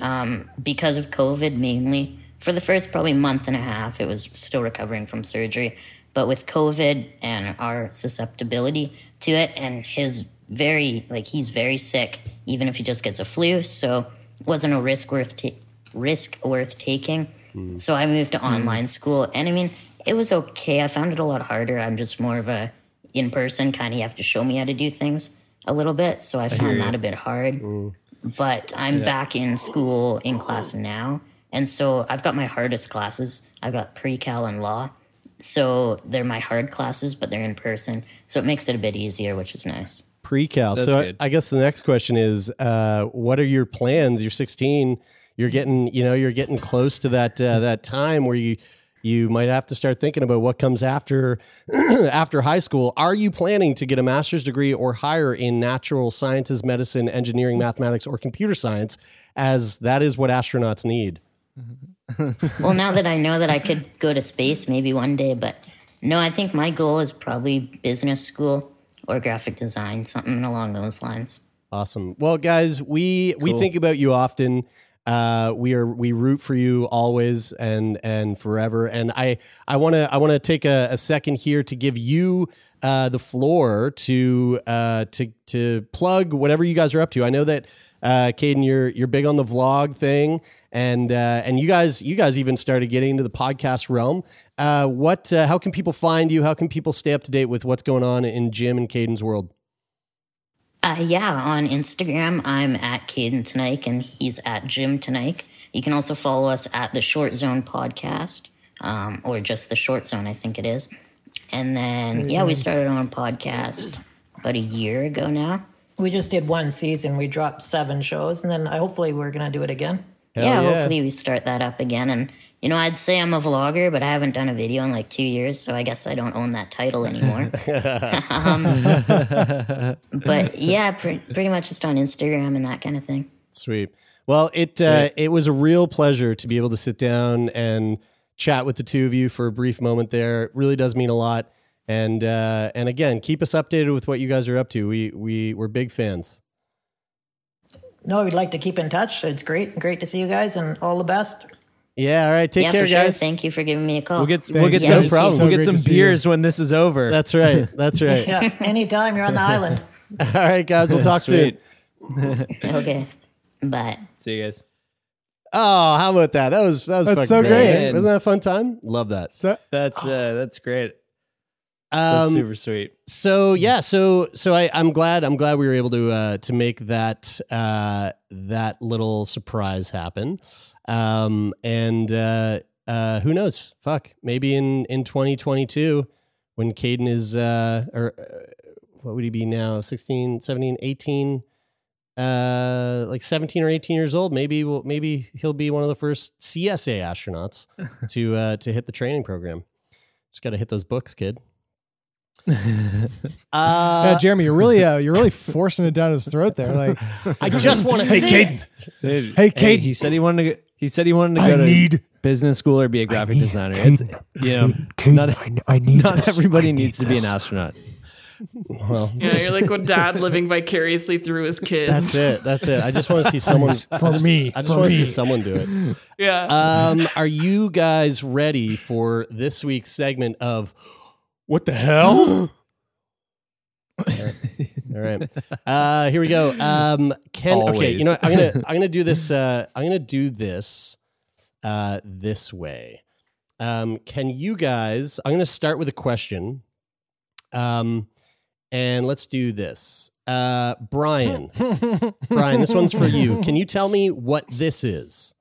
um, 0.00 0.48
because 0.62 0.96
of 0.96 1.10
COVID 1.10 1.56
mainly. 1.56 2.18
For 2.38 2.52
the 2.52 2.60
first 2.60 2.92
probably 2.92 3.12
month 3.14 3.48
and 3.48 3.56
a 3.56 3.60
half, 3.60 4.00
it 4.00 4.06
was 4.06 4.24
still 4.32 4.62
recovering 4.62 5.06
from 5.06 5.24
surgery. 5.24 5.76
But 6.18 6.26
with 6.26 6.46
COVID 6.46 7.12
and 7.22 7.54
our 7.60 7.92
susceptibility 7.92 8.92
to 9.20 9.30
it, 9.30 9.52
and 9.54 9.86
his 9.86 10.26
very, 10.48 11.06
like, 11.08 11.28
he's 11.28 11.48
very 11.48 11.76
sick, 11.76 12.18
even 12.44 12.66
if 12.66 12.74
he 12.74 12.82
just 12.82 13.04
gets 13.04 13.20
a 13.20 13.24
flu. 13.24 13.62
So 13.62 14.00
it 14.40 14.44
wasn't 14.44 14.74
a 14.74 14.80
risk 14.80 15.12
worth, 15.12 15.36
ta- 15.36 15.54
risk 15.94 16.44
worth 16.44 16.76
taking. 16.76 17.28
Hmm. 17.52 17.76
So 17.76 17.94
I 17.94 18.06
moved 18.06 18.32
to 18.32 18.40
hmm. 18.40 18.46
online 18.46 18.88
school, 18.88 19.30
and 19.32 19.48
I 19.48 19.52
mean, 19.52 19.70
it 20.04 20.14
was 20.14 20.32
okay. 20.32 20.82
I 20.82 20.88
found 20.88 21.12
it 21.12 21.20
a 21.20 21.24
lot 21.24 21.40
harder. 21.40 21.78
I'm 21.78 21.96
just 21.96 22.18
more 22.18 22.38
of 22.38 22.48
a 22.48 22.72
in 23.14 23.30
person 23.30 23.70
kind 23.70 23.94
of. 23.94 23.98
You 23.98 24.02
have 24.02 24.16
to 24.16 24.24
show 24.24 24.42
me 24.42 24.56
how 24.56 24.64
to 24.64 24.74
do 24.74 24.90
things 24.90 25.30
a 25.68 25.72
little 25.72 25.94
bit, 25.94 26.20
so 26.20 26.40
I 26.40 26.48
found 26.48 26.72
you. 26.72 26.82
that 26.82 26.96
a 26.96 26.98
bit 26.98 27.14
hard. 27.14 27.60
Hmm. 27.60 27.88
But 28.24 28.72
I'm 28.76 28.98
Yeah. 28.98 29.04
back 29.04 29.36
in 29.36 29.56
school 29.56 30.18
in 30.24 30.40
class 30.40 30.74
now, 30.74 31.20
and 31.52 31.68
so 31.68 32.06
I've 32.08 32.24
got 32.24 32.34
my 32.34 32.46
hardest 32.46 32.90
classes. 32.90 33.44
I've 33.62 33.72
got 33.72 33.94
pre-cal 33.94 34.46
and 34.46 34.60
law, 34.60 34.90
so 35.38 35.98
they're 36.04 36.24
my 36.24 36.38
hard 36.38 36.70
classes, 36.70 37.14
but 37.14 37.30
they're 37.30 37.42
in 37.42 37.54
person, 37.54 38.04
so 38.26 38.38
it 38.38 38.44
makes 38.44 38.68
it 38.68 38.74
a 38.74 38.78
bit 38.78 38.96
easier, 38.96 39.36
which 39.36 39.54
is 39.54 39.64
nice. 39.64 40.02
pre-cal. 40.22 40.74
That's 40.74 40.90
so 40.90 40.98
I, 40.98 41.04
good. 41.06 41.16
I 41.20 41.28
guess 41.28 41.50
the 41.50 41.58
next 41.58 41.82
question 41.82 42.16
is, 42.16 42.52
uh, 42.58 43.04
what 43.06 43.38
are 43.38 43.44
your 43.44 43.66
plans? 43.66 44.22
You're 44.22 44.30
16. 44.30 44.98
You're 45.36 45.50
getting, 45.50 45.92
you 45.94 46.02
know, 46.02 46.14
you're 46.14 46.32
getting 46.32 46.58
close 46.58 46.98
to 47.00 47.08
that 47.10 47.40
uh, 47.40 47.60
that 47.60 47.82
time 47.84 48.26
where 48.26 48.36
you 48.36 48.56
you 49.02 49.28
might 49.28 49.48
have 49.48 49.66
to 49.68 49.74
start 49.74 50.00
thinking 50.00 50.22
about 50.22 50.40
what 50.40 50.58
comes 50.58 50.82
after 50.82 51.38
after 51.72 52.42
high 52.42 52.58
school. 52.58 52.92
Are 52.96 53.14
you 53.14 53.30
planning 53.30 53.74
to 53.76 53.86
get 53.86 53.98
a 53.98 54.02
master's 54.02 54.44
degree 54.44 54.74
or 54.74 54.94
higher 54.94 55.32
in 55.32 55.60
natural 55.60 56.10
sciences, 56.10 56.64
medicine, 56.64 57.08
engineering, 57.08 57.58
mathematics, 57.58 58.06
or 58.06 58.18
computer 58.18 58.54
science, 58.54 58.98
as 59.36 59.78
that 59.78 60.02
is 60.02 60.18
what 60.18 60.30
astronauts 60.30 60.84
need? 60.84 61.20
well, 62.60 62.74
now 62.74 62.92
that 62.92 63.06
I 63.06 63.18
know 63.18 63.38
that 63.38 63.50
I 63.50 63.58
could 63.58 63.98
go 63.98 64.12
to 64.12 64.20
space 64.20 64.68
maybe 64.68 64.92
one 64.92 65.16
day, 65.16 65.34
but 65.34 65.56
no, 66.00 66.18
I 66.20 66.30
think 66.30 66.54
my 66.54 66.70
goal 66.70 67.00
is 67.00 67.12
probably 67.12 67.58
business 67.82 68.24
school 68.24 68.72
or 69.06 69.20
graphic 69.20 69.56
design, 69.56 70.04
something 70.04 70.44
along 70.44 70.72
those 70.72 71.02
lines. 71.02 71.40
Awesome. 71.70 72.16
Well, 72.18 72.38
guys, 72.38 72.80
we 72.82 73.34
we 73.40 73.52
think 73.52 73.76
about 73.76 73.98
you 73.98 74.12
often. 74.12 74.64
Uh, 75.06 75.52
we 75.54 75.74
are 75.74 75.86
we 75.86 76.12
root 76.12 76.40
for 76.40 76.54
you 76.54 76.84
always 76.86 77.52
and 77.52 77.98
and 78.02 78.38
forever. 78.38 78.86
And 78.86 79.10
I 79.12 79.38
I 79.66 79.76
want 79.76 79.94
to 79.94 80.08
I 80.12 80.16
want 80.16 80.32
to 80.32 80.38
take 80.38 80.64
a, 80.64 80.88
a 80.90 80.96
second 80.96 81.36
here 81.36 81.62
to 81.62 81.76
give 81.76 81.98
you 81.98 82.48
uh, 82.82 83.08
the 83.08 83.18
floor 83.18 83.90
to 83.90 84.60
uh, 84.66 85.06
to 85.12 85.32
to 85.46 85.82
plug 85.92 86.32
whatever 86.32 86.64
you 86.64 86.74
guys 86.74 86.94
are 86.94 87.00
up 87.00 87.10
to. 87.12 87.24
I 87.24 87.30
know 87.30 87.44
that 87.44 87.66
uh, 88.02 88.32
Caden, 88.36 88.64
you're 88.64 88.88
you're 88.88 89.06
big 89.06 89.26
on 89.26 89.36
the 89.36 89.44
vlog 89.44 89.96
thing, 89.96 90.40
and 90.72 91.10
uh, 91.10 91.42
and 91.44 91.58
you 91.58 91.66
guys 91.66 92.02
you 92.02 92.14
guys 92.14 92.38
even 92.38 92.56
started 92.56 92.88
getting 92.88 93.10
into 93.10 93.22
the 93.22 93.30
podcast 93.30 93.88
realm. 93.88 94.22
Uh, 94.56 94.86
what? 94.86 95.32
Uh, 95.32 95.46
how 95.46 95.58
can 95.58 95.72
people 95.72 95.92
find 95.92 96.30
you? 96.30 96.42
How 96.42 96.54
can 96.54 96.68
people 96.68 96.92
stay 96.92 97.12
up 97.12 97.22
to 97.24 97.30
date 97.30 97.46
with 97.46 97.64
what's 97.64 97.82
going 97.82 98.02
on 98.02 98.24
in 98.24 98.50
Jim 98.50 98.76
and 98.78 98.88
Caden's 98.88 99.22
world? 99.22 99.52
Uh, 100.82 100.96
yeah, 101.00 101.34
on 101.34 101.66
Instagram, 101.66 102.40
I'm 102.44 102.76
at 102.76 103.08
Caden 103.08 103.42
Teneycke, 103.42 103.86
and 103.86 104.02
he's 104.02 104.40
at 104.44 104.66
Jim 104.66 104.98
Teneycke. 104.98 105.42
You 105.72 105.82
can 105.82 105.92
also 105.92 106.14
follow 106.14 106.48
us 106.48 106.68
at 106.72 106.94
the 106.94 107.00
Short 107.00 107.34
Zone 107.34 107.62
Podcast, 107.62 108.42
um, 108.80 109.20
or 109.24 109.40
just 109.40 109.70
the 109.70 109.76
Short 109.76 110.06
Zone, 110.06 110.26
I 110.26 110.32
think 110.32 110.58
it 110.58 110.64
is. 110.64 110.88
And 111.50 111.76
then, 111.76 112.30
yeah, 112.30 112.44
we 112.44 112.54
started 112.54 112.86
on 112.86 113.06
a 113.06 113.08
podcast 113.08 114.00
about 114.38 114.54
a 114.54 114.60
year 114.60 115.02
ago 115.02 115.28
now. 115.28 115.64
We 115.98 116.10
just 116.10 116.30
did 116.30 116.46
one 116.46 116.70
season. 116.70 117.16
We 117.16 117.26
dropped 117.26 117.62
seven 117.62 118.00
shows, 118.00 118.44
and 118.44 118.50
then 118.50 118.64
hopefully 118.64 119.12
we're 119.12 119.32
going 119.32 119.50
to 119.50 119.58
do 119.58 119.64
it 119.64 119.70
again. 119.70 120.04
Yeah, 120.44 120.62
hopefully 120.62 121.00
we 121.00 121.10
start 121.10 121.44
that 121.44 121.62
up 121.62 121.80
again. 121.80 122.10
And, 122.10 122.32
you 122.62 122.68
know, 122.68 122.76
I'd 122.76 122.96
say 122.96 123.20
I'm 123.20 123.34
a 123.34 123.40
vlogger, 123.40 123.90
but 123.90 124.02
I 124.02 124.12
haven't 124.12 124.34
done 124.34 124.48
a 124.48 124.54
video 124.54 124.84
in 124.84 124.90
like 124.90 125.08
two 125.08 125.22
years, 125.22 125.60
so 125.60 125.74
I 125.74 125.82
guess 125.82 126.06
I 126.06 126.14
don't 126.14 126.34
own 126.34 126.52
that 126.52 126.70
title 126.70 127.06
anymore. 127.06 127.42
um, 128.30 128.62
but 130.12 130.58
yeah, 130.58 130.90
pre- 130.92 131.18
pretty 131.18 131.48
much 131.48 131.68
just 131.68 131.84
on 131.84 131.96
Instagram 131.96 132.56
and 132.56 132.66
that 132.66 132.80
kind 132.80 132.96
of 132.96 133.04
thing. 133.04 133.30
Sweet. 133.50 133.94
Well, 134.26 134.50
it 134.52 134.80
uh, 134.80 135.08
it 135.16 135.32
was 135.32 135.46
a 135.46 135.52
real 135.52 135.88
pleasure 135.88 136.34
to 136.34 136.46
be 136.46 136.58
able 136.58 136.68
to 136.68 136.76
sit 136.76 136.98
down 136.98 137.48
and 137.50 137.98
chat 138.36 138.66
with 138.66 138.76
the 138.76 138.82
two 138.82 139.06
of 139.06 139.14
you 139.14 139.28
for 139.30 139.46
a 139.46 139.52
brief 139.52 139.80
moment. 139.80 140.10
There, 140.10 140.44
it 140.44 140.50
really 140.54 140.76
does 140.76 140.94
mean 140.94 141.08
a 141.08 141.14
lot. 141.14 141.50
And 141.88 142.22
uh, 142.22 142.70
and 142.74 142.88
again, 142.88 143.20
keep 143.20 143.42
us 143.42 143.52
updated 143.52 143.94
with 143.94 144.06
what 144.06 144.20
you 144.20 144.28
guys 144.28 144.46
are 144.48 144.58
up 144.58 144.68
to. 144.70 144.86
We 144.86 145.10
we 145.14 145.54
we're 145.54 145.68
big 145.68 145.90
fans. 145.90 146.42
No, 148.08 148.24
we'd 148.24 148.32
like 148.32 148.52
to 148.52 148.58
keep 148.58 148.78
in 148.78 148.88
touch. 148.88 149.22
It's 149.22 149.42
great, 149.42 149.78
great 149.78 150.00
to 150.00 150.06
see 150.06 150.18
you 150.18 150.28
guys, 150.28 150.56
and 150.56 150.78
all 150.80 150.96
the 150.96 151.04
best. 151.04 151.44
Yeah. 151.94 152.24
All 152.24 152.32
right. 152.32 152.50
Take 152.50 152.64
yeah, 152.64 152.72
care, 152.72 152.80
for 152.84 152.86
sure. 152.86 153.04
guys. 153.04 153.18
Thank 153.20 153.44
you 153.44 153.50
for 153.50 153.62
giving 153.62 153.84
me 153.84 153.98
a 153.98 154.02
call. 154.02 154.20
We'll 154.20 154.26
get 154.26 154.48
we'll 154.50 154.70
get 154.70 154.80
Yeah, 154.80 155.06
some 155.06 155.38
we'll 155.38 155.50
get 155.50 155.66
some 155.66 155.76
beers 155.84 156.26
when 156.26 156.40
this 156.40 156.58
is 156.58 156.72
over. 156.72 157.10
That's 157.10 157.34
right. 157.34 157.68
That's 157.76 158.00
right. 158.00 158.26
Yeah, 158.28 158.56
anytime 158.60 159.14
you're 159.14 159.26
on 159.26 159.34
the 159.34 159.42
island. 159.42 159.82
All 160.20 160.26
right, 160.32 160.66
guys. 160.66 160.88
We'll 160.88 161.02
talk 161.02 161.20
soon. 161.22 161.58
Sweet. 162.00 162.64
okay. 162.64 163.06
Bye. 163.62 163.98
See 164.16 164.38
you 164.38 164.44
guys. 164.44 164.64
Oh, 165.52 165.96
how 165.98 166.10
about 166.12 166.32
that? 166.32 166.48
That 166.48 166.62
was 166.62 166.86
that 166.86 167.00
was 167.00 167.08
That's 167.08 167.14
fucking 167.14 167.26
so 167.26 167.42
great. 167.42 167.92
Wasn't 167.92 168.04
that 168.04 168.16
a 168.16 168.20
fun 168.20 168.40
time? 168.40 168.78
Love 168.82 169.10
that. 169.10 169.32
So, 169.32 169.58
That's 169.70 170.02
uh, 170.02 170.32
that's 170.32 170.60
great. 170.60 170.94
That's 171.90 172.30
Um, 172.30 172.36
super 172.36 172.54
sweet. 172.54 172.92
So 173.06 173.54
yeah, 173.54 173.80
so 173.80 174.28
so 174.34 174.54
I, 174.54 174.68
I'm 174.74 174.92
glad 174.92 175.24
I'm 175.24 175.36
glad 175.36 175.58
we 175.58 175.66
were 175.66 175.74
able 175.74 175.90
to 175.90 176.10
uh, 176.10 176.38
to 176.38 176.52
make 176.52 176.80
that 176.80 177.40
uh, 177.50 178.12
that 178.30 178.82
little 178.82 179.24
surprise 179.24 179.90
happen. 179.90 180.38
Um, 180.86 181.54
and 181.64 182.10
uh, 182.12 182.60
uh, 182.86 183.20
who 183.20 183.32
knows? 183.32 183.74
Fuck, 183.80 184.12
maybe 184.22 184.54
in 184.54 184.84
in 184.86 185.04
2022 185.04 186.06
when 186.56 186.72
Caden 186.72 187.08
is 187.08 187.34
uh, 187.36 187.86
or 187.94 188.14
uh, 188.18 188.22
what 189.02 189.14
would 189.14 189.24
he 189.24 189.30
be 189.30 189.46
now? 189.46 189.80
16, 189.80 190.40
17, 190.40 190.76
18 190.80 191.42
uh 192.16 193.06
like 193.08 193.22
17 193.22 193.62
or 193.62 193.68
18 193.68 193.94
years 193.94 194.12
old 194.12 194.32
maybe 194.34 194.64
we'll, 194.64 194.82
maybe 194.82 195.30
he'll 195.34 195.52
be 195.52 195.70
one 195.70 195.84
of 195.84 195.88
the 195.88 195.94
first 195.94 196.36
CSA 196.40 197.00
astronauts 197.00 197.68
to 198.10 198.34
uh 198.34 198.56
to 198.56 198.72
hit 198.72 198.86
the 198.86 198.92
training 198.92 199.22
program 199.22 199.62
just 200.32 200.42
got 200.42 200.50
to 200.50 200.56
hit 200.56 200.68
those 200.68 200.82
books 200.82 201.14
kid 201.14 201.38
uh 203.52 204.02
yeah, 204.12 204.18
Jeremy, 204.18 204.44
you're 204.44 204.54
really 204.54 204.84
uh, 204.84 204.96
you're 204.98 205.12
really 205.14 205.30
forcing 205.30 205.84
it 205.84 205.94
down 205.94 206.12
his 206.12 206.28
throat 206.28 206.56
there. 206.56 206.72
Like, 206.72 206.98
I 207.40 207.48
just 207.48 207.84
want 207.84 208.02
to 208.02 208.06
see. 208.08 208.20
Hey, 208.20 208.28
say 208.28 208.44
Caden. 208.44 208.68
Dude, 209.02 209.34
Hey, 209.36 209.50
Kate. 209.50 209.80
he 209.80 209.92
said 209.92 210.12
he 210.12 210.18
wanted 210.18 210.42
to. 210.44 210.54
Go, 210.54 210.60
he 210.76 210.88
said 210.88 211.06
he 211.06 211.12
wanted 211.12 211.36
to 211.40 211.42
I 211.42 211.50
go 211.50 211.56
to 211.58 211.64
need- 211.64 212.02
business 212.22 212.58
school 212.58 212.80
or 212.80 212.88
be 212.88 213.00
a 213.02 213.06
graphic 213.06 213.34
need- 213.36 213.40
designer. 213.40 213.74
It's 213.78 214.02
you 214.42 214.52
know, 214.52 214.72
not, 215.06 215.36
I 215.66 215.78
need 215.78 216.02
not 216.02 216.16
this. 216.16 216.28
everybody 216.28 216.68
I 216.68 216.72
need 216.72 216.84
needs 216.84 216.98
to 216.98 217.06
be 217.06 217.18
an 217.18 217.24
astronaut. 217.24 217.74
well 218.68 219.10
Yeah, 219.16 219.36
you're 219.36 219.50
like 219.50 219.68
with 219.68 219.86
dad 219.86 220.20
living 220.20 220.46
vicariously 220.46 221.18
through 221.18 221.44
his 221.46 221.58
kids. 221.58 221.90
that's 221.92 222.14
it 222.14 222.44
that's 222.44 222.68
it 222.68 222.84
I 222.84 222.92
just 222.92 223.10
want 223.10 223.24
to 223.26 223.32
see 223.32 223.40
someone 223.40 223.72
For 223.98 224.12
me, 224.20 224.52
I 224.54 224.62
just 224.62 224.72
for 224.74 224.78
want 224.80 224.92
to 224.92 224.96
see 224.96 225.04
someone 225.04 225.42
do 225.42 225.54
it 225.56 225.96
Yeah. 226.18 226.44
um 226.44 227.08
are 227.16 227.26
you 227.26 227.68
guys 227.70 228.22
ready 228.22 228.76
for 228.76 229.26
this 229.28 229.64
week's 229.64 229.90
segment 229.90 230.36
of 230.40 230.72
what 231.48 231.64
the 231.66 231.72
hell 231.72 232.52
All 234.94 235.00
right. 235.00 235.28
Uh, 235.66 236.08
here 236.10 236.20
we 236.20 236.28
go. 236.28 236.54
Um, 236.58 237.12
Ken. 237.32 237.58
Okay. 237.58 237.92
You 237.92 238.04
know, 238.04 238.12
what? 238.12 238.24
I'm 238.24 238.30
gonna 238.30 238.52
I'm 238.66 238.76
gonna 238.76 238.88
do 238.88 239.02
this. 239.02 239.28
Uh, 239.38 239.66
I'm 239.74 239.82
gonna 239.84 239.98
do 239.98 240.30
this. 240.30 240.96
Uh, 241.62 242.00
this 242.04 242.52
way. 242.52 243.02
Um, 243.58 243.98
can 243.98 244.30
you 244.30 244.54
guys? 244.56 245.18
I'm 245.24 245.32
gonna 245.32 245.44
start 245.44 245.78
with 245.78 245.88
a 245.88 245.92
question. 245.92 246.62
Um, 247.52 248.08
and 248.70 249.06
let's 249.06 249.26
do 249.26 249.52
this. 249.52 250.10
Uh, 250.26 250.76
Brian. 250.90 251.50
Brian, 252.28 252.60
this 252.60 252.74
one's 252.74 252.92
for 252.92 253.06
you. 253.06 253.40
Can 253.40 253.56
you 253.56 253.64
tell 253.64 253.88
me 253.88 254.10
what 254.10 254.44
this 254.50 254.84
is? 254.84 255.34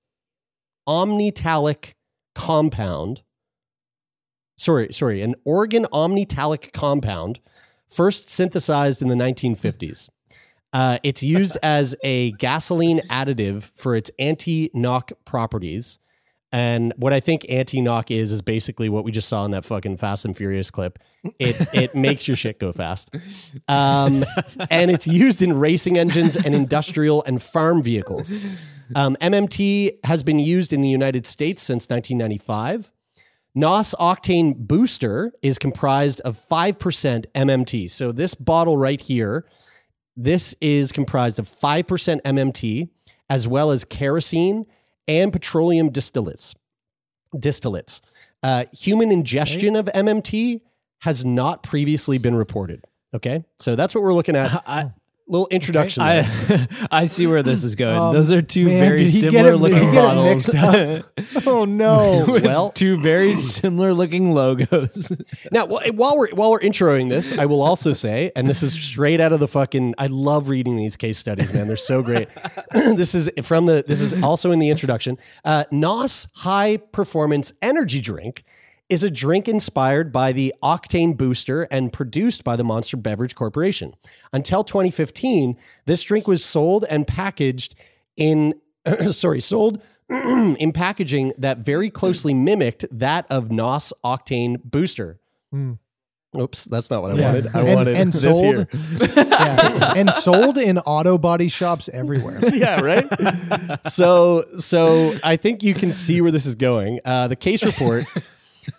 omnitalic 0.89 1.95
compound. 2.35 3.23
Sorry, 4.57 4.93
sorry, 4.93 5.23
an 5.23 5.37
organometallic 5.47 6.73
compound, 6.73 7.39
first 7.89 8.29
synthesized 8.29 9.03
in 9.03 9.09
the 9.09 9.15
1950s. 9.15 10.09
Uh, 10.73 10.99
it's 11.03 11.23
used 11.23 11.57
as 11.63 11.97
a 12.03 12.33
gasoline 12.33 13.01
additive 13.09 13.63
for 13.63 13.97
its 13.97 14.11
anti-knock 14.19 15.13
properties. 15.25 15.99
And 16.51 16.95
what 16.97 17.13
I 17.13 17.21
think 17.21 17.45
anti-knock 17.49 18.11
is 18.11 18.33
is 18.33 18.41
basically 18.41 18.89
what 18.89 19.05
we 19.05 19.13
just 19.13 19.29
saw 19.29 19.45
in 19.45 19.51
that 19.51 19.67
fucking 19.67 19.99
Fast 19.99 20.25
and 20.25 20.35
Furious 20.37 20.71
clip. 20.71 20.99
It 21.39 21.57
it 21.75 21.95
makes 21.97 22.27
your 22.27 22.37
shit 22.39 22.59
go 22.59 22.73
fast. 22.73 23.15
Um, 23.67 24.25
and 24.71 24.91
it's 24.91 25.07
used 25.07 25.43
in 25.43 25.59
racing 25.59 25.99
engines 25.99 26.37
and 26.37 26.55
industrial 26.55 27.23
and 27.25 27.43
farm 27.43 27.83
vehicles. 27.83 28.41
Um, 28.95 29.17
MMT 29.21 30.05
has 30.05 30.23
been 30.23 30.39
used 30.39 30.73
in 30.73 30.81
the 30.81 30.89
United 30.89 31.27
States 31.27 31.63
since 31.63 31.89
1995. 31.91 32.91
NOS 33.55 33.95
Octane 33.99 34.55
Booster 34.57 35.33
is 35.43 35.59
comprised 35.59 36.21
of 36.21 36.37
5% 36.37 37.27
MMT. 37.35 37.91
So 37.91 38.13
this 38.13 38.35
bottle 38.35 38.77
right 38.77 39.01
here, 39.01 39.47
this 40.17 40.55
is 40.61 40.93
comprised 40.93 41.39
of 41.39 41.49
5% 41.49 42.21
MMT 42.23 42.89
as 43.31 43.49
well 43.49 43.71
as 43.71 43.85
kerosene 43.85 44.67
and 45.07 45.33
petroleum 45.33 45.91
distillates. 45.91 46.55
Distillates. 47.35 48.01
Uh, 48.43 48.65
human 48.73 49.11
ingestion 49.11 49.75
of 49.77 49.87
MMT 49.87 50.61
has 51.01 51.25
not 51.25 51.63
previously 51.63 52.19
been 52.19 52.35
reported. 52.35 52.85
Okay, 53.15 53.45
so 53.59 53.75
that's 53.75 53.95
what 53.95 54.05
we're 54.05 54.13
looking 54.13 54.37
at. 54.37 54.63
I, 54.67 54.93
Little 55.29 55.47
introduction. 55.51 56.03
there. 56.03 56.25
I, 56.49 56.89
I 57.03 57.05
see 57.05 57.27
where 57.27 57.43
this 57.43 57.63
is 57.63 57.75
going. 57.75 57.97
Um, 57.97 58.15
Those 58.15 58.31
are 58.33 58.41
two 58.41 58.65
man, 58.67 58.81
very 58.81 58.99
did 58.99 59.11
he 59.11 59.21
get 59.21 59.31
similar 59.33 59.53
it- 59.53 59.57
looking 59.59 59.77
he 59.79 59.93
get 59.93 60.05
it 60.05 60.09
bottles. 60.09 60.53
mixed 60.53 60.55
up? 60.55 61.47
Oh 61.47 61.65
no. 61.65 62.25
Well- 62.29 62.71
two 62.73 62.99
very 62.99 63.35
similar 63.35 63.93
looking 63.93 64.33
logos. 64.33 65.13
Now, 65.53 65.67
while 65.67 66.17
we're 66.17 66.31
while 66.35 66.51
we're 66.51 66.61
introing 66.61 67.09
this, 67.11 67.37
I 67.37 67.45
will 67.47 67.63
also 67.63 67.93
say, 67.93 68.33
and 68.35 68.49
this 68.49 68.63
is 68.63 68.73
straight 68.73 69.21
out 69.21 69.33
of 69.33 69.41
the 69.41 69.49
fucking. 69.49 69.95
I 69.99 70.07
love 70.09 70.49
reading 70.49 70.77
these 70.77 70.97
case 70.97 71.19
studies, 71.19 71.53
man. 71.53 71.67
They're 71.69 71.77
so 71.77 72.03
great. 72.03 72.29
this 72.73 73.15
is 73.15 73.31
from 73.43 73.67
the. 73.67 73.85
This 73.87 74.01
is 74.01 74.21
also 74.23 74.51
in 74.51 74.59
the 74.59 74.71
introduction. 74.71 75.17
Uh, 75.45 75.65
Nos 75.71 76.27
High 76.37 76.79
Performance 76.79 77.53
Energy 77.63 78.01
Drink 78.01 78.45
is 78.89 79.03
a 79.03 79.11
drink 79.11 79.49
inspired 79.49 80.11
by 80.13 80.33
the 80.33 80.55
Octane 80.63 81.17
Booster 81.17 81.65
and 81.65 81.93
produced 81.93 82.43
by 82.45 82.57
the 82.57 82.65
Monster 82.65 82.97
Beverage 82.97 83.35
Corporation. 83.35 83.95
Until 84.33 84.65
2015, 84.65 85.57
this 85.87 86.03
drink 86.03 86.27
was 86.27 86.45
sold 86.45 86.85
and 86.89 87.07
packaged 87.07 87.75
in 88.17 88.55
sorry, 89.11 89.41
sold 89.41 89.83
in 90.11 90.73
packaging 90.73 91.33
that 91.37 91.59
very 91.59 91.91
closely 91.91 92.33
mimicked 92.33 92.87
that 92.91 93.27
of 93.31 93.51
NOS 93.51 93.93
Octane 94.05 94.63
Booster. 94.65 95.21
Hmm. 95.53 95.75
Oops, 96.39 96.65
that's 96.67 96.91
not 96.91 97.01
what 97.03 97.13
I 97.13 97.15
Yeah. 97.15 97.27
wanted. 97.33 97.47
I 97.55 97.61
And- 97.61 97.75
wanted 97.75 97.97
and 97.97 98.13
this 98.13 98.23
sold- 98.23 98.45
here. 98.45 98.69
yeah. 99.01 99.93
and 99.97 100.13
sold 100.13 100.59
in 100.59 100.79
auto 100.79 101.17
body 101.19 101.49
shops 101.49 101.89
everywhere. 101.93 102.39
yeah, 102.55 102.81
right. 102.81 103.07
so, 103.87 104.45
so 104.59 105.15
I 105.25 105.37
think 105.37 105.63
you 105.63 105.73
can 105.75 105.95
see 105.95 106.21
where 106.21 106.31
this 106.31 106.45
is 106.47 106.55
going. 106.55 107.01
Uh, 107.05 107.29
the 107.29 107.37
case 107.37 107.65
report: 107.65 108.05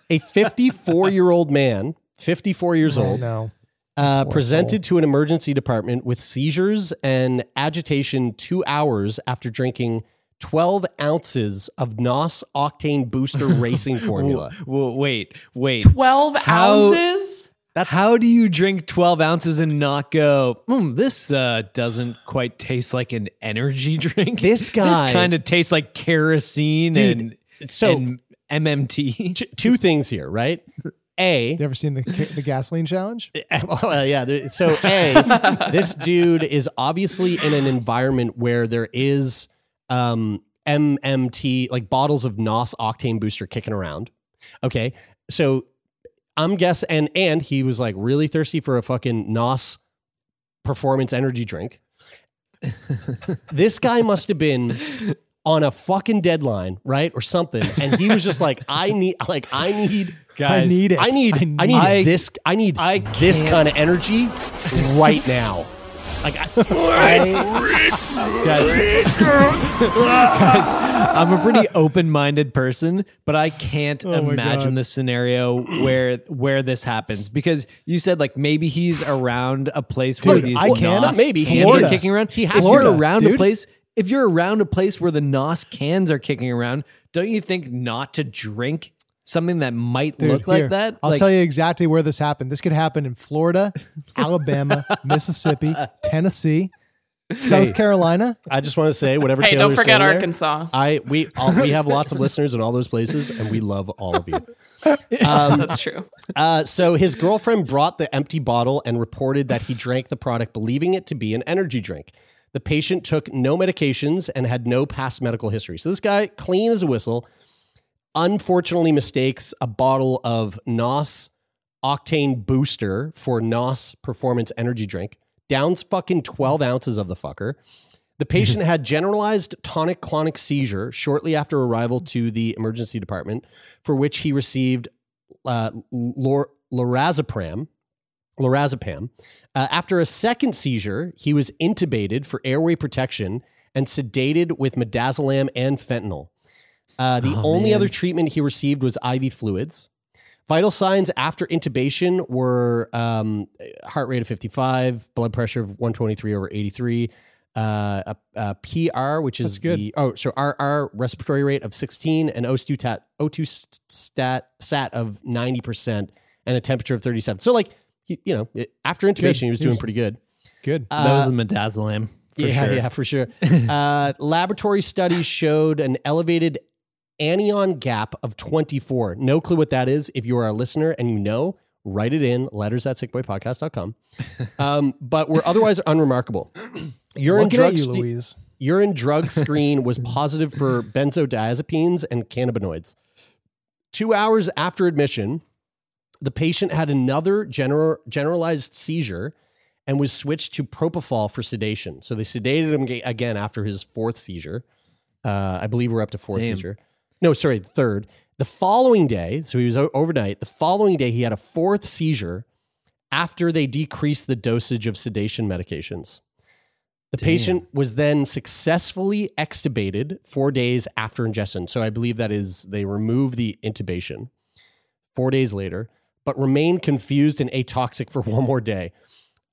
a 0.10 0.20
54 0.20 1.10
year 1.10 1.30
old 1.32 1.52
man, 1.52 1.96
54 2.18 2.76
years 2.76 2.98
old, 2.98 3.22
no. 3.22 3.52
uh, 3.98 4.24
Poor 4.26 4.32
presented 4.34 4.84
to 4.84 4.98
an 4.98 5.04
emergency 5.04 5.54
department 5.54 6.06
with 6.06 6.20
seizures 6.20 6.92
and 7.04 7.44
agitation 7.56 8.34
two 8.34 8.64
hours 8.68 9.20
after 9.28 9.50
drinking 9.50 10.04
12 10.40 10.86
ounces 11.02 11.70
of 11.78 12.00
NOS 12.00 12.44
Octane 12.56 13.10
Booster 13.12 13.48
Racing 13.48 14.00
Formula. 14.00 14.52
Well, 14.66 14.96
wait, 14.96 15.34
wait. 15.54 15.84
12 15.84 16.36
How- 16.38 16.94
ounces? 16.94 17.50
How 17.76 18.18
do 18.18 18.28
you 18.28 18.50
drink 18.50 18.88
12 18.88 19.22
ounces 19.22 19.60
and 19.60 19.80
not 19.80 20.12
go, 20.12 20.62
hmm, 20.68 20.96
this 20.96 21.32
uh, 21.32 21.62
doesn't 21.74 22.18
quite 22.26 22.58
taste 22.60 22.94
like 22.94 23.14
an 23.14 23.30
energy 23.42 23.98
drink? 24.00 24.42
This 24.42 24.70
guy- 24.70 24.90
This 25.06 25.14
kind 25.14 25.34
of 25.34 25.46
tastes 25.46 25.72
like 25.72 25.94
kerosene 25.94 26.92
Dude, 26.94 27.38
and, 27.62 27.72
so- 27.72 27.96
and 27.96 28.20
MMT. 28.52 29.36
T- 29.36 29.50
two 29.56 29.78
things 29.78 30.10
here, 30.10 30.30
right? 30.30 30.64
A, 31.22 31.56
You 31.60 31.66
ever 31.66 31.76
seen 31.76 31.96
the 31.96 32.02
the 32.34 32.42
gasoline 32.42 32.86
challenge? 32.86 33.30
well, 33.84 34.06
yeah. 34.06 34.24
there- 34.24 34.48
So, 34.50 34.70
a 34.86 35.70
this 35.74 35.94
dude 35.94 36.44
is 36.44 36.70
obviously 36.78 37.38
in 37.44 37.54
an 37.54 37.68
environment 37.68 38.38
where 38.38 38.68
there 38.68 38.88
is 38.94 39.50
um, 39.90 40.42
MMT, 40.66 41.70
like 41.72 41.90
bottles 41.90 42.24
of 42.24 42.40
NOS 42.40 42.74
octane 42.80 43.20
booster 43.20 43.46
kicking 43.48 43.74
around. 43.74 44.12
Okay, 44.64 44.94
so 45.30 45.66
I'm 46.38 46.56
guess 46.56 46.84
and 46.84 47.10
and 47.16 47.42
he 47.42 47.64
was 47.64 47.82
like 47.82 47.96
really 47.98 48.28
thirsty 48.28 48.62
for 48.62 48.78
a 48.78 48.82
fucking 48.82 49.34
NOS 49.34 49.78
performance 50.64 51.12
energy 51.12 51.44
drink. 51.44 51.82
this 53.52 53.78
guy 53.80 54.02
must 54.02 54.28
have 54.30 54.38
been 54.38 54.78
on 55.46 55.64
a 55.64 55.72
fucking 55.72 56.22
deadline, 56.22 56.80
right, 56.84 57.12
or 57.16 57.22
something, 57.22 57.64
and 57.82 57.98
he 58.00 58.10
was 58.10 58.24
just 58.24 58.42
like, 58.42 58.62
I 58.68 58.92
need, 58.92 59.16
like, 59.28 59.48
I 59.52 59.72
need. 59.72 60.16
Guys, 60.36 60.64
I 60.64 60.68
need 60.68 60.92
it. 60.94 61.00
I 61.02 61.08
need, 61.10 61.36
I 61.60 61.66
need, 61.66 61.76
I- 61.76 62.04
this. 62.04 62.30
I 62.46 62.56
need 62.56 62.78
I 62.78 63.00
this 63.20 63.42
kind 63.44 63.68
of 63.68 63.76
energy 63.76 64.28
right 65.00 65.26
now. 65.28 65.66
Like, 66.24 66.36
I, 66.38 66.46
guys, 68.46 68.70
guys, 69.80 70.68
I'm 71.16 71.32
a 71.34 71.42
pretty 71.42 71.68
open-minded 71.70 72.54
person, 72.54 73.06
but 73.26 73.36
I 73.36 73.50
can't 73.50 74.04
Oh 74.06 74.14
imagine 74.30 74.76
the 74.76 74.84
scenario 74.84 75.62
where 75.82 76.18
where 76.28 76.62
this 76.62 76.84
happens 76.84 77.30
because 77.30 77.68
you 77.86 78.00
said 78.00 78.20
like 78.20 78.36
maybe 78.36 78.68
he's 78.68 79.08
around 79.08 79.70
a 79.74 79.82
place 79.82 80.22
where 80.24 80.36
Dude, 80.36 80.46
these 80.46 80.58
I 80.58 80.70
can- 80.72 81.02
NOS 81.02 81.18
maybe. 81.18 81.44
He 81.46 81.64
cans 81.64 81.90
kicking 81.90 82.12
around. 82.12 82.32
He 82.32 82.46
has 82.46 82.66
Florida, 82.66 82.90
around 82.92 83.26
a 83.26 83.36
place, 83.38 83.66
if 83.96 84.10
you're 84.10 84.28
around 84.30 84.62
a 84.62 84.66
place 84.66 85.00
where 85.02 85.12
the 85.12 85.22
NOS 85.22 85.64
cans 85.64 86.10
are 86.12 86.20
kicking 86.20 86.52
around, 86.52 86.84
don't 87.12 87.30
you 87.30 87.42
think 87.42 87.72
not 87.72 88.14
to 88.16 88.24
drink 88.24 88.94
something 89.24 89.60
that 89.60 89.74
might 89.74 90.18
Dude, 90.18 90.32
look 90.32 90.48
like 90.48 90.58
here, 90.58 90.70
that? 90.70 90.98
I'll 91.04 91.12
Like, 91.12 91.20
tell 91.20 91.30
you 91.30 91.40
exactly 91.40 91.88
where 91.88 92.02
this 92.02 92.18
happened. 92.20 92.52
This 92.52 92.62
could 92.62 92.72
happen 92.72 93.06
in 93.06 93.16
Florida, 93.16 93.74
Alabama, 94.18 94.86
Mississippi, 95.04 95.76
Tennessee, 96.04 96.72
South 97.32 97.76
Carolina. 97.76 98.38
I 98.50 98.62
just 98.62 98.76
want 98.78 98.88
to 98.90 98.94
say 98.94 99.18
whatever. 99.18 99.44
Hey, 99.44 99.56
don't 99.56 99.72
forget 99.72 99.86
saying 99.86 100.00
there, 100.00 100.16
Arkansas. 100.16 100.68
I 100.74 101.00
we 101.06 101.28
all, 101.38 101.54
we 101.62 101.70
have 101.72 101.86
lots 101.86 102.12
of 102.12 102.20
listeners 102.20 102.54
in 102.54 102.62
all 102.62 102.72
those 102.72 102.88
places, 102.88 103.30
and 103.30 103.52
we 103.52 103.60
love 103.60 103.90
all 103.92 104.16
of 104.16 104.28
you. 104.28 104.40
Um, 105.26 105.60
That's 105.60 105.80
true. 105.80 106.06
Uh, 106.38 106.64
so 106.64 106.94
his 106.94 107.14
girlfriend 107.16 107.68
brought 107.68 107.98
the 107.98 108.14
empty 108.16 108.40
bottle 108.40 108.82
and 108.86 108.98
reported 108.98 109.50
that 109.50 109.64
he 109.64 109.74
drank 109.74 110.08
the 110.08 110.16
product, 110.16 110.54
believing 110.54 110.94
it 110.94 111.06
to 111.08 111.16
be 111.16 111.34
an 111.34 111.44
energy 111.44 111.82
drink. 111.82 112.14
The 112.52 112.60
patient 112.60 113.04
took 113.04 113.32
no 113.34 113.58
medications 113.58 114.30
and 114.36 114.48
had 114.48 114.68
no 114.68 114.86
past 114.86 115.22
medical 115.22 115.50
history. 115.50 115.78
So 115.78 115.90
this 115.90 116.00
guy, 116.00 116.28
clean 116.28 116.72
as 116.72 116.82
a 116.82 116.88
whistle, 116.88 117.28
unfortunately 118.16 118.92
mistakes 118.92 119.54
a 119.62 119.68
bottle 119.68 120.20
of 120.24 120.60
NOS 120.66 121.30
Octane 121.84 122.46
Booster 122.46 123.12
for 123.16 123.40
NOS 123.42 123.96
Performance 123.96 124.52
Energy 124.58 124.86
Drink. 124.86 125.18
Downs 125.48 125.84
fucking 125.84 126.24
12 126.24 126.62
ounces 126.62 126.98
of 126.98 127.08
the 127.08 127.16
fucker. 127.16 127.54
The 128.18 128.26
patient 128.28 128.64
had 128.64 128.84
generalized 128.84 129.56
tonic 129.64 130.02
clonic 130.02 130.38
seizure 130.38 130.92
shortly 130.92 131.36
after 131.36 131.62
arrival 131.62 132.02
to 132.02 132.32
the 132.32 132.56
emergency 132.58 133.00
department, 133.00 133.46
for 133.84 133.96
which 133.96 134.20
he 134.20 134.32
received 134.32 134.90
uh, 135.46 135.72
lor- 135.92 136.52
lorazepam. 136.72 137.68
Lorazepam. 138.40 139.10
Uh, 139.56 139.68
after 139.72 140.00
a 140.00 140.06
second 140.06 140.56
seizure, 140.56 141.14
he 141.18 141.34
was 141.34 141.52
intubated 141.62 142.26
for 142.26 142.42
airway 142.46 142.76
protection 142.76 143.44
and 143.76 143.86
sedated 143.88 144.58
with 144.58 144.76
midazolam 144.76 145.50
and 145.56 145.78
fentanyl. 145.78 146.30
Uh, 146.98 147.20
the 147.20 147.34
Oh, 147.36 147.42
only 147.44 147.70
man. 147.70 147.76
other 147.78 147.88
treatment 147.88 148.34
he 148.34 148.42
received 148.42 148.82
was 148.84 148.98
IV 149.06 149.34
fluids. 149.34 149.90
Vital 150.48 150.72
signs 150.72 151.12
after 151.16 151.46
intubation 151.48 152.28
were 152.28 152.90
um, 152.92 153.48
heart 153.86 154.10
rate 154.10 154.22
of 154.22 154.28
55, 154.28 155.14
blood 155.14 155.32
pressure 155.32 155.62
of 155.62 155.70
123 155.80 156.34
over 156.36 156.50
83, 156.52 157.10
uh, 157.56 158.04
a, 158.08 158.16
a 158.36 158.56
PR, 158.56 159.22
which 159.22 159.40
is 159.40 159.60
good. 159.60 159.78
the 159.78 159.94
oh, 159.96 160.16
so 160.16 160.32
RR 160.36 160.90
respiratory 160.98 161.44
rate 161.44 161.64
of 161.64 161.74
16, 161.76 162.30
and 162.30 162.46
O2 162.48 162.78
tat, 162.78 163.06
O2 163.20 163.68
stat 163.90 164.50
sat 164.60 164.92
of 164.94 165.24
90 165.24 165.62
percent, 165.62 166.12
and 166.48 166.58
a 166.58 166.62
temperature 166.62 166.96
of 166.96 167.04
37. 167.04 167.40
So 167.42 167.54
like 167.54 167.70
you, 168.10 168.18
you 168.26 168.36
know, 168.38 168.48
it- 168.54 168.74
after 168.84 169.08
intubation, 169.08 169.44
he 169.44 169.50
was 169.52 169.60
He 169.60 169.64
doing 169.64 169.72
was- 169.74 169.80
pretty 169.80 169.94
good. 169.94 170.18
Good. 170.64 170.88
that 170.90 171.06
was 171.14 171.30
a 171.30 171.32
midazolam. 171.32 172.10
For 172.36 172.42
yeah, 172.42 172.66
sure. 172.66 172.74
yeah, 172.74 172.90
for 172.90 173.06
sure. 173.06 173.28
uh, 173.70 174.14
laboratory 174.20 174.82
studies 174.82 175.26
showed 175.26 175.80
an 175.80 175.98
elevated 176.06 176.60
anion 177.20 177.80
gap 177.80 178.16
of 178.24 178.36
24. 178.38 179.16
No 179.16 179.42
clue 179.42 179.56
what 179.58 179.70
that 179.72 179.90
is. 179.90 180.12
If 180.16 180.26
you 180.26 180.38
are 180.38 180.48
a 180.48 180.54
listener 180.54 180.92
and 180.92 181.10
you 181.10 181.20
know, 181.20 181.58
write 181.86 182.14
it 182.14 182.22
in 182.24 182.48
letters 182.52 182.86
at 182.86 182.98
sickboypodcast.com. 182.98 183.96
Um, 184.60 184.94
but 185.02 185.30
were 185.30 185.42
otherwise 185.46 185.80
unremarkable. 185.88 186.54
Urine 187.16 187.48
drug 187.50 187.74
at 187.74 187.80
you, 187.80 187.84
sc- 187.84 187.90
Louise. 187.90 188.36
urine 188.58 188.94
drug 188.94 189.32
screen 189.32 189.84
was 189.84 189.98
positive 190.00 190.54
for 190.54 190.82
benzodiazepines 190.84 192.06
and 192.12 192.30
cannabinoids. 192.30 192.96
Two 193.92 194.14
hours 194.14 194.50
after 194.56 194.86
admission, 194.88 195.42
the 196.22 196.32
patient 196.32 196.72
had 196.72 196.90
another 196.90 197.46
general, 197.46 197.98
generalized 198.08 198.76
seizure 198.76 199.34
and 199.88 200.00
was 200.00 200.12
switched 200.12 200.54
to 200.56 200.64
propofol 200.64 201.32
for 201.32 201.42
sedation. 201.42 202.02
So 202.02 202.14
they 202.16 202.24
sedated 202.24 202.74
him 202.74 202.86
ga- 202.86 203.02
again 203.02 203.38
after 203.38 203.64
his 203.64 203.84
fourth 203.84 204.18
seizure. 204.18 204.64
Uh, 205.24 205.60
I 205.62 205.68
believe 205.68 205.92
we're 205.92 206.02
up 206.02 206.12
to 206.12 206.18
fourth 206.18 206.42
Damn. 206.42 206.56
seizure. 206.58 206.78
No, 207.22 207.34
sorry, 207.34 207.60
third. 207.60 208.08
The 208.38 208.46
following 208.46 209.08
day, 209.08 209.42
so 209.42 209.58
he 209.58 209.66
was 209.66 209.76
o- 209.76 209.90
overnight. 209.94 210.40
The 210.40 210.46
following 210.46 210.96
day, 210.98 211.12
he 211.12 211.24
had 211.24 211.34
a 211.34 211.38
fourth 211.38 211.84
seizure 211.84 212.46
after 213.12 213.52
they 213.52 213.68
decreased 213.68 214.28
the 214.28 214.36
dosage 214.36 214.88
of 214.88 214.96
sedation 214.98 215.48
medications. 215.48 216.20
The 217.12 217.18
patient 217.18 217.68
was 217.74 217.96
then 217.96 218.24
successfully 218.26 219.32
extubated 219.36 220.20
four 220.26 220.52
days 220.52 220.88
after 220.96 221.26
ingestion. 221.26 221.68
So 221.68 221.82
I 221.82 221.90
believe 221.90 222.18
that 222.18 222.32
is 222.32 222.64
they 222.64 222.86
remove 222.86 223.36
the 223.36 223.58
intubation 223.64 224.30
four 225.16 225.32
days 225.32 225.52
later, 225.52 225.90
but 226.26 226.38
remained 226.40 226.82
confused 226.82 227.40
and 227.42 227.50
ataxic 227.52 228.10
for 228.10 228.22
one 228.24 228.44
more 228.44 228.62
day. 228.62 228.92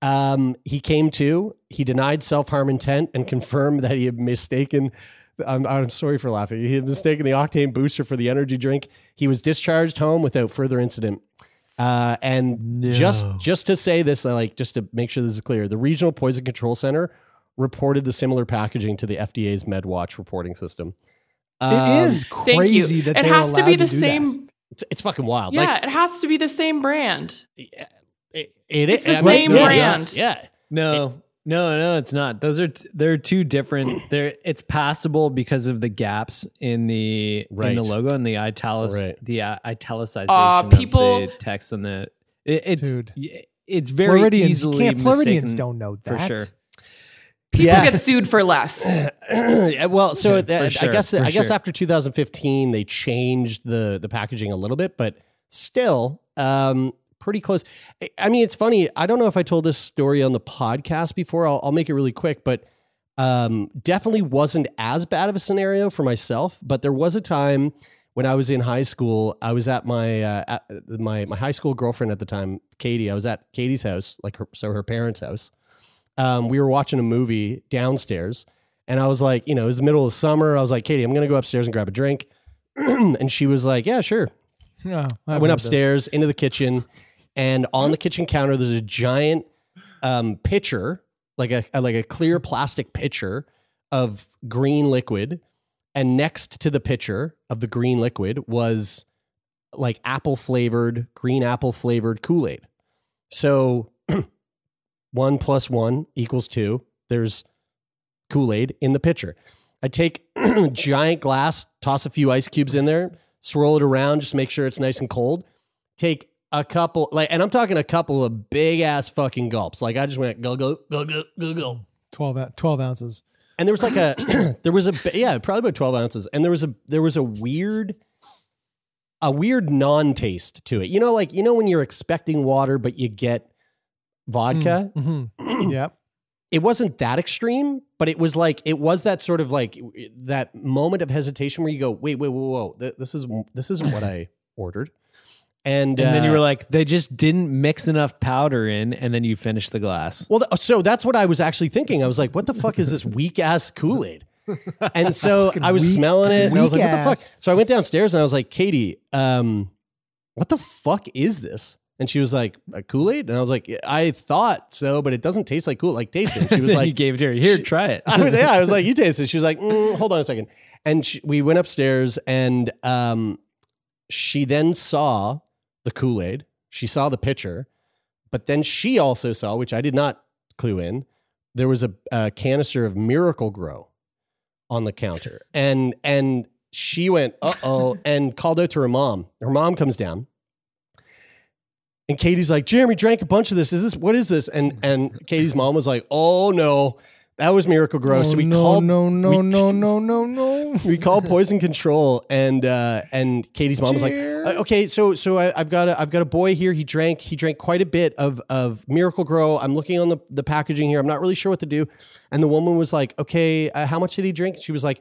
Um, 0.03 0.57
he 0.65 0.79
came 0.81 1.11
to, 1.13 1.57
he 1.71 1.83
denied 1.85 2.23
self 2.23 2.49
harm 2.51 2.69
intent 2.69 3.11
and 3.15 3.27
confirmed 3.27 3.81
that 3.83 3.93
he 3.93 4.05
had 4.07 4.19
mistaken. 4.19 4.93
I'm, 5.47 5.67
I'm 5.67 5.91
sorry 5.91 6.17
for 6.19 6.31
laughing. 6.31 6.59
He 6.59 6.75
had 6.75 6.85
mistaken 6.87 7.25
the 7.25 7.33
octane 7.33 7.73
booster 7.73 8.05
for 8.05 8.17
the 8.17 8.29
energy 8.31 8.57
drink. 8.57 8.89
He 9.15 9.27
was 9.29 9.43
discharged 9.43 9.99
home 9.99 10.23
without 10.23 10.51
further 10.51 10.79
incident. 10.79 11.23
Uh, 11.79 12.17
and 12.23 12.83
just 12.95 13.27
just 13.39 13.67
to 13.67 13.77
say 13.77 14.01
this, 14.01 14.25
uh, 14.25 14.33
like 14.33 14.57
just 14.57 14.75
to 14.75 14.89
make 14.95 15.11
sure 15.11 15.23
this 15.23 15.33
is 15.33 15.43
clear, 15.43 15.69
the 15.69 15.77
Regional 15.77 16.11
Poison 16.11 16.43
Control 16.45 16.75
Center 16.75 17.11
reported 17.59 18.05
the 18.07 18.15
similar 18.15 18.47
packaging 18.47 18.97
to 18.99 19.07
the 19.07 19.17
FDA's 19.17 19.65
MedWatch 19.65 20.17
reporting 20.17 20.55
system. 20.55 20.95
it 21.61 21.65
Um, 21.67 21.91
is 22.07 22.25
crazy 22.25 23.03
that 23.03 23.19
it 23.19 23.23
they're 23.25 23.33
has 23.35 23.51
to 23.53 23.57
be 23.65 23.73
allowed 23.75 23.79
the 23.81 23.87
same. 23.89 24.46
that. 24.46 24.46
Same. 24.77 24.87
It's, 24.91 24.93
it's 24.93 25.01
fucking 25.03 25.25
wild. 25.27 25.55
Yeah, 25.55 25.63
Like 25.65 25.85
it 25.85 25.91
has 25.91 26.21
to 26.21 26.29
be 26.29 26.37
the 26.37 26.49
same 26.49 26.81
brand. 26.83 27.47
it, 27.57 27.89
it 28.33 28.89
It's 28.91 29.07
is 29.07 29.19
the 29.19 29.23
same 29.25 29.53
yeah, 29.55 29.65
brand. 29.67 30.13
Yeah. 30.15 30.47
No, 30.71 31.23
No, 31.45 31.79
no, 31.79 31.97
it's 31.99 32.13
not. 32.13 32.41
Those 32.41 32.59
are 32.61 32.69
t- 32.69 32.89
they're 32.93 33.17
two 33.17 33.45
different. 33.45 34.03
They're 34.11 34.35
it's 34.45 34.63
passable 34.63 35.31
because 35.31 35.69
of 35.69 35.81
the 35.81 35.89
gaps 35.89 36.47
in 36.61 36.89
the 36.89 37.47
in 37.51 37.75
the 37.77 37.83
logo 37.85 38.13
and 38.15 38.27
the 38.27 38.37
italic 38.39 38.91
Right. 38.93 39.25
the 39.25 39.43
uh, 39.43 39.59
italicization 39.65 40.27
Uh, 40.29 40.63
people- 40.65 41.23
of 41.25 41.31
the 41.31 41.37
text 41.39 41.73
and 41.73 41.85
the 41.85 42.09
it, 42.45 42.63
it's 42.67 42.83
Dude. 42.83 43.13
it's 43.69 43.91
very 43.91 44.19
Floridians, 44.19 44.51
easily 44.51 44.85
you 44.87 44.91
can't, 44.91 45.01
Floridians 45.03 45.43
mistaken 45.45 45.57
don't 45.57 45.79
know 45.79 45.97
that 46.03 46.21
for 46.21 46.27
sure. 46.27 46.47
People 47.57 47.67
Yeah. 47.67 47.91
get 47.91 48.01
sued 48.01 48.29
for 48.29 48.43
less. 48.45 48.85
Well, 49.89 50.15
so 50.15 50.37
Yeah, 50.37 50.41
that- 50.43 50.73
for 50.75 50.85
I 50.85 50.89
guess 50.93 51.11
for 51.11 51.21
I 51.25 51.31
guess 51.31 51.47
sure. 51.47 51.55
after 51.55 51.73
2015 51.73 52.71
they 52.73 52.85
changed 52.85 53.63
the 53.65 53.99
the 54.01 54.09
packaging 54.09 54.53
a 54.53 54.57
little 54.57 54.77
bit, 54.77 54.97
but 54.97 55.17
still 55.49 56.21
um, 56.37 56.93
pretty 57.19 57.41
close. 57.41 57.65
I- 58.03 58.09
I 58.19 58.29
mean, 58.29 58.45
it's 58.45 58.55
funny. 58.55 58.89
I 58.97 59.07
don't 59.07 59.19
know 59.19 59.27
if 59.27 59.37
I 59.37 59.43
told 59.43 59.65
this 59.65 59.79
story 59.79 60.23
on 60.23 60.33
the 60.33 60.41
podcast 60.41 61.15
before. 61.15 61.47
I'll, 61.47 61.61
I'll 61.63 61.73
make 61.73 61.89
it 61.89 61.95
really 61.95 62.13
quick, 62.13 62.45
but 62.45 62.65
um, 63.19 63.71
definitely 63.83 64.23
wasn't 64.23 64.69
as 64.79 65.07
bad 65.07 65.29
of 65.31 65.37
a 65.37 65.39
scenario 65.41 65.89
for 65.91 66.03
myself. 66.03 66.59
But 66.63 66.83
there 66.83 66.93
was 66.93 67.17
a 67.17 67.21
time 67.21 67.73
when 68.15 68.27
I 68.27 68.35
was 68.35 68.51
in 68.51 68.61
high 68.61 68.83
school. 68.83 69.37
I 69.43 69.53
was 69.53 69.67
at 69.69 69.87
my 69.87 70.23
uh, 70.23 70.45
at 70.49 71.01
my 71.01 71.25
my 71.25 71.37
high 71.37 71.51
school 71.53 71.75
girlfriend 71.75 72.13
at 72.13 72.19
the 72.19 72.27
time, 72.27 72.61
Katie. 72.79 73.11
I 73.11 73.15
was 73.15 73.25
at 73.27 73.51
Katie's 73.53 73.83
house, 73.83 74.21
like 74.23 74.37
her, 74.37 74.47
so 74.55 74.71
her 74.73 74.83
parents' 74.83 75.21
house. 75.21 75.51
Um, 76.19 76.49
we 76.49 76.59
were 76.61 76.69
watching 76.69 76.99
a 76.99 77.03
movie 77.03 77.63
downstairs, 77.71 78.47
and 78.89 78.99
I 79.01 79.07
was 79.07 79.21
like, 79.21 79.47
you 79.47 79.55
know, 79.55 79.65
it 79.65 79.67
was 79.67 79.77
the 79.77 79.83
middle 79.83 80.07
of 80.07 80.13
summer. 80.13 80.57
I 80.57 80.61
was 80.61 80.71
like, 80.71 80.85
Katie, 80.85 81.03
I'm 81.03 81.13
gonna 81.15 81.27
go 81.29 81.37
upstairs 81.37 81.67
and 81.67 81.73
grab 81.73 81.89
a 81.89 81.91
drink, 81.91 82.27
and 82.77 83.31
she 83.31 83.47
was 83.47 83.65
like, 83.65 83.87
Yeah, 83.87 84.01
sure. 84.01 84.31
I 85.27 85.39
went 85.39 85.53
upstairs 85.53 86.09
into 86.09 86.27
the 86.27 86.35
kitchen, 86.35 86.85
and 87.35 87.67
on 87.73 87.91
the 87.91 87.97
kitchen 87.97 88.27
counter, 88.27 88.57
there's 88.57 88.71
a 88.71 88.81
giant 88.83 89.47
um, 90.03 90.37
pitcher, 90.37 91.03
like 91.37 91.51
a, 91.51 91.65
a- 91.75 91.81
like 91.81 91.95
a 91.95 92.03
clear 92.03 92.39
plastic 92.41 92.93
pitcher 92.93 93.47
of 93.93 94.29
green 94.49 94.91
liquid, 94.91 95.41
and 95.95 96.17
next 96.17 96.61
to 96.61 96.71
the 96.71 96.81
pitcher 96.81 97.37
of 97.51 97.61
the 97.61 97.67
green 97.67 98.01
liquid 98.01 98.47
was 98.47 99.05
like 99.73 100.01
apple 100.05 100.37
flavored, 100.37 101.09
green 101.15 101.43
apple 101.43 101.73
flavored 101.73 102.23
Kool 102.23 102.47
Aid. 102.47 102.61
So 103.31 103.91
one 105.17 105.39
plus 105.39 105.69
one 105.69 106.07
equals 106.15 106.47
two. 106.47 106.85
There's 107.09 107.45
Kool 108.31 108.53
Aid 108.53 108.77
in 108.81 108.93
the 108.93 109.01
pitcher. 109.01 109.35
I 109.83 109.89
take 109.89 110.25
giant 110.73 111.21
glass, 111.21 111.67
toss 111.83 112.07
a 112.07 112.11
few 112.11 112.31
ice 112.31 112.49
cubes 112.49 112.75
in 112.75 112.85
there, 112.85 113.13
swirl 113.41 113.77
it 113.77 113.83
around, 113.83 114.21
just 114.21 114.35
make 114.35 114.51
sure 114.51 114.67
it's 114.67 114.81
nice 114.81 115.01
and 115.01 115.11
cold. 115.11 115.45
Take 115.97 116.29
a 116.53 116.65
couple, 116.65 117.09
like, 117.13 117.29
and 117.31 117.43
I'm 117.43 117.51
talking 117.51 117.77
a 117.77 117.85
couple 117.85 118.25
of 118.25 118.51
big 118.51 118.81
ass 118.81 119.09
fucking 119.09 119.49
gulps. 119.49 119.83
Like 119.83 119.97
I 119.97 120.07
just 120.07 120.19
went 120.19 120.41
go 120.41 120.57
go 120.57 120.79
go 120.91 121.05
go 121.05 121.25
go 121.39 121.55
go. 121.55 121.81
12, 122.13 122.57
12 122.57 122.81
ounces. 122.81 123.23
And 123.59 123.67
there 123.67 123.73
was 123.73 123.83
like 123.83 123.97
a, 123.97 124.57
there 124.63 124.73
was 124.73 124.87
a, 124.87 124.95
yeah, 125.15 125.39
probably 125.39 125.61
about 125.61 125.75
12 125.75 125.95
ounces. 125.95 126.27
And 126.29 126.45
there 126.45 126.51
was 126.51 126.65
a, 126.65 126.75
there 126.87 127.03
was 127.03 127.17
a 127.17 127.23
weird, 127.23 127.95
a 129.21 129.31
weird 129.31 129.71
non 129.71 130.15
taste 130.15 130.65
to 130.67 130.81
it. 130.81 130.91
You 130.91 131.01
know, 131.01 131.13
like, 131.13 131.33
you 131.33 131.43
know, 131.43 131.55
when 131.55 131.67
you're 131.67 131.83
expecting 131.83 132.45
water, 132.45 132.79
but 132.79 132.99
you 132.99 133.09
get 133.09 133.51
vodka. 134.29 134.91
Mm-hmm. 134.97 135.71
yep. 135.71 135.97
It 136.51 136.63
wasn't 136.63 136.99
that 136.99 137.19
extreme, 137.19 137.83
but 137.99 138.09
it 138.09 138.19
was 138.19 138.37
like, 138.37 138.63
it 138.65 138.79
was 138.79 139.03
that 139.03 139.21
sort 139.21 139.41
of 139.41 139.51
like 139.51 139.79
that 140.19 140.55
moment 140.55 141.03
of 141.03 141.11
hesitation 141.11 141.65
where 141.65 141.73
you 141.73 141.81
go, 141.81 141.91
wait, 141.91 142.17
wait, 142.17 142.29
whoa, 142.29 142.49
whoa, 142.79 142.93
this 142.99 143.15
is, 143.15 143.27
this 143.55 143.71
isn't 143.71 143.91
what 143.93 144.05
I 144.05 144.29
ordered. 144.57 144.91
And, 145.65 145.99
And 145.99 146.15
then 146.15 146.23
you 146.23 146.31
uh, 146.31 146.35
were 146.35 146.39
like, 146.41 146.69
they 146.69 146.85
just 146.85 147.17
didn't 147.17 147.51
mix 147.61 147.89
enough 147.89 148.21
powder 148.21 148.69
in, 148.69 148.95
and 148.95 149.13
then 149.13 149.25
you 149.25 149.35
finished 149.35 149.73
the 149.73 149.81
glass. 149.81 150.29
Well, 150.31 150.39
th- 150.39 150.61
so 150.61 150.81
that's 150.81 151.05
what 151.05 151.17
I 151.17 151.27
was 151.27 151.41
actually 151.41 151.71
thinking. 151.71 152.05
I 152.05 152.07
was 152.07 152.21
like, 152.21 152.33
what 152.37 152.47
the 152.47 152.55
fuck 152.55 152.79
is 152.79 152.93
this 152.93 153.05
weak 153.05 153.41
ass 153.41 153.73
Kool 153.73 154.05
Aid? 154.05 154.25
And 154.95 155.13
so 155.17 155.53
I 155.61 155.73
was 155.73 155.83
weak- 155.83 155.97
smelling 155.97 156.31
it 156.31 156.47
and 156.53 156.59
I 156.59 156.63
was 156.63 156.73
like, 156.73 156.83
what 156.83 156.97
the 156.97 157.03
fuck? 157.03 157.19
So 157.41 157.51
I 157.51 157.57
went 157.57 157.69
downstairs 157.69 158.15
and 158.15 158.21
I 158.21 158.23
was 158.23 158.33
like, 158.33 158.49
Katie, 158.49 158.99
um, 159.13 159.73
what 160.35 160.49
the 160.49 160.59
fuck 160.59 161.09
is 161.15 161.41
this? 161.41 161.79
And 161.99 162.11
she 162.11 162.21
was 162.21 162.33
like, 162.33 162.59
a 162.73 162.83
Kool 162.83 163.11
Aid? 163.11 163.29
And 163.29 163.39
I 163.39 163.41
was 163.41 163.49
like, 163.49 163.71
I 163.87 164.11
thought 164.11 164.73
so, 164.73 165.01
but 165.01 165.13
it 165.15 165.23
doesn't 165.23 165.45
taste 165.47 165.67
like 165.67 165.79
Kool 165.79 165.93
Like, 165.93 166.13
taste 166.13 166.37
it. 166.37 166.49
She 166.55 166.61
was 166.61 166.75
like, 166.75 166.87
you 166.87 166.93
gave 166.93 167.15
it 167.15 167.19
to 167.19 167.27
her. 167.27 167.33
Here, 167.33 167.59
try 167.59 167.87
it. 167.89 168.03
I 168.07 168.23
was, 168.23 168.35
yeah, 168.35 168.51
I 168.51 168.61
was 168.61 168.71
like, 168.71 168.85
you 168.87 168.93
taste 168.95 169.19
it. 169.19 169.29
She 169.29 169.37
was 169.37 169.45
like, 169.45 169.59
mm, 169.59 169.97
hold 169.97 170.13
on 170.13 170.21
a 170.21 170.25
second. 170.25 170.49
And 170.85 171.05
she, 171.07 171.21
we 171.25 171.41
went 171.41 171.59
upstairs 171.59 172.19
and 172.27 172.71
um, 172.83 173.39
she 174.11 174.45
then 174.45 174.75
saw 174.75 175.41
the 175.85 175.91
Kool 175.91 176.21
Aid. 176.21 176.45
She 176.69 176.87
saw 176.87 177.09
the 177.09 177.17
pitcher, 177.17 177.69
but 178.31 178.47
then 178.47 178.63
she 178.63 178.99
also 178.99 179.33
saw, 179.33 179.57
which 179.57 179.73
I 179.73 179.81
did 179.81 179.95
not 179.95 180.23
clue 180.59 180.79
in, 180.79 181.07
there 181.55 181.69
was 181.69 181.83
a, 181.83 181.95
a 182.13 182.31
canister 182.31 182.85
of 182.85 182.97
Miracle-Gro 182.97 183.89
on 184.69 184.85
the 184.85 184.93
counter, 184.93 185.41
and 185.55 185.95
and 186.05 186.47
she 186.71 187.09
went, 187.09 187.35
uh 187.41 187.55
oh, 187.63 187.97
and 188.05 188.37
called 188.37 188.61
out 188.61 188.71
to 188.73 188.81
her 188.81 188.89
mom. 188.89 189.27
Her 189.41 189.49
mom 189.49 189.75
comes 189.75 189.97
down. 189.97 190.27
And 192.09 192.17
Katie's 192.19 192.51
like, 192.51 192.67
Jeremy 192.67 192.95
drank 192.95 193.21
a 193.23 193.27
bunch 193.27 193.51
of 193.51 193.57
this. 193.57 193.73
Is 193.73 193.83
this 193.83 193.97
what 193.97 194.15
is 194.15 194.29
this? 194.29 194.49
And 194.49 194.79
and 194.83 195.27
Katie's 195.27 195.55
mom 195.55 195.75
was 195.75 195.87
like, 195.87 196.07
Oh 196.11 196.51
no, 196.53 196.99
that 197.39 197.51
was 197.51 197.67
Miracle-Gro. 197.67 198.23
so 198.23 198.37
we 198.37 198.45
Oh, 198.45 198.47
no, 198.47 198.63
called 198.63 198.85
no, 198.85 199.09
no, 199.09 199.31
we- 199.31 199.37
no, 199.43 199.71
no, 199.73 199.99
no, 199.99 200.25
no. 200.25 200.79
we 200.85 200.99
called 200.99 201.25
poison 201.27 201.59
control 201.59 202.25
and 202.31 202.65
uh 202.65 203.03
and 203.13 203.51
katie's 203.55 203.81
mom 203.81 203.95
was 203.95 204.03
like 204.03 204.13
uh, 204.13 204.61
okay 204.61 204.87
so 204.87 205.15
so 205.15 205.39
I, 205.39 205.53
i've 205.59 205.69
got 205.71 205.89
a 205.89 205.99
i've 206.01 206.11
got 206.11 206.21
a 206.23 206.27
boy 206.27 206.55
here 206.55 206.73
he 206.75 206.85
drank 206.85 207.21
he 207.23 207.35
drank 207.35 207.57
quite 207.59 207.81
a 207.83 207.87
bit 207.87 208.15
of 208.15 208.41
of 208.51 208.87
miracle-gro 208.89 209.59
i'm 209.59 209.75
looking 209.75 209.99
on 209.99 210.09
the 210.11 210.19
the 210.31 210.43
packaging 210.43 210.89
here 210.91 211.01
i'm 211.01 211.07
not 211.07 211.21
really 211.21 211.35
sure 211.35 211.51
what 211.51 211.61
to 211.61 211.67
do 211.67 211.87
and 212.31 212.43
the 212.43 212.49
woman 212.49 212.77
was 212.77 212.93
like 212.93 213.19
okay 213.19 213.71
uh, 213.71 213.87
how 213.87 213.99
much 213.99 214.17
did 214.17 214.25
he 214.27 214.33
drink 214.33 214.57
she 214.61 214.71
was 214.73 214.85
like 214.85 215.01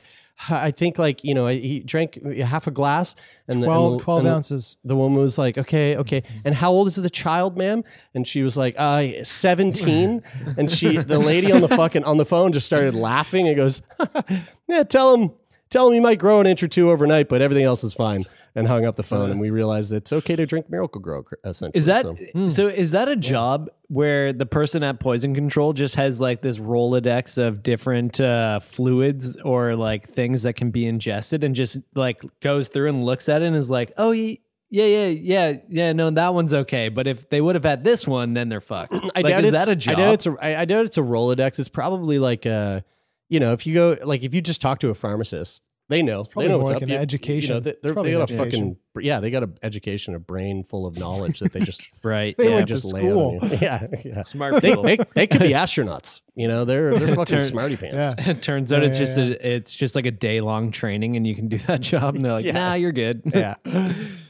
i 0.49 0.71
think 0.71 0.97
like 0.97 1.23
you 1.23 1.33
know 1.33 1.47
he 1.47 1.79
drank 1.79 2.21
half 2.37 2.67
a 2.67 2.71
glass 2.71 3.15
and 3.47 3.61
the, 3.61 3.67
12 3.67 3.93
and 3.93 4.01
12 4.01 4.19
and 4.19 4.27
ounces. 4.27 4.77
the 4.83 4.95
woman 4.95 5.21
was 5.21 5.37
like, 5.37 5.57
okay, 5.57 5.95
okay. 5.97 6.23
And 6.43 6.55
how 6.55 6.71
old 6.71 6.87
is 6.87 6.95
the 6.95 7.09
child, 7.09 7.57
ma'am? 7.57 7.83
And 8.13 8.27
she 8.27 8.41
was 8.41 8.57
like, 8.57 8.75
uh, 8.77 9.23
17. 9.23 10.23
and 10.57 10.71
she, 10.71 10.97
the 10.97 11.19
lady 11.19 11.51
on 11.51 11.61
the 11.61 11.69
fucking, 11.69 12.03
on 12.03 12.17
the 12.17 12.25
phone 12.25 12.51
just 12.53 12.65
started 12.65 12.95
laughing 12.95 13.47
and 13.47 13.55
goes, 13.55 13.81
yeah, 14.67 14.83
tell 14.83 15.15
him, 15.15 15.31
tell 15.69 15.87
him 15.87 15.93
he 15.93 15.99
might 15.99 16.19
grow 16.19 16.39
an 16.39 16.47
inch 16.47 16.63
or 16.63 16.67
two 16.67 16.89
overnight, 16.89 17.29
but 17.29 17.41
everything 17.41 17.65
else 17.65 17.83
is 17.83 17.93
fine. 17.93 18.25
And 18.57 18.67
hung 18.67 18.85
up 18.85 18.95
the 18.95 19.03
phone. 19.03 19.31
And 19.31 19.39
uh. 19.39 19.41
we 19.41 19.49
realized 19.49 19.91
it's 19.91 20.13
okay 20.13 20.35
to 20.37 20.45
drink 20.45 20.69
Miracle-Gro, 20.69 21.25
essentially. 21.43 21.77
Is 21.77 21.87
that 21.87 22.05
so. 22.05 22.17
Uh, 22.33 22.49
so? 22.49 22.67
Is 22.67 22.91
that 22.91 23.09
a 23.09 23.17
job 23.17 23.69
where 23.87 24.31
the 24.31 24.45
person 24.45 24.81
at 24.81 24.99
poison 24.99 25.35
control 25.35 25.73
just 25.73 25.95
has 25.95 26.21
like 26.21 26.41
this 26.41 26.57
rolodex 26.57 27.37
of 27.37 27.63
different 27.63 28.21
uh, 28.21 28.59
fluids 28.61 29.35
or 29.41 29.75
like 29.75 30.07
things 30.07 30.43
that 30.43 30.53
can 30.53 30.71
be 30.71 30.85
ingested, 30.85 31.43
and 31.43 31.53
just 31.53 31.79
like 31.95 32.21
goes 32.39 32.69
through 32.69 32.87
and 32.87 33.05
looks 33.05 33.27
at 33.27 33.41
it 33.41 33.45
and 33.45 33.57
is 33.57 33.69
like, 33.69 33.91
oh 33.97 34.11
ye- 34.11 34.39
yeah, 34.69 34.85
yeah, 34.85 35.07
yeah, 35.07 35.53
yeah, 35.69 35.93
no, 35.93 36.09
that 36.09 36.33
one's 36.33 36.53
okay. 36.53 36.89
But 36.89 37.07
if 37.07 37.29
they 37.29 37.39
would 37.39 37.55
have 37.55 37.63
had 37.63 37.83
this 37.83 38.07
one, 38.07 38.33
then 38.33 38.49
they're 38.49 38.61
fucked. 38.61 38.93
I 39.15 39.21
like, 39.21 39.27
doubt 39.27 39.45
is 39.45 39.53
it's, 39.53 39.65
that 39.65 39.71
a 39.71 39.75
job? 39.75 39.95
I 39.95 39.99
doubt 39.99 40.13
it's 40.13 40.25
a, 40.25 40.35
I, 40.41 40.61
I 40.61 40.65
doubt 40.65 40.85
it's 40.85 40.97
a 40.97 41.01
Rolodex. 41.01 41.59
It's 41.59 41.69
probably 41.69 42.19
like 42.19 42.45
a, 42.45 42.83
you 43.29 43.39
know, 43.39 43.53
if 43.53 43.67
you 43.67 43.73
go, 43.73 43.97
like 44.03 44.23
if 44.23 44.33
you 44.33 44.41
just 44.41 44.61
talk 44.61 44.79
to 44.79 44.89
a 44.89 44.95
pharmacist, 44.95 45.61
they 45.87 46.01
know. 46.01 46.23
They 46.35 46.47
know 46.47 46.57
what's 46.57 46.69
like 46.71 46.77
up. 46.77 46.81
an 46.83 46.89
You- 46.89 46.93
you 46.93 46.97
know, 46.97 47.01
education. 47.03 47.63
they, 47.63 47.75
they're- 47.83 47.93
they 47.93 48.13
an 48.13 48.17
got 48.19 48.31
a 48.31 48.33
education. 48.33 48.77
fucking, 48.95 49.05
yeah, 49.05 49.19
they 49.19 49.29
got 49.29 49.43
an 49.43 49.57
education, 49.61 50.15
a 50.15 50.19
brain 50.19 50.63
full 50.63 50.87
of 50.87 50.97
knowledge 50.97 51.39
that 51.39 51.53
they 51.53 51.59
just, 51.59 51.89
right. 52.03 52.35
They 52.37 52.49
yeah. 52.49 52.55
went 52.55 52.67
to 52.69 52.73
just 52.73 52.85
lay 52.85 53.01
on 53.11 53.39
school. 53.39 53.49
you. 53.51 53.57
Yeah, 53.61 53.87
yeah. 54.03 54.21
Smart 54.23 54.61
They, 54.61 54.69
people. 54.69 54.83
they, 54.83 54.97
they 55.13 55.27
could 55.27 55.41
be 55.41 55.49
astronauts. 55.53 56.21
You 56.35 56.47
know, 56.47 56.65
they're 56.65 56.97
they're 56.97 57.09
fucking 57.15 57.25
Turn- 57.39 57.41
smarty 57.41 57.77
pants. 57.77 57.95
Yeah. 58.25 58.31
It 58.31 58.41
turns 58.41 58.73
out 58.73 58.81
Yeah, 58.81 58.87
it's 58.89 58.97
yeah, 58.97 59.05
just 59.05 59.17
yeah. 59.17 59.23
a 59.25 59.55
it's 59.55 59.75
just 59.75 59.95
like 59.95 60.05
a 60.05 60.11
day 60.11 60.41
long 60.41 60.71
training 60.71 61.15
and 61.15 61.25
you 61.25 61.33
can 61.35 61.47
do 61.47 61.57
that 61.59 61.79
job 61.81 62.15
and 62.15 62.25
they're 62.25 62.33
like, 62.33 62.45
Yeah. 62.45 62.51
nah, 62.53 62.73
you're 62.73 62.91
good. 62.91 63.21
Yeah, 63.33 63.55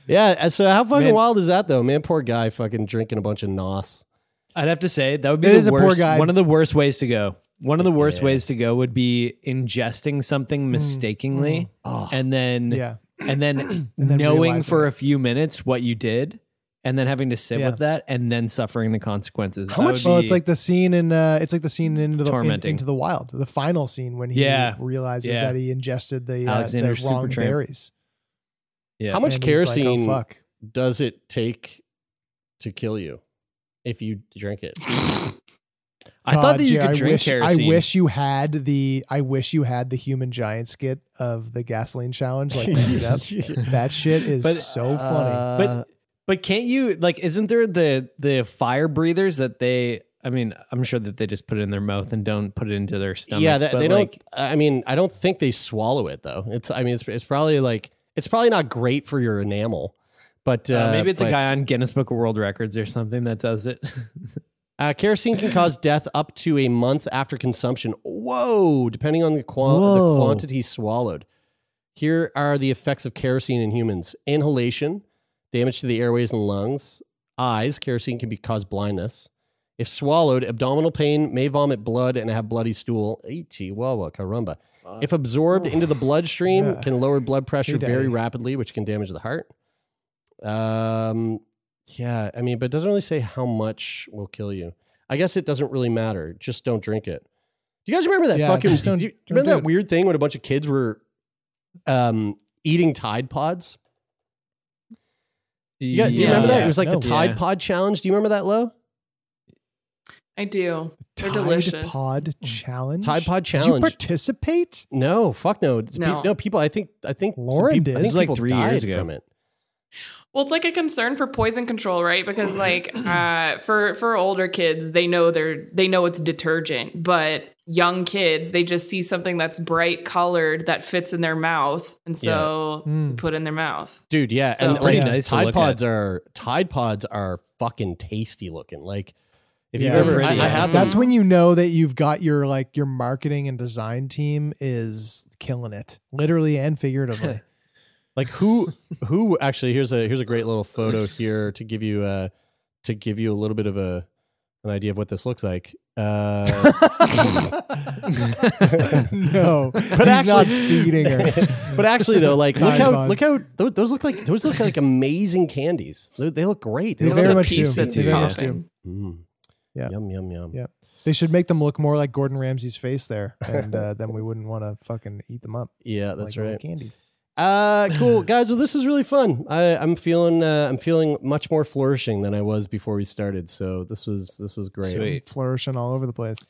yeah. 0.07 0.49
So 0.49 0.69
how 0.69 0.83
fucking 0.83 1.05
Man. 1.05 1.13
wild 1.15 1.37
is 1.37 1.47
that 1.47 1.67
though, 1.67 1.81
man? 1.83 2.01
Poor 2.01 2.21
guy, 2.21 2.49
fucking 2.49 2.85
drinking 2.85 3.17
a 3.17 3.21
bunch 3.21 3.43
of 3.43 3.49
nos. 3.49 4.05
I'd 4.55 4.67
have 4.67 4.79
to 4.79 4.89
say 4.89 5.17
that 5.17 5.29
would 5.31 5.41
be 5.41 5.47
It 5.47 5.51
the 5.53 5.57
is 5.57 5.67
a 5.67 5.71
poor 5.71 5.83
worst. 5.83 5.99
guy. 5.99 6.19
One 6.19 6.29
of 6.29 6.35
the 6.35 6.43
worst 6.43 6.75
ways 6.75 6.99
to 6.99 7.07
go. 7.07 7.35
One 7.65 7.79
of 7.79 7.83
the 7.83 7.91
worst 7.91 8.19
Yeah. 8.19 8.25
ways 8.25 8.45
to 8.47 8.55
go 8.55 8.75
would 8.75 8.93
be 8.93 9.33
ingesting 9.45 10.23
something 10.23 10.69
mistakenly, 10.69 11.69
and 11.83 12.31
then 12.31 12.69
Mm. 12.69 12.77
Yeah. 12.77 12.95
and 13.19 13.41
then 13.41 13.91
then 13.97 14.17
knowing 14.17 14.61
for 14.61 14.85
it. 14.85 14.89
a 14.89 14.91
few 14.91 15.17
minutes 15.17 15.65
what 15.65 15.81
you 15.81 15.95
did, 15.95 16.39
and 16.83 16.95
then 16.99 17.07
having 17.07 17.31
to 17.31 17.37
sit 17.37 17.59
Yeah. 17.59 17.71
with 17.71 17.79
that, 17.79 18.03
and 18.07 18.31
then 18.31 18.49
suffering 18.49 18.91
the 18.91 18.99
consequences. 18.99 19.71
How 19.71 19.77
That 19.77 19.83
much- 19.83 20.03
would 20.05 20.09
Well, 20.11 20.19
it's 20.19 20.29
like 20.29 20.45
the 20.45 20.55
scene 20.55 20.93
in 20.93 21.11
uh, 21.11 21.39
it's 21.41 21.51
like 21.53 21.63
the 21.63 21.69
scene 21.69 21.97
in 21.97 22.11
into 22.11 22.23
the 22.23 22.35
in, 22.39 22.51
into 22.67 22.85
the 22.85 22.93
wild, 22.93 23.31
the 23.33 23.47
final 23.47 23.87
scene 23.87 24.17
when 24.19 24.29
he 24.29 24.43
Yeah. 24.43 24.75
realizes 24.77 25.31
Yeah. 25.31 25.41
that 25.51 25.55
he 25.55 25.71
ingested 25.71 26.27
the 26.27 26.45
uh, 26.47 26.67
the 26.67 26.83
wrong 27.03 27.27
Supertramp. 27.29 27.35
berries. 27.35 27.91
yeah. 28.99 29.11
How 29.11 29.19
much 29.19 29.35
And 29.35 29.43
he's 29.43 29.59
like, 29.61 29.67
oh, 29.67 29.73
kerosene 29.73 30.05
fuck. 30.05 30.37
does 30.71 31.01
it 31.01 31.27
take 31.27 31.81
to 32.59 32.71
kill 32.71 32.99
you 32.99 33.21
if 33.83 34.01
you 34.03 34.19
drink 34.37 34.61
it? 34.61 34.77
I 36.27 36.35
thought 36.35 36.57
that 36.57 36.63
you 36.63 36.77
Jay, 36.77 36.81
could 36.81 36.89
I 36.89 36.93
drink 36.93 37.11
wish, 37.13 37.25
kerosene. 37.25 37.65
I 37.65 37.67
wish 37.67 37.95
you 37.95 38.07
had 38.07 38.65
the 38.65 39.05
I 39.09 39.21
wish 39.21 39.53
you 39.53 39.63
had 39.63 39.89
the 39.89 39.95
human 39.95 40.31
giant 40.31 40.67
skit 40.67 40.99
of 41.19 41.53
the 41.53 41.63
gasoline 41.63 42.11
challenge 42.11 42.55
like 42.55 42.69
up. 43.03 43.21
that 43.69 43.89
shit 43.91 44.23
is 44.23 44.43
But, 44.43 44.53
so 44.53 44.97
funny. 44.97 45.35
Uh, 45.35 45.57
but 45.57 45.87
but 46.25 46.43
can't 46.43 46.63
you 46.63 46.95
like 46.95 47.19
isn't 47.19 47.47
there 47.47 47.67
the 47.67 48.09
the 48.19 48.43
fire 48.43 48.87
breathers 48.87 49.37
that 49.37 49.59
they 49.59 50.01
I 50.23 50.31
mean, 50.31 50.55
I'm 50.71 50.83
sure 50.83 50.99
that 50.99 51.17
they 51.17 51.27
just 51.27 51.45
put 51.45 51.59
it 51.59 51.61
in 51.61 51.69
their 51.69 51.79
mouth 51.79 52.11
and 52.11 52.25
don't 52.25 52.53
put 52.55 52.67
it 52.67 52.73
into 52.73 52.97
their 52.97 53.15
stomach. 53.15 53.43
yeah, 53.43 53.59
that, 53.59 53.71
but 53.71 53.77
they 53.77 53.87
like, 53.87 54.13
don't. 54.13 54.23
I 54.33 54.55
mean, 54.55 54.83
I 54.87 54.95
don't 54.95 55.11
think 55.11 55.37
they 55.37 55.51
swallow 55.51 56.07
it 56.07 56.23
though. 56.23 56.45
It's. 56.47 56.71
I 56.71 56.81
mean, 56.81 56.95
it's, 56.95 57.07
it's 57.07 57.23
probably 57.23 57.59
like 57.59 57.91
it's 58.15 58.27
probably 58.27 58.49
not 58.49 58.67
great 58.67 59.05
for 59.05 59.19
your 59.19 59.39
enamel. 59.39 59.95
But 60.43 60.69
uh, 60.71 60.77
uh, 60.77 60.91
maybe 60.91 61.11
it's 61.11 61.21
but, 61.21 61.27
a 61.27 61.31
guy 61.31 61.51
on 61.51 61.63
Guinness 61.63 61.91
Book 61.91 62.09
of 62.09 62.17
World 62.17 62.39
Records 62.39 62.75
or 62.75 62.87
something 62.87 63.25
that 63.25 63.37
does 63.37 63.67
it. 63.67 63.79
Uh, 64.77 64.93
kerosene 64.93 65.37
can 65.37 65.51
cause 65.51 65.77
death 65.91 66.07
up 66.13 66.35
to 66.35 66.57
a 66.57 66.67
month 66.67 67.07
after 67.11 67.37
consumption. 67.37 67.93
Whoa! 68.03 68.89
Depending 68.89 69.23
on 69.23 69.33
the, 69.35 69.43
qua- 69.43 69.95
the 69.95 70.15
quantity 70.17 70.61
swallowed. 70.61 71.25
Here 71.95 72.31
are 72.35 72.57
the 72.57 72.71
effects 72.71 73.05
of 73.05 73.13
kerosene 73.13 73.61
in 73.61 73.71
humans: 73.71 74.15
inhalation, 74.25 75.03
damage 75.53 75.79
to 75.79 75.87
the 75.87 76.01
airways 76.01 76.33
and 76.33 76.45
lungs, 76.45 77.01
eyes. 77.37 77.79
Kerosene 77.79 78.19
can 78.19 78.27
be 78.29 78.37
cause 78.37 78.65
blindness. 78.65 79.29
If 79.77 79.87
swallowed, 79.89 80.43
abdominal 80.43 80.91
pain, 80.91 81.33
may 81.33 81.47
vomit 81.49 81.83
blood, 81.83 82.15
and 82.17 82.29
have 82.29 82.47
bloody 82.49 82.71
stool. 82.73 83.21
Ay, 83.29 83.45
chihuahua, 83.49 84.09
caramba. 84.09 84.57
If 85.01 85.11
absorbed 85.13 85.67
into 85.67 85.85
the 85.87 85.95
bloodstream, 85.95 86.65
Yeah. 86.65 86.73
can 86.83 86.99
lower 86.99 87.19
blood 87.19 87.47
pressure 87.47 87.77
very 87.77 88.07
rapidly, 88.07 88.55
which 88.55 88.73
can 88.73 88.83
damage 88.85 89.09
the 89.09 89.19
heart. 89.19 89.47
Um, 90.43 91.39
yeah, 91.87 92.31
I 92.35 92.41
mean, 92.41 92.57
but 92.59 92.65
it 92.65 92.71
doesn't 92.71 92.87
really 92.89 93.01
say 93.01 93.19
how 93.19 93.45
much 93.45 94.07
will 94.11 94.27
kill 94.27 94.51
you. 94.53 94.73
I 95.09 95.17
guess 95.17 95.37
it 95.37 95.45
doesn't 95.45 95.71
really 95.71 95.89
matter. 95.89 96.35
Just 96.39 96.63
don't 96.65 96.81
drink 96.83 97.07
it. 97.07 97.25
Do 97.85 97.91
you 97.91 97.97
guys 97.97 98.05
remember 98.07 98.27
that 98.29 98.39
Yeah, 98.39 98.47
fucking? 98.47 98.71
just 98.71 98.83
don't- 98.85 98.97
do 98.97 99.05
you, 99.05 99.11
do 99.11 99.15
you 99.15 99.35
don't 99.35 99.37
remember 99.37 99.49
do 99.51 99.55
that 99.55 99.59
it. 99.59 99.65
weird 99.65 99.89
thing 99.89 100.05
when 100.07 100.15
a 100.15 100.19
bunch 100.19 100.35
of 100.35 100.41
kids 100.41 100.67
were 100.67 100.99
um, 101.85 102.39
eating 102.63 102.93
Tide 102.93 103.29
Pods? 103.29 103.77
You 105.79 105.97
got- 105.97 106.09
do 106.09 106.15
you 106.15 106.25
remember 106.27 106.47
that? 106.47 106.63
It 106.63 106.67
was 106.67 106.77
like 106.77 106.89
the 106.89 106.99
Tide 106.99 107.31
Yeah. 107.31 107.35
Pod 107.35 107.59
challenge. 107.59 108.01
Do 108.01 108.07
you 108.07 108.13
remember 108.15 108.29
that, 108.29 108.45
Lo? 108.45 108.71
I 110.37 110.45
do. 110.45 110.91
They're 111.15 111.29
Tide 111.29 111.33
delicious. 111.33 111.87
Pod 111.89 112.33
challenge. 112.43 113.05
Tide 113.05 113.23
Pod 113.25 113.45
challenge. 113.45 113.65
Did 113.65 113.73
you 113.73 113.79
challenge. 113.79 113.81
participate? 113.81 114.87
No, 114.91 115.31
fuck 115.31 115.61
no. 115.61 115.77
It's 115.77 115.97
pe- 115.97 116.05
No. 116.05 116.21
no, 116.23 116.35
people. 116.35 116.59
I 116.59 116.67
think. 116.67 116.89
I 117.05 117.13
think 117.13 117.35
some 117.35 117.45
Lauren 117.45 117.73
people, 117.73 117.83
did. 117.85 117.95
I 117.97 117.99
This 117.99 118.03
think 118.07 118.11
is 118.11 118.15
like 118.17 118.23
people 118.23 118.35
three 118.35 118.49
died 118.49 118.69
years 118.71 118.83
ago. 118.83 118.97
from 118.99 119.09
it. 119.11 119.23
Well, 120.35 120.43
it's 120.43 120.51
like 120.51 120.65
a 120.65 120.71
concern 120.73 121.15
for 121.15 121.27
poison 121.27 121.65
control, 121.65 122.03
right? 122.03 122.25
Because 122.25 122.57
like 122.57 122.91
uh, 123.05 123.57
for 123.59 123.93
for 123.95 124.17
older 124.17 124.47
kids, 124.49 124.91
they 124.91 125.07
know 125.07 125.31
they're 125.31 125.65
they 125.73 125.87
know 125.87 126.05
it's 126.05 126.19
detergent, 126.19 127.01
but 127.01 127.45
young 127.65 128.03
kids 128.05 128.51
they 128.51 128.63
just 128.63 128.89
see 128.89 129.01
something 129.01 129.37
that's 129.37 129.57
bright 129.59 130.03
colored 130.05 130.65
that 130.67 130.83
fits 130.83 131.13
in 131.13 131.21
their 131.21 131.37
mouth, 131.37 131.95
and 132.05 132.17
so 132.17 132.83
Mm. 132.85 133.17
put 133.17 133.33
in 133.33 133.45
their 133.45 133.53
mouth. 133.53 134.03
dude. 134.09 134.33
Yeah, 134.33 134.51
So- 134.53 134.71
and 134.71 134.77
Pretty 134.77 134.97
like 134.99 135.07
nice 135.07 135.29
Tide 135.29 135.45
look 135.45 135.55
Pods 135.55 135.81
are 135.81 136.21
Tide 136.33 136.69
Pods 136.69 137.05
are 137.05 137.39
fucking 137.57 137.95
tasty 137.95 138.49
looking. 138.49 138.81
Like 138.81 139.13
if 139.71 139.81
Yeah, 139.81 139.97
you've 139.97 140.07
ever, 140.07 140.15
pretty, 140.15 140.27
I, 140.29 140.31
I 140.33 140.35
yeah. 140.35 140.47
have 140.49 140.73
them. 140.73 140.81
That's 140.81 140.95
when 140.95 141.11
you 141.11 141.23
know 141.23 141.55
that 141.55 141.67
you've 141.69 141.95
got 141.95 142.21
your 142.21 142.45
like 142.45 142.75
your 142.75 142.85
marketing 142.85 143.47
and 143.47 143.57
design 143.57 144.09
team 144.09 144.51
is 144.59 145.27
killing 145.39 145.71
it, 145.71 145.99
literally 146.11 146.59
and 146.59 146.77
figuratively. 146.77 147.39
Like 148.15 148.29
who 148.29 148.71
who 149.07 149.37
actually 149.39 149.73
here's 149.73 149.91
a 149.91 150.07
here's 150.07 150.21
a 150.21 150.25
great 150.25 150.45
little 150.45 150.63
photo 150.63 151.05
here 151.05 151.51
to 151.53 151.63
give 151.63 151.83
you 151.83 152.03
uh 152.03 152.29
to 152.85 152.93
give 152.93 153.19
you 153.19 153.33
a 153.33 153.35
little 153.35 153.55
bit 153.55 153.67
of 153.67 153.77
a 153.77 154.07
an 154.63 154.71
idea 154.71 154.91
of 154.91 154.97
what 154.97 155.09
this 155.09 155.25
looks 155.25 155.43
like. 155.43 155.75
Uh, 155.97 156.45
no, 159.11 159.71
but 159.71 160.07
he's 160.07 160.25
not 160.25 160.41
actually 160.41 160.67
feeding 160.67 161.05
her. 161.05 161.73
but 161.75 161.85
actually 161.85 162.19
though, 162.19 162.35
like 162.35 162.59
look 162.59 162.77
how 162.77 163.05
look 163.05 163.19
how 163.19 163.39
those, 163.55 163.73
those 163.73 163.91
look 163.91 164.03
like 164.03 164.25
those 164.25 164.43
look 164.43 164.59
like 164.59 164.75
amazing 164.77 165.47
candies. 165.47 166.09
They, 166.17 166.29
they 166.29 166.45
look 166.45 166.61
great. 166.61 166.97
They 166.97 167.05
look 167.05 167.19
very 167.19 167.33
much 167.33 167.49
do. 167.49 167.65
They 167.65 168.01
very 168.03 168.13
much 168.13 168.35
do. 168.35 168.65
Mm. 168.85 169.19
Yeah. 169.73 169.89
Yum 169.91 170.09
yum 170.09 170.31
yum. 170.31 170.51
Yeah. 170.53 170.67
They 171.03 171.13
should 171.13 171.31
make 171.31 171.47
them 171.47 171.63
look 171.63 171.79
more 171.79 171.95
like 171.97 172.11
Gordon 172.11 172.37
Ramsay's 172.37 172.75
face 172.77 173.07
there, 173.07 173.35
and 173.47 173.75
uh, 173.75 173.93
then 173.93 174.13
we 174.13 174.21
wouldn't 174.21 174.47
want 174.47 174.63
to 174.63 174.83
fucking 174.85 175.21
eat 175.29 175.41
them 175.41 175.55
up. 175.55 175.69
Yeah, 175.83 176.15
that's 176.15 176.35
like 176.35 176.45
right. 176.45 176.59
Candies. 176.59 177.01
Uh, 177.37 177.89
cool 177.97 178.23
guys. 178.23 178.49
Well, 178.49 178.57
this 178.57 178.73
was 178.73 178.85
really 178.85 179.03
fun. 179.03 179.45
I, 179.49 179.75
I'm 179.77 179.95
feeling 179.95 180.43
uh, 180.43 180.67
I'm 180.69 180.77
feeling 180.77 181.17
much 181.21 181.51
more 181.51 181.63
flourishing 181.63 182.21
than 182.21 182.33
I 182.33 182.41
was 182.41 182.67
before 182.67 182.95
we 182.95 183.03
started. 183.03 183.49
So 183.49 183.83
this 183.83 184.05
was 184.07 184.37
this 184.37 184.57
was 184.57 184.69
great. 184.69 184.95
Sweet. 184.95 185.29
Flourishing 185.29 185.75
all 185.75 185.93
over 185.93 186.05
the 186.05 186.13
place. 186.13 186.47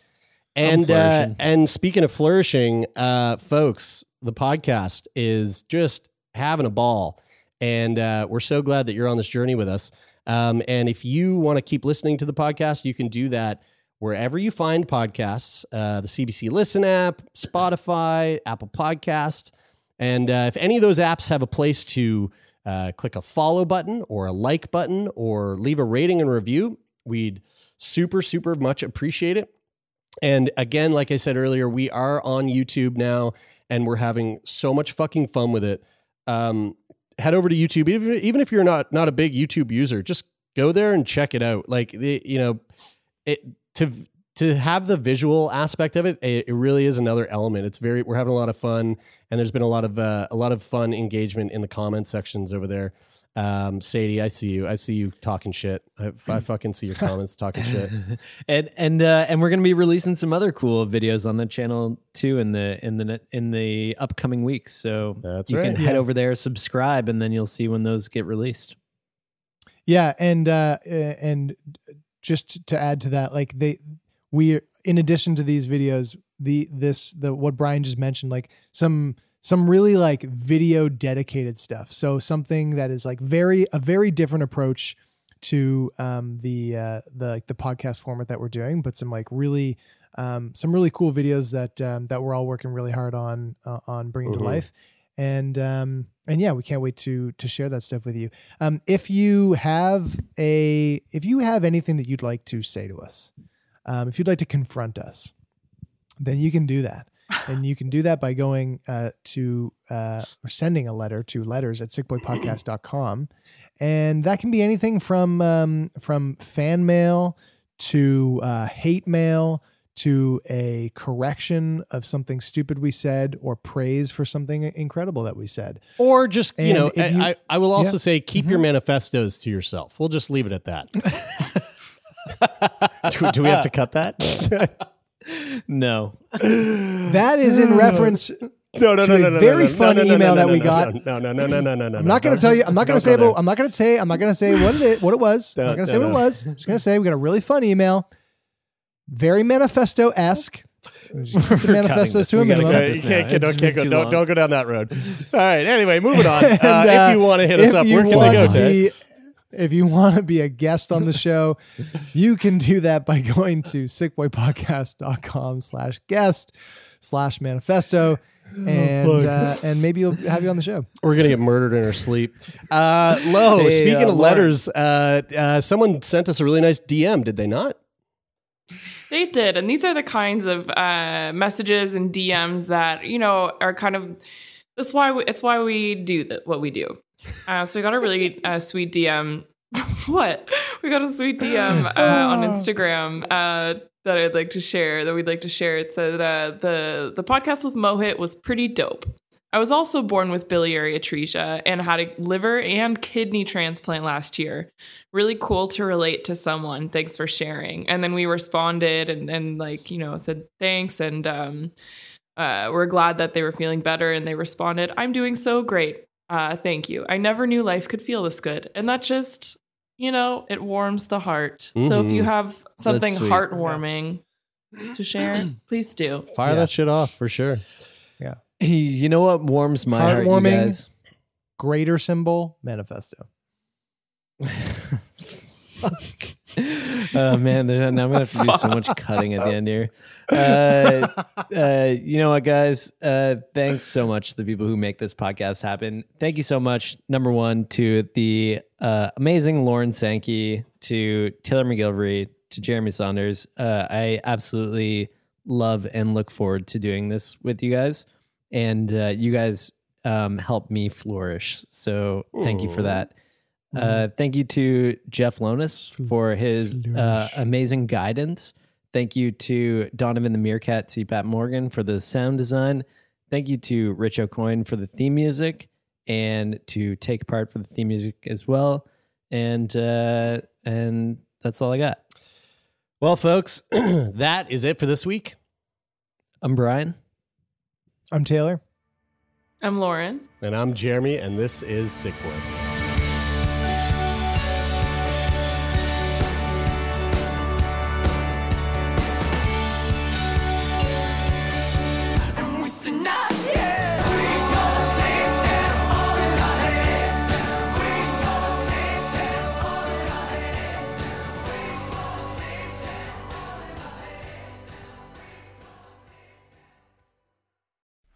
And 0.55 0.89
uh, 0.89 1.29
and 1.39 1.69
speaking 1.69 2.03
of 2.03 2.11
flourishing, 2.11 2.85
uh, 2.95 3.37
folks, 3.37 4.05
the 4.21 4.31
podcast 4.31 5.07
is 5.15 5.63
just 5.63 6.07
having 6.33 6.65
a 6.65 6.69
ball, 6.69 7.21
and 7.59 7.99
uh, 7.99 8.27
we're 8.29 8.39
so 8.39 8.61
glad 8.61 8.85
that 8.85 8.93
you're 8.93 9.07
on 9.07 9.17
this 9.17 9.27
journey 9.27 9.55
with 9.55 9.67
us. 9.67 9.91
Um, 10.27 10.63
and 10.67 10.87
if 10.87 11.03
you 11.03 11.35
want 11.37 11.57
to 11.57 11.61
keep 11.61 11.83
listening 11.83 12.17
to 12.17 12.25
the 12.25 12.33
podcast, 12.33 12.85
you 12.85 12.93
can 12.93 13.09
do 13.09 13.29
that 13.29 13.61
wherever 13.99 14.37
you 14.37 14.49
find 14.49 14.87
podcasts: 14.87 15.65
uh, 15.73 15.99
the 15.99 16.07
CBC 16.07 16.49
Listen 16.49 16.85
app, 16.85 17.21
Spotify, 17.35 18.39
Apple 18.45 18.69
Podcast, 18.69 19.51
and 19.99 20.29
uh, 20.29 20.45
if 20.47 20.57
any 20.57 20.75
of 20.75 20.81
those 20.81 20.99
apps 20.99 21.29
have 21.29 21.41
a 21.41 21.47
place 21.47 21.83
to 21.85 22.31
uh, 22.65 22.91
click 22.97 23.15
a 23.15 23.21
follow 23.21 23.65
button 23.65 24.03
or 24.09 24.25
a 24.25 24.31
like 24.31 24.71
button 24.71 25.09
or 25.15 25.55
leave 25.55 25.79
a 25.79 25.83
rating 25.83 26.21
and 26.21 26.29
review, 26.29 26.77
we'd 27.05 27.41
super 27.77 28.21
super 28.21 28.55
much 28.55 28.83
appreciate 28.83 29.37
it. 29.37 29.49
And 30.21 30.49
again, 30.57 30.91
like 30.91 31.11
I 31.11 31.17
said 31.17 31.35
earlier, 31.35 31.67
we 31.67 31.89
are 31.89 32.23
on 32.23 32.47
YouTube 32.47 32.95
now 32.97 33.33
and 33.69 33.85
we're 33.85 33.97
having 33.97 34.39
so 34.45 34.73
much 34.73 34.91
fucking 34.91 35.27
fun 35.27 35.51
with 35.51 35.63
it. 35.63 35.83
Um, 36.27 36.77
head 37.19 37.33
over 37.33 37.49
to 37.49 37.55
YouTube, 37.55 37.89
even, 37.89 38.13
even 38.15 38.41
if 38.41 38.51
you're 38.51 38.63
not, 38.63 38.91
not 38.93 39.07
a 39.07 39.11
big 39.11 39.33
YouTube 39.33 39.71
user, 39.71 40.01
just 40.01 40.25
go 40.55 40.71
there 40.71 40.93
and 40.93 41.05
check 41.05 41.33
it 41.33 41.41
out. 41.41 41.67
Like, 41.67 41.91
the, 41.91 42.21
you 42.25 42.37
know, 42.37 42.59
it, 43.25 43.45
to, 43.75 43.91
to 44.35 44.55
have 44.55 44.87
the 44.87 44.97
visual 44.97 45.51
aspect 45.51 45.95
of 45.95 46.05
it, 46.05 46.17
it, 46.21 46.47
it 46.47 46.53
really 46.53 46.85
is 46.85 46.97
another 46.97 47.27
element. 47.27 47.65
It's 47.65 47.77
very, 47.77 48.01
we're 48.01 48.15
having 48.15 48.31
a 48.31 48.35
lot 48.35 48.49
of 48.49 48.57
fun 48.57 48.97
and 49.29 49.37
there's 49.37 49.51
been 49.51 49.61
a 49.61 49.67
lot 49.67 49.85
of, 49.85 49.97
uh, 49.99 50.27
a 50.31 50.35
lot 50.35 50.51
of 50.51 50.61
fun 50.63 50.93
engagement 50.93 51.51
in 51.51 51.61
the 51.61 51.67
comment 51.67 52.07
sections 52.07 52.53
over 52.53 52.67
there. 52.67 52.93
Um, 53.37 53.81
Sadie, 53.81 54.21
I 54.21 54.29
see 54.29 54.49
you. 54.51 54.67
I 54.67 54.75
see 54.75 54.93
you 54.93 55.11
talking 55.19 55.51
shit. 55.51 55.83
I, 55.99 56.13
I 56.29 56.39
fucking 56.39 56.71
see 56.71 56.87
your 56.87 56.95
comments 56.95 57.35
talking 57.35 57.63
shit. 57.63 57.89
and 58.47 58.69
and 58.77 59.01
uh, 59.01 59.25
and 59.27 59.41
we're 59.41 59.49
gonna 59.49 59.61
be 59.61 59.73
releasing 59.73 60.15
some 60.15 60.31
other 60.31 60.53
cool 60.53 60.87
videos 60.87 61.27
on 61.27 61.35
the 61.35 61.45
channel 61.45 61.99
too 62.13 62.39
in 62.39 62.53
the 62.53 62.83
in 62.85 62.95
the 62.95 63.19
in 63.33 63.51
the 63.51 63.97
upcoming 63.99 64.45
weeks. 64.45 64.73
So 64.73 65.17
That's 65.21 65.51
you 65.51 65.57
right. 65.57 65.65
can 65.65 65.75
head 65.75 65.97
over 65.97 66.13
there, 66.13 66.33
subscribe, 66.35 67.09
and 67.09 67.21
then 67.21 67.33
you'll 67.33 67.45
see 67.45 67.67
when 67.67 67.83
those 67.83 68.07
get 68.07 68.25
released. 68.25 68.77
Yeah, 69.85 70.13
and 70.17 70.47
uh, 70.47 70.77
uh, 70.89 70.89
and 70.89 71.57
just 72.21 72.65
to 72.67 72.79
add 72.79 73.01
to 73.01 73.09
that, 73.09 73.33
like 73.33 73.57
they, 73.57 73.79
we 74.31 74.61
in 74.85 74.97
addition 74.97 75.35
to 75.35 75.43
these 75.43 75.67
videos, 75.67 76.15
the 76.39 76.69
this 76.71 77.11
the 77.11 77.33
what 77.33 77.55
Brian 77.57 77.83
just 77.83 77.97
mentioned, 77.97 78.31
like 78.31 78.49
some 78.71 79.15
some 79.41 79.69
really 79.69 79.95
like 79.97 80.23
video 80.23 80.89
dedicated 80.89 81.59
stuff. 81.59 81.91
So 81.91 82.19
something 82.19 82.75
that 82.77 82.89
is 82.91 83.05
like 83.05 83.19
very 83.19 83.65
a 83.73 83.79
very 83.79 84.11
different 84.11 84.43
approach 84.43 84.95
to 85.41 85.91
um, 85.99 86.37
the 86.39 86.75
uh, 86.77 87.01
the 87.15 87.27
like 87.27 87.47
the 87.47 87.53
podcast 87.55 88.01
format 88.01 88.27
that 88.29 88.39
we're 88.39 88.49
doing, 88.49 88.81
but 88.81 88.95
some 88.95 89.11
like 89.11 89.27
really 89.29 89.77
um, 90.17 90.53
some 90.55 90.73
really 90.73 90.89
cool 90.89 91.11
videos 91.11 91.51
that 91.51 91.81
um, 91.81 92.07
that 92.07 92.23
we're 92.23 92.33
all 92.33 92.47
working 92.47 92.71
really 92.71 92.91
hard 92.91 93.13
on 93.13 93.55
uh, 93.65 93.79
on 93.87 94.09
bringing 94.11 94.33
Mhm. 94.33 94.37
to 94.39 94.43
life 94.43 94.71
and 95.17 95.57
um 95.57 96.07
and 96.27 96.41
yeah 96.41 96.51
we 96.51 96.61
can't 96.61 96.81
wait 96.81 96.97
to 96.97 97.31
to 97.33 97.47
share 97.47 97.69
that 97.69 97.81
stuff 97.81 98.05
with 98.05 98.17
you 98.17 98.29
um 98.59 98.81
if 98.85 99.09
you 99.09 99.53
have 99.53 100.19
a 100.37 101.01
if 101.13 101.23
you 101.23 101.39
have 101.39 101.63
anything 101.63 101.95
that 101.95 102.05
you'd 102.05 102.21
like 102.21 102.43
to 102.43 102.61
say 102.61 102.85
to 102.85 102.99
us 102.99 103.31
um 103.85 104.07
if 104.07 104.17
you'd 104.19 104.27
like 104.27 104.37
to 104.39 104.45
confront 104.45 104.97
us 104.97 105.31
then 106.19 106.37
you 106.39 106.51
can 106.51 106.65
do 106.65 106.81
that 106.81 107.07
and 107.47 107.65
you 107.65 107.75
can 107.75 107.89
do 107.89 108.01
that 108.01 108.21
by 108.21 108.33
going 108.33 108.79
uh 108.87 109.09
to 109.23 109.71
uh 109.89 110.23
or 110.43 110.47
sending 110.49 110.87
a 110.87 110.93
letter 110.93 111.23
to 111.23 111.43
letters 111.43 111.81
at 111.81 111.89
sickboypodcast.com 111.89 113.27
and 113.79 114.23
that 114.23 114.39
can 114.39 114.51
be 114.51 114.61
anything 114.61 114.99
from 114.99 115.41
um 115.41 115.91
from 115.99 116.35
fan 116.37 116.85
mail 116.85 117.37
to 117.77 118.39
uh 118.43 118.65
hate 118.67 119.07
mail 119.07 119.61
to 119.95 120.41
a 120.49 120.91
correction 120.93 121.81
of 121.89 122.03
something 122.05 122.41
stupid 122.41 122.79
we 122.79 122.91
said 122.91 123.37
or 123.41 123.55
praise 123.55 124.11
for 124.11 124.25
something 124.25 124.63
incredible 124.75 125.23
that 125.23 125.37
we 125.37 125.47
said. 125.47 125.79
Or 125.97 126.27
just, 126.27 126.51
you 126.59 126.73
know, 126.73 126.91
you- 126.93 127.01
I, 127.21 127.35
I, 127.49 127.59
will 127.59 127.71
also 127.71 127.93
Yeah. 127.93 127.99
say 127.99 128.19
keep 128.19 128.45
your 128.45 128.59
manifestos 128.59 129.37
to 129.37 129.49
yourself. 129.49 129.97
We'll 129.97 130.09
just 130.09 130.29
leave 130.29 130.45
it 130.47 130.51
at 130.51 130.65
that. 130.65 130.89
do, 133.09 133.31
do 133.31 133.43
we 133.43 133.49
have 133.49 133.63
to 133.63 133.69
cut 133.69 133.93
that? 133.93 134.91
No. 135.67 136.17
That 136.31 137.39
is 137.39 137.57
in 137.57 137.75
reference 137.75 138.31
No, 138.79 138.93
no, 138.93 139.05
to 139.05 139.07
no, 139.07 139.15
a 139.15 139.19
no, 139.19 139.29
no, 139.29 139.39
very 139.39 139.65
no, 139.65 139.69
no, 139.71 139.77
funny 139.77 140.01
no, 140.01 140.07
no, 140.09 140.15
email 140.15 140.35
no, 140.35 140.45
that 140.45 140.51
we 140.51 140.59
got. 140.59 140.93
No, 141.05 141.19
no, 141.19 141.31
no, 141.31 141.47
no, 141.47 141.61
no, 141.61 141.75
no, 141.75 141.87
no. 141.87 141.99
I'm 141.99 142.05
not 142.05 142.21
going 142.21 142.35
to 142.35 142.41
tell 142.41 142.53
you. 142.53 142.63
I'm 142.65 142.73
not 142.73 142.87
going 142.87 142.97
to 142.97 143.01
say. 143.01 143.13
About, 143.13 143.35
I'm 143.37 143.45
not 143.45 143.57
going 143.57 143.69
to 143.69 143.75
say. 143.75 143.97
I'm 143.97 144.07
not 144.07 144.19
going 144.19 144.31
to 144.31 144.35
say 144.35 144.61
what 144.61 144.75
it 144.75 144.81
is, 144.81 145.01
what 145.01 145.13
it 145.13 145.19
was. 145.19 145.55
I'm 145.57 145.65
not 145.65 145.75
going 145.75 145.85
to 145.85 145.91
say 145.91 145.97
what 145.97 146.07
it 146.07 146.13
was. 146.13 146.45
I'm 146.45 146.55
just 146.55 146.67
going 146.67 146.75
to 146.75 146.83
say 146.83 146.99
we 146.99 147.05
got 147.05 147.13
a 147.13 147.17
really 147.17 147.41
fun 147.41 147.63
email, 147.63 148.09
very 149.07 149.43
manifesto 149.43 150.09
esque. 150.09 150.61
Manifestos 151.13 152.29
to 152.29 152.41
a 152.41 152.45
minimum. 152.45 152.71
cut 152.71 152.95
you 152.95 153.01
can't, 153.01 153.25
now. 153.25 153.29
can't, 153.29 153.41
don't, 153.41 153.57
can't 153.57 153.75
go, 153.75 153.83
don't, 153.85 154.11
don't 154.11 154.25
go 154.25 154.33
down 154.33 154.49
that 154.49 154.67
road. 154.67 154.91
All 154.91 155.39
right. 155.39 155.65
Anyway, 155.65 155.99
moving 155.99 156.27
on. 156.27 156.43
Uh, 156.43 156.57
And, 156.61 156.89
uh, 156.89 157.07
if 157.09 157.15
you 157.15 157.23
want 157.23 157.41
to 157.41 157.47
hit 157.47 157.59
us 157.59 157.73
up, 157.73 157.87
where 157.87 158.01
can 158.03 158.19
they 158.19 158.31
go, 158.31 158.47
to 158.47 158.89
Ted? 158.89 158.93
Be- 159.55 159.63
if 159.63 159.73
you 159.73 159.85
want 159.85 160.15
to 160.15 160.23
be 160.23 160.41
a 160.41 160.49
guest 160.49 160.91
on 160.91 161.05
the 161.05 161.13
show, 161.13 161.57
you 162.13 162.35
can 162.37 162.57
do 162.57 162.79
that 162.81 163.05
by 163.05 163.21
going 163.21 163.63
to 163.63 163.85
sickboypodcast.com 163.85 165.61
slash 165.61 165.99
guest 166.07 166.51
slash 166.99 167.41
manifesto. 167.41 168.17
And 168.55 169.09
fuck. 169.09 169.25
uh, 169.25 169.67
and 169.67 169.81
maybe 169.81 170.01
you'll 170.01 170.15
have 170.15 170.43
you 170.43 170.49
on 170.49 170.55
the 170.55 170.61
show. 170.61 170.85
We're 171.01 171.15
gonna 171.15 171.29
get 171.29 171.39
murdered 171.39 171.73
in 171.73 171.83
our 171.83 171.93
sleep. 171.93 172.35
Uh, 172.71 173.17
Lo, 173.25 173.57
Hey, 173.59 173.69
speaking 173.71 173.95
uh, 174.05 174.09
of 174.09 174.15
Lauren. 174.15 174.19
letters, 174.19 174.67
uh, 174.69 175.21
uh, 175.35 175.61
someone 175.61 176.01
sent 176.01 176.29
us 176.29 176.39
a 176.39 176.43
really 176.45 176.61
nice 176.61 176.79
DM. 176.79 177.23
Did 177.23 177.37
they 177.37 177.47
not? 177.47 177.77
They 179.09 179.25
did, 179.27 179.55
and 179.57 179.69
these 179.69 179.83
are 179.85 179.93
the 179.93 180.03
kinds 180.03 180.45
of 180.45 180.69
uh, 180.69 181.31
messages 181.33 181.95
and 181.95 182.11
DMs 182.13 182.67
that 182.67 183.05
you 183.05 183.17
know 183.19 183.51
are 183.61 183.73
kind 183.73 183.95
of. 183.95 184.17
That's 184.77 184.93
why 184.93 185.11
we, 185.11 185.23
it's 185.25 185.41
why 185.41 185.61
we 185.63 185.95
do 185.95 186.23
that. 186.25 186.45
What 186.45 186.59
we 186.61 186.69
do. 186.69 186.97
Uh, 187.47 187.65
so 187.65 187.79
we 187.79 187.83
got 187.83 187.93
a 187.93 187.99
really 187.99 188.43
uh, 188.43 188.59
sweet 188.59 188.93
DM. 188.93 189.45
what 190.07 190.49
we 190.81 190.89
got 190.89 191.01
a 191.01 191.09
sweet 191.09 191.39
DM 191.39 191.85
uh, 191.85 191.99
on 191.99 192.43
Instagram 192.43 193.23
uh, 193.23 193.79
that 194.05 194.17
I'd 194.17 194.33
like 194.33 194.51
to 194.51 194.61
share. 194.61 195.03
That 195.03 195.13
we'd 195.13 195.27
like 195.27 195.41
to 195.41 195.49
share. 195.49 195.77
It 195.77 195.93
said 195.93 196.21
uh, 196.21 196.57
the 196.59 197.13
the 197.15 197.23
podcast 197.23 197.65
with 197.65 197.75
Mohit 197.75 198.17
was 198.17 198.35
pretty 198.35 198.67
dope. 198.67 199.05
I 199.55 199.57
was 199.57 199.71
also 199.71 200.01
born 200.01 200.31
with 200.31 200.49
biliary 200.49 200.99
atresia 200.99 201.61
and 201.65 201.81
had 201.81 202.01
a 202.01 202.13
liver 202.17 202.59
and 202.59 203.01
kidney 203.01 203.45
transplant 203.45 204.03
last 204.03 204.37
year. 204.37 204.69
Really 205.13 205.37
cool 205.39 205.69
to 205.69 205.85
relate 205.85 206.25
to 206.25 206.35
someone. 206.35 206.89
Thanks 206.89 207.15
for 207.15 207.25
sharing. 207.25 207.87
And 207.87 208.03
then 208.03 208.13
we 208.13 208.25
responded 208.25 209.09
and, 209.09 209.29
and 209.29 209.57
like, 209.57 209.89
you 209.89 209.97
know, 209.97 210.17
said 210.17 210.43
thanks. 210.59 210.99
And 210.99 211.25
um, 211.25 211.71
uh, 212.35 212.69
we're 212.73 212.85
glad 212.85 213.17
that 213.19 213.33
they 213.33 213.43
were 213.43 213.53
feeling 213.53 213.79
better. 213.79 214.11
And 214.11 214.27
they 214.27 214.35
responded, 214.35 214.91
I'm 214.97 215.13
doing 215.13 215.37
so 215.37 215.63
great. 215.63 216.03
Uh, 216.29 216.55
thank 216.57 216.89
you. 216.89 217.05
I 217.07 217.17
never 217.17 217.45
knew 217.47 217.61
life 217.63 217.87
could 217.87 218.01
feel 218.01 218.23
this 218.23 218.39
good. 218.39 218.69
And 218.75 218.89
that 218.89 219.01
just, 219.03 219.57
you 219.97 220.11
know, 220.11 220.45
it 220.49 220.61
warms 220.61 221.07
the 221.07 221.19
heart. 221.19 221.71
So 221.87 222.01
if 222.05 222.11
you 222.11 222.23
Mhm. 222.23 222.25
have 222.25 222.65
something 222.79 223.13
sweet. 223.13 223.31
heartwarming 223.31 224.23
to 224.95 225.03
share, 225.03 225.49
please 225.67 225.93
do. 225.93 226.23
Fire 226.35 226.55
that 226.55 226.69
shit 226.69 226.87
off 226.87 227.13
for 227.13 227.29
sure. 227.29 227.59
Yeah. 228.19 228.35
You 228.59 229.09
know 229.09 229.21
what 229.21 229.43
warms 229.43 229.85
my 229.85 229.99
heart, 229.99 230.23
you 230.25 230.29
Heartwarming, 230.31 230.65
guys? 230.65 230.89
greater 231.59 231.99
symbol, 231.99 232.57
manifesto. 232.63 233.27
oh 237.15 237.37
man, 237.37 237.67
now 237.67 237.87
I'm 237.87 237.95
gonna 237.95 238.19
have 238.19 238.31
to 238.31 238.43
do 238.43 238.57
so 238.57 238.67
much 238.69 238.87
cutting 238.95 239.33
at 239.33 239.43
the 239.43 239.53
end 239.53 239.67
here. 239.67 239.89
Uh, 240.31 241.07
uh, 241.55 241.93
you 242.01 242.17
know 242.17 242.29
what, 242.29 242.43
guys? 242.43 242.91
Uh, 243.01 243.35
thanks 243.53 243.83
so 243.83 244.07
much 244.07 244.31
to 244.31 244.37
the 244.37 244.45
people 244.45 244.67
who 244.67 244.77
make 244.77 244.97
this 244.97 245.13
podcast 245.13 245.61
happen. 245.61 246.03
Thank 246.19 246.37
you 246.37 246.43
so 246.43 246.59
much. 246.59 246.97
Number 247.09 247.31
one 247.31 247.65
to 247.67 248.03
the 248.15 248.61
uh, 248.79 249.11
amazing 249.17 249.65
Lauren 249.65 249.91
Sankey, 249.91 250.63
to 250.81 251.31
Taylor 251.43 251.65
MacGillivary, 251.65 252.29
to 252.51 252.61
Jeremie 252.61 252.91
Saunders. 252.91 253.47
Uh, 253.57 253.87
I 253.89 254.21
absolutely 254.23 255.09
love 255.45 255.87
and 255.93 256.13
look 256.13 256.31
forward 256.31 256.67
to 256.67 256.79
doing 256.79 257.09
this 257.09 257.37
with 257.41 257.61
you 257.61 257.71
guys, 257.71 258.05
and 258.51 258.91
uh, 258.93 259.13
you 259.15 259.31
guys 259.31 259.71
um, 260.05 260.37
help 260.37 260.71
me 260.71 260.89
flourish. 260.89 261.65
So 261.69 262.25
thank 262.43 262.61
you 262.61 262.69
for 262.69 262.83
that. 262.83 263.13
Uh, 263.75 264.07
thank 264.17 264.35
you 264.35 264.43
to 264.43 264.97
Jeff 265.09 265.39
Lonis 265.39 265.93
for 266.07 266.35
his 266.35 266.77
uh, 266.95 267.27
amazing 267.37 267.87
guidance. 267.87 268.53
Thank 268.93 269.15
you 269.17 269.31
to 269.31 269.89
Donovan 269.95 270.31
the 270.31 270.37
Meerkat, 270.37 270.87
CPAP 270.87 271.25
Morgan 271.25 271.69
for 271.69 271.83
the 271.83 271.99
sound 271.99 272.37
design. 272.37 272.83
Thank 273.29 273.49
you 273.49 273.57
to 273.57 273.93
Rich 273.93 274.17
Aucoin 274.17 274.65
for 274.65 274.77
the 274.77 274.87
theme 274.87 275.15
music 275.15 275.67
and 276.07 276.59
to 276.67 276.95
Take 276.95 277.27
Part 277.27 277.51
for 277.51 277.59
the 277.59 277.67
theme 277.67 277.89
music 277.89 278.15
as 278.27 278.47
well. 278.47 278.87
And 279.31 279.75
uh, 279.75 280.41
and 280.63 281.17
that's 281.41 281.61
all 281.61 281.73
I 281.73 281.77
got. 281.77 281.99
Well, 283.01 283.15
folks, 283.17 283.63
that 283.71 284.49
is 284.49 284.63
it 284.63 284.79
for 284.79 284.85
this 284.85 285.05
week. 285.05 285.35
I'm 286.41 286.55
Brian. 286.55 286.95
I'm 288.11 288.23
Taylor. 288.23 288.61
I'm 289.61 289.79
Lauren. 289.79 290.21
And 290.41 290.55
I'm 290.55 290.73
Jeremy, 290.73 291.17
and 291.17 291.37
this 291.37 291.63
is 291.63 291.91
Sick 291.91 292.13
Boy. 292.23 292.64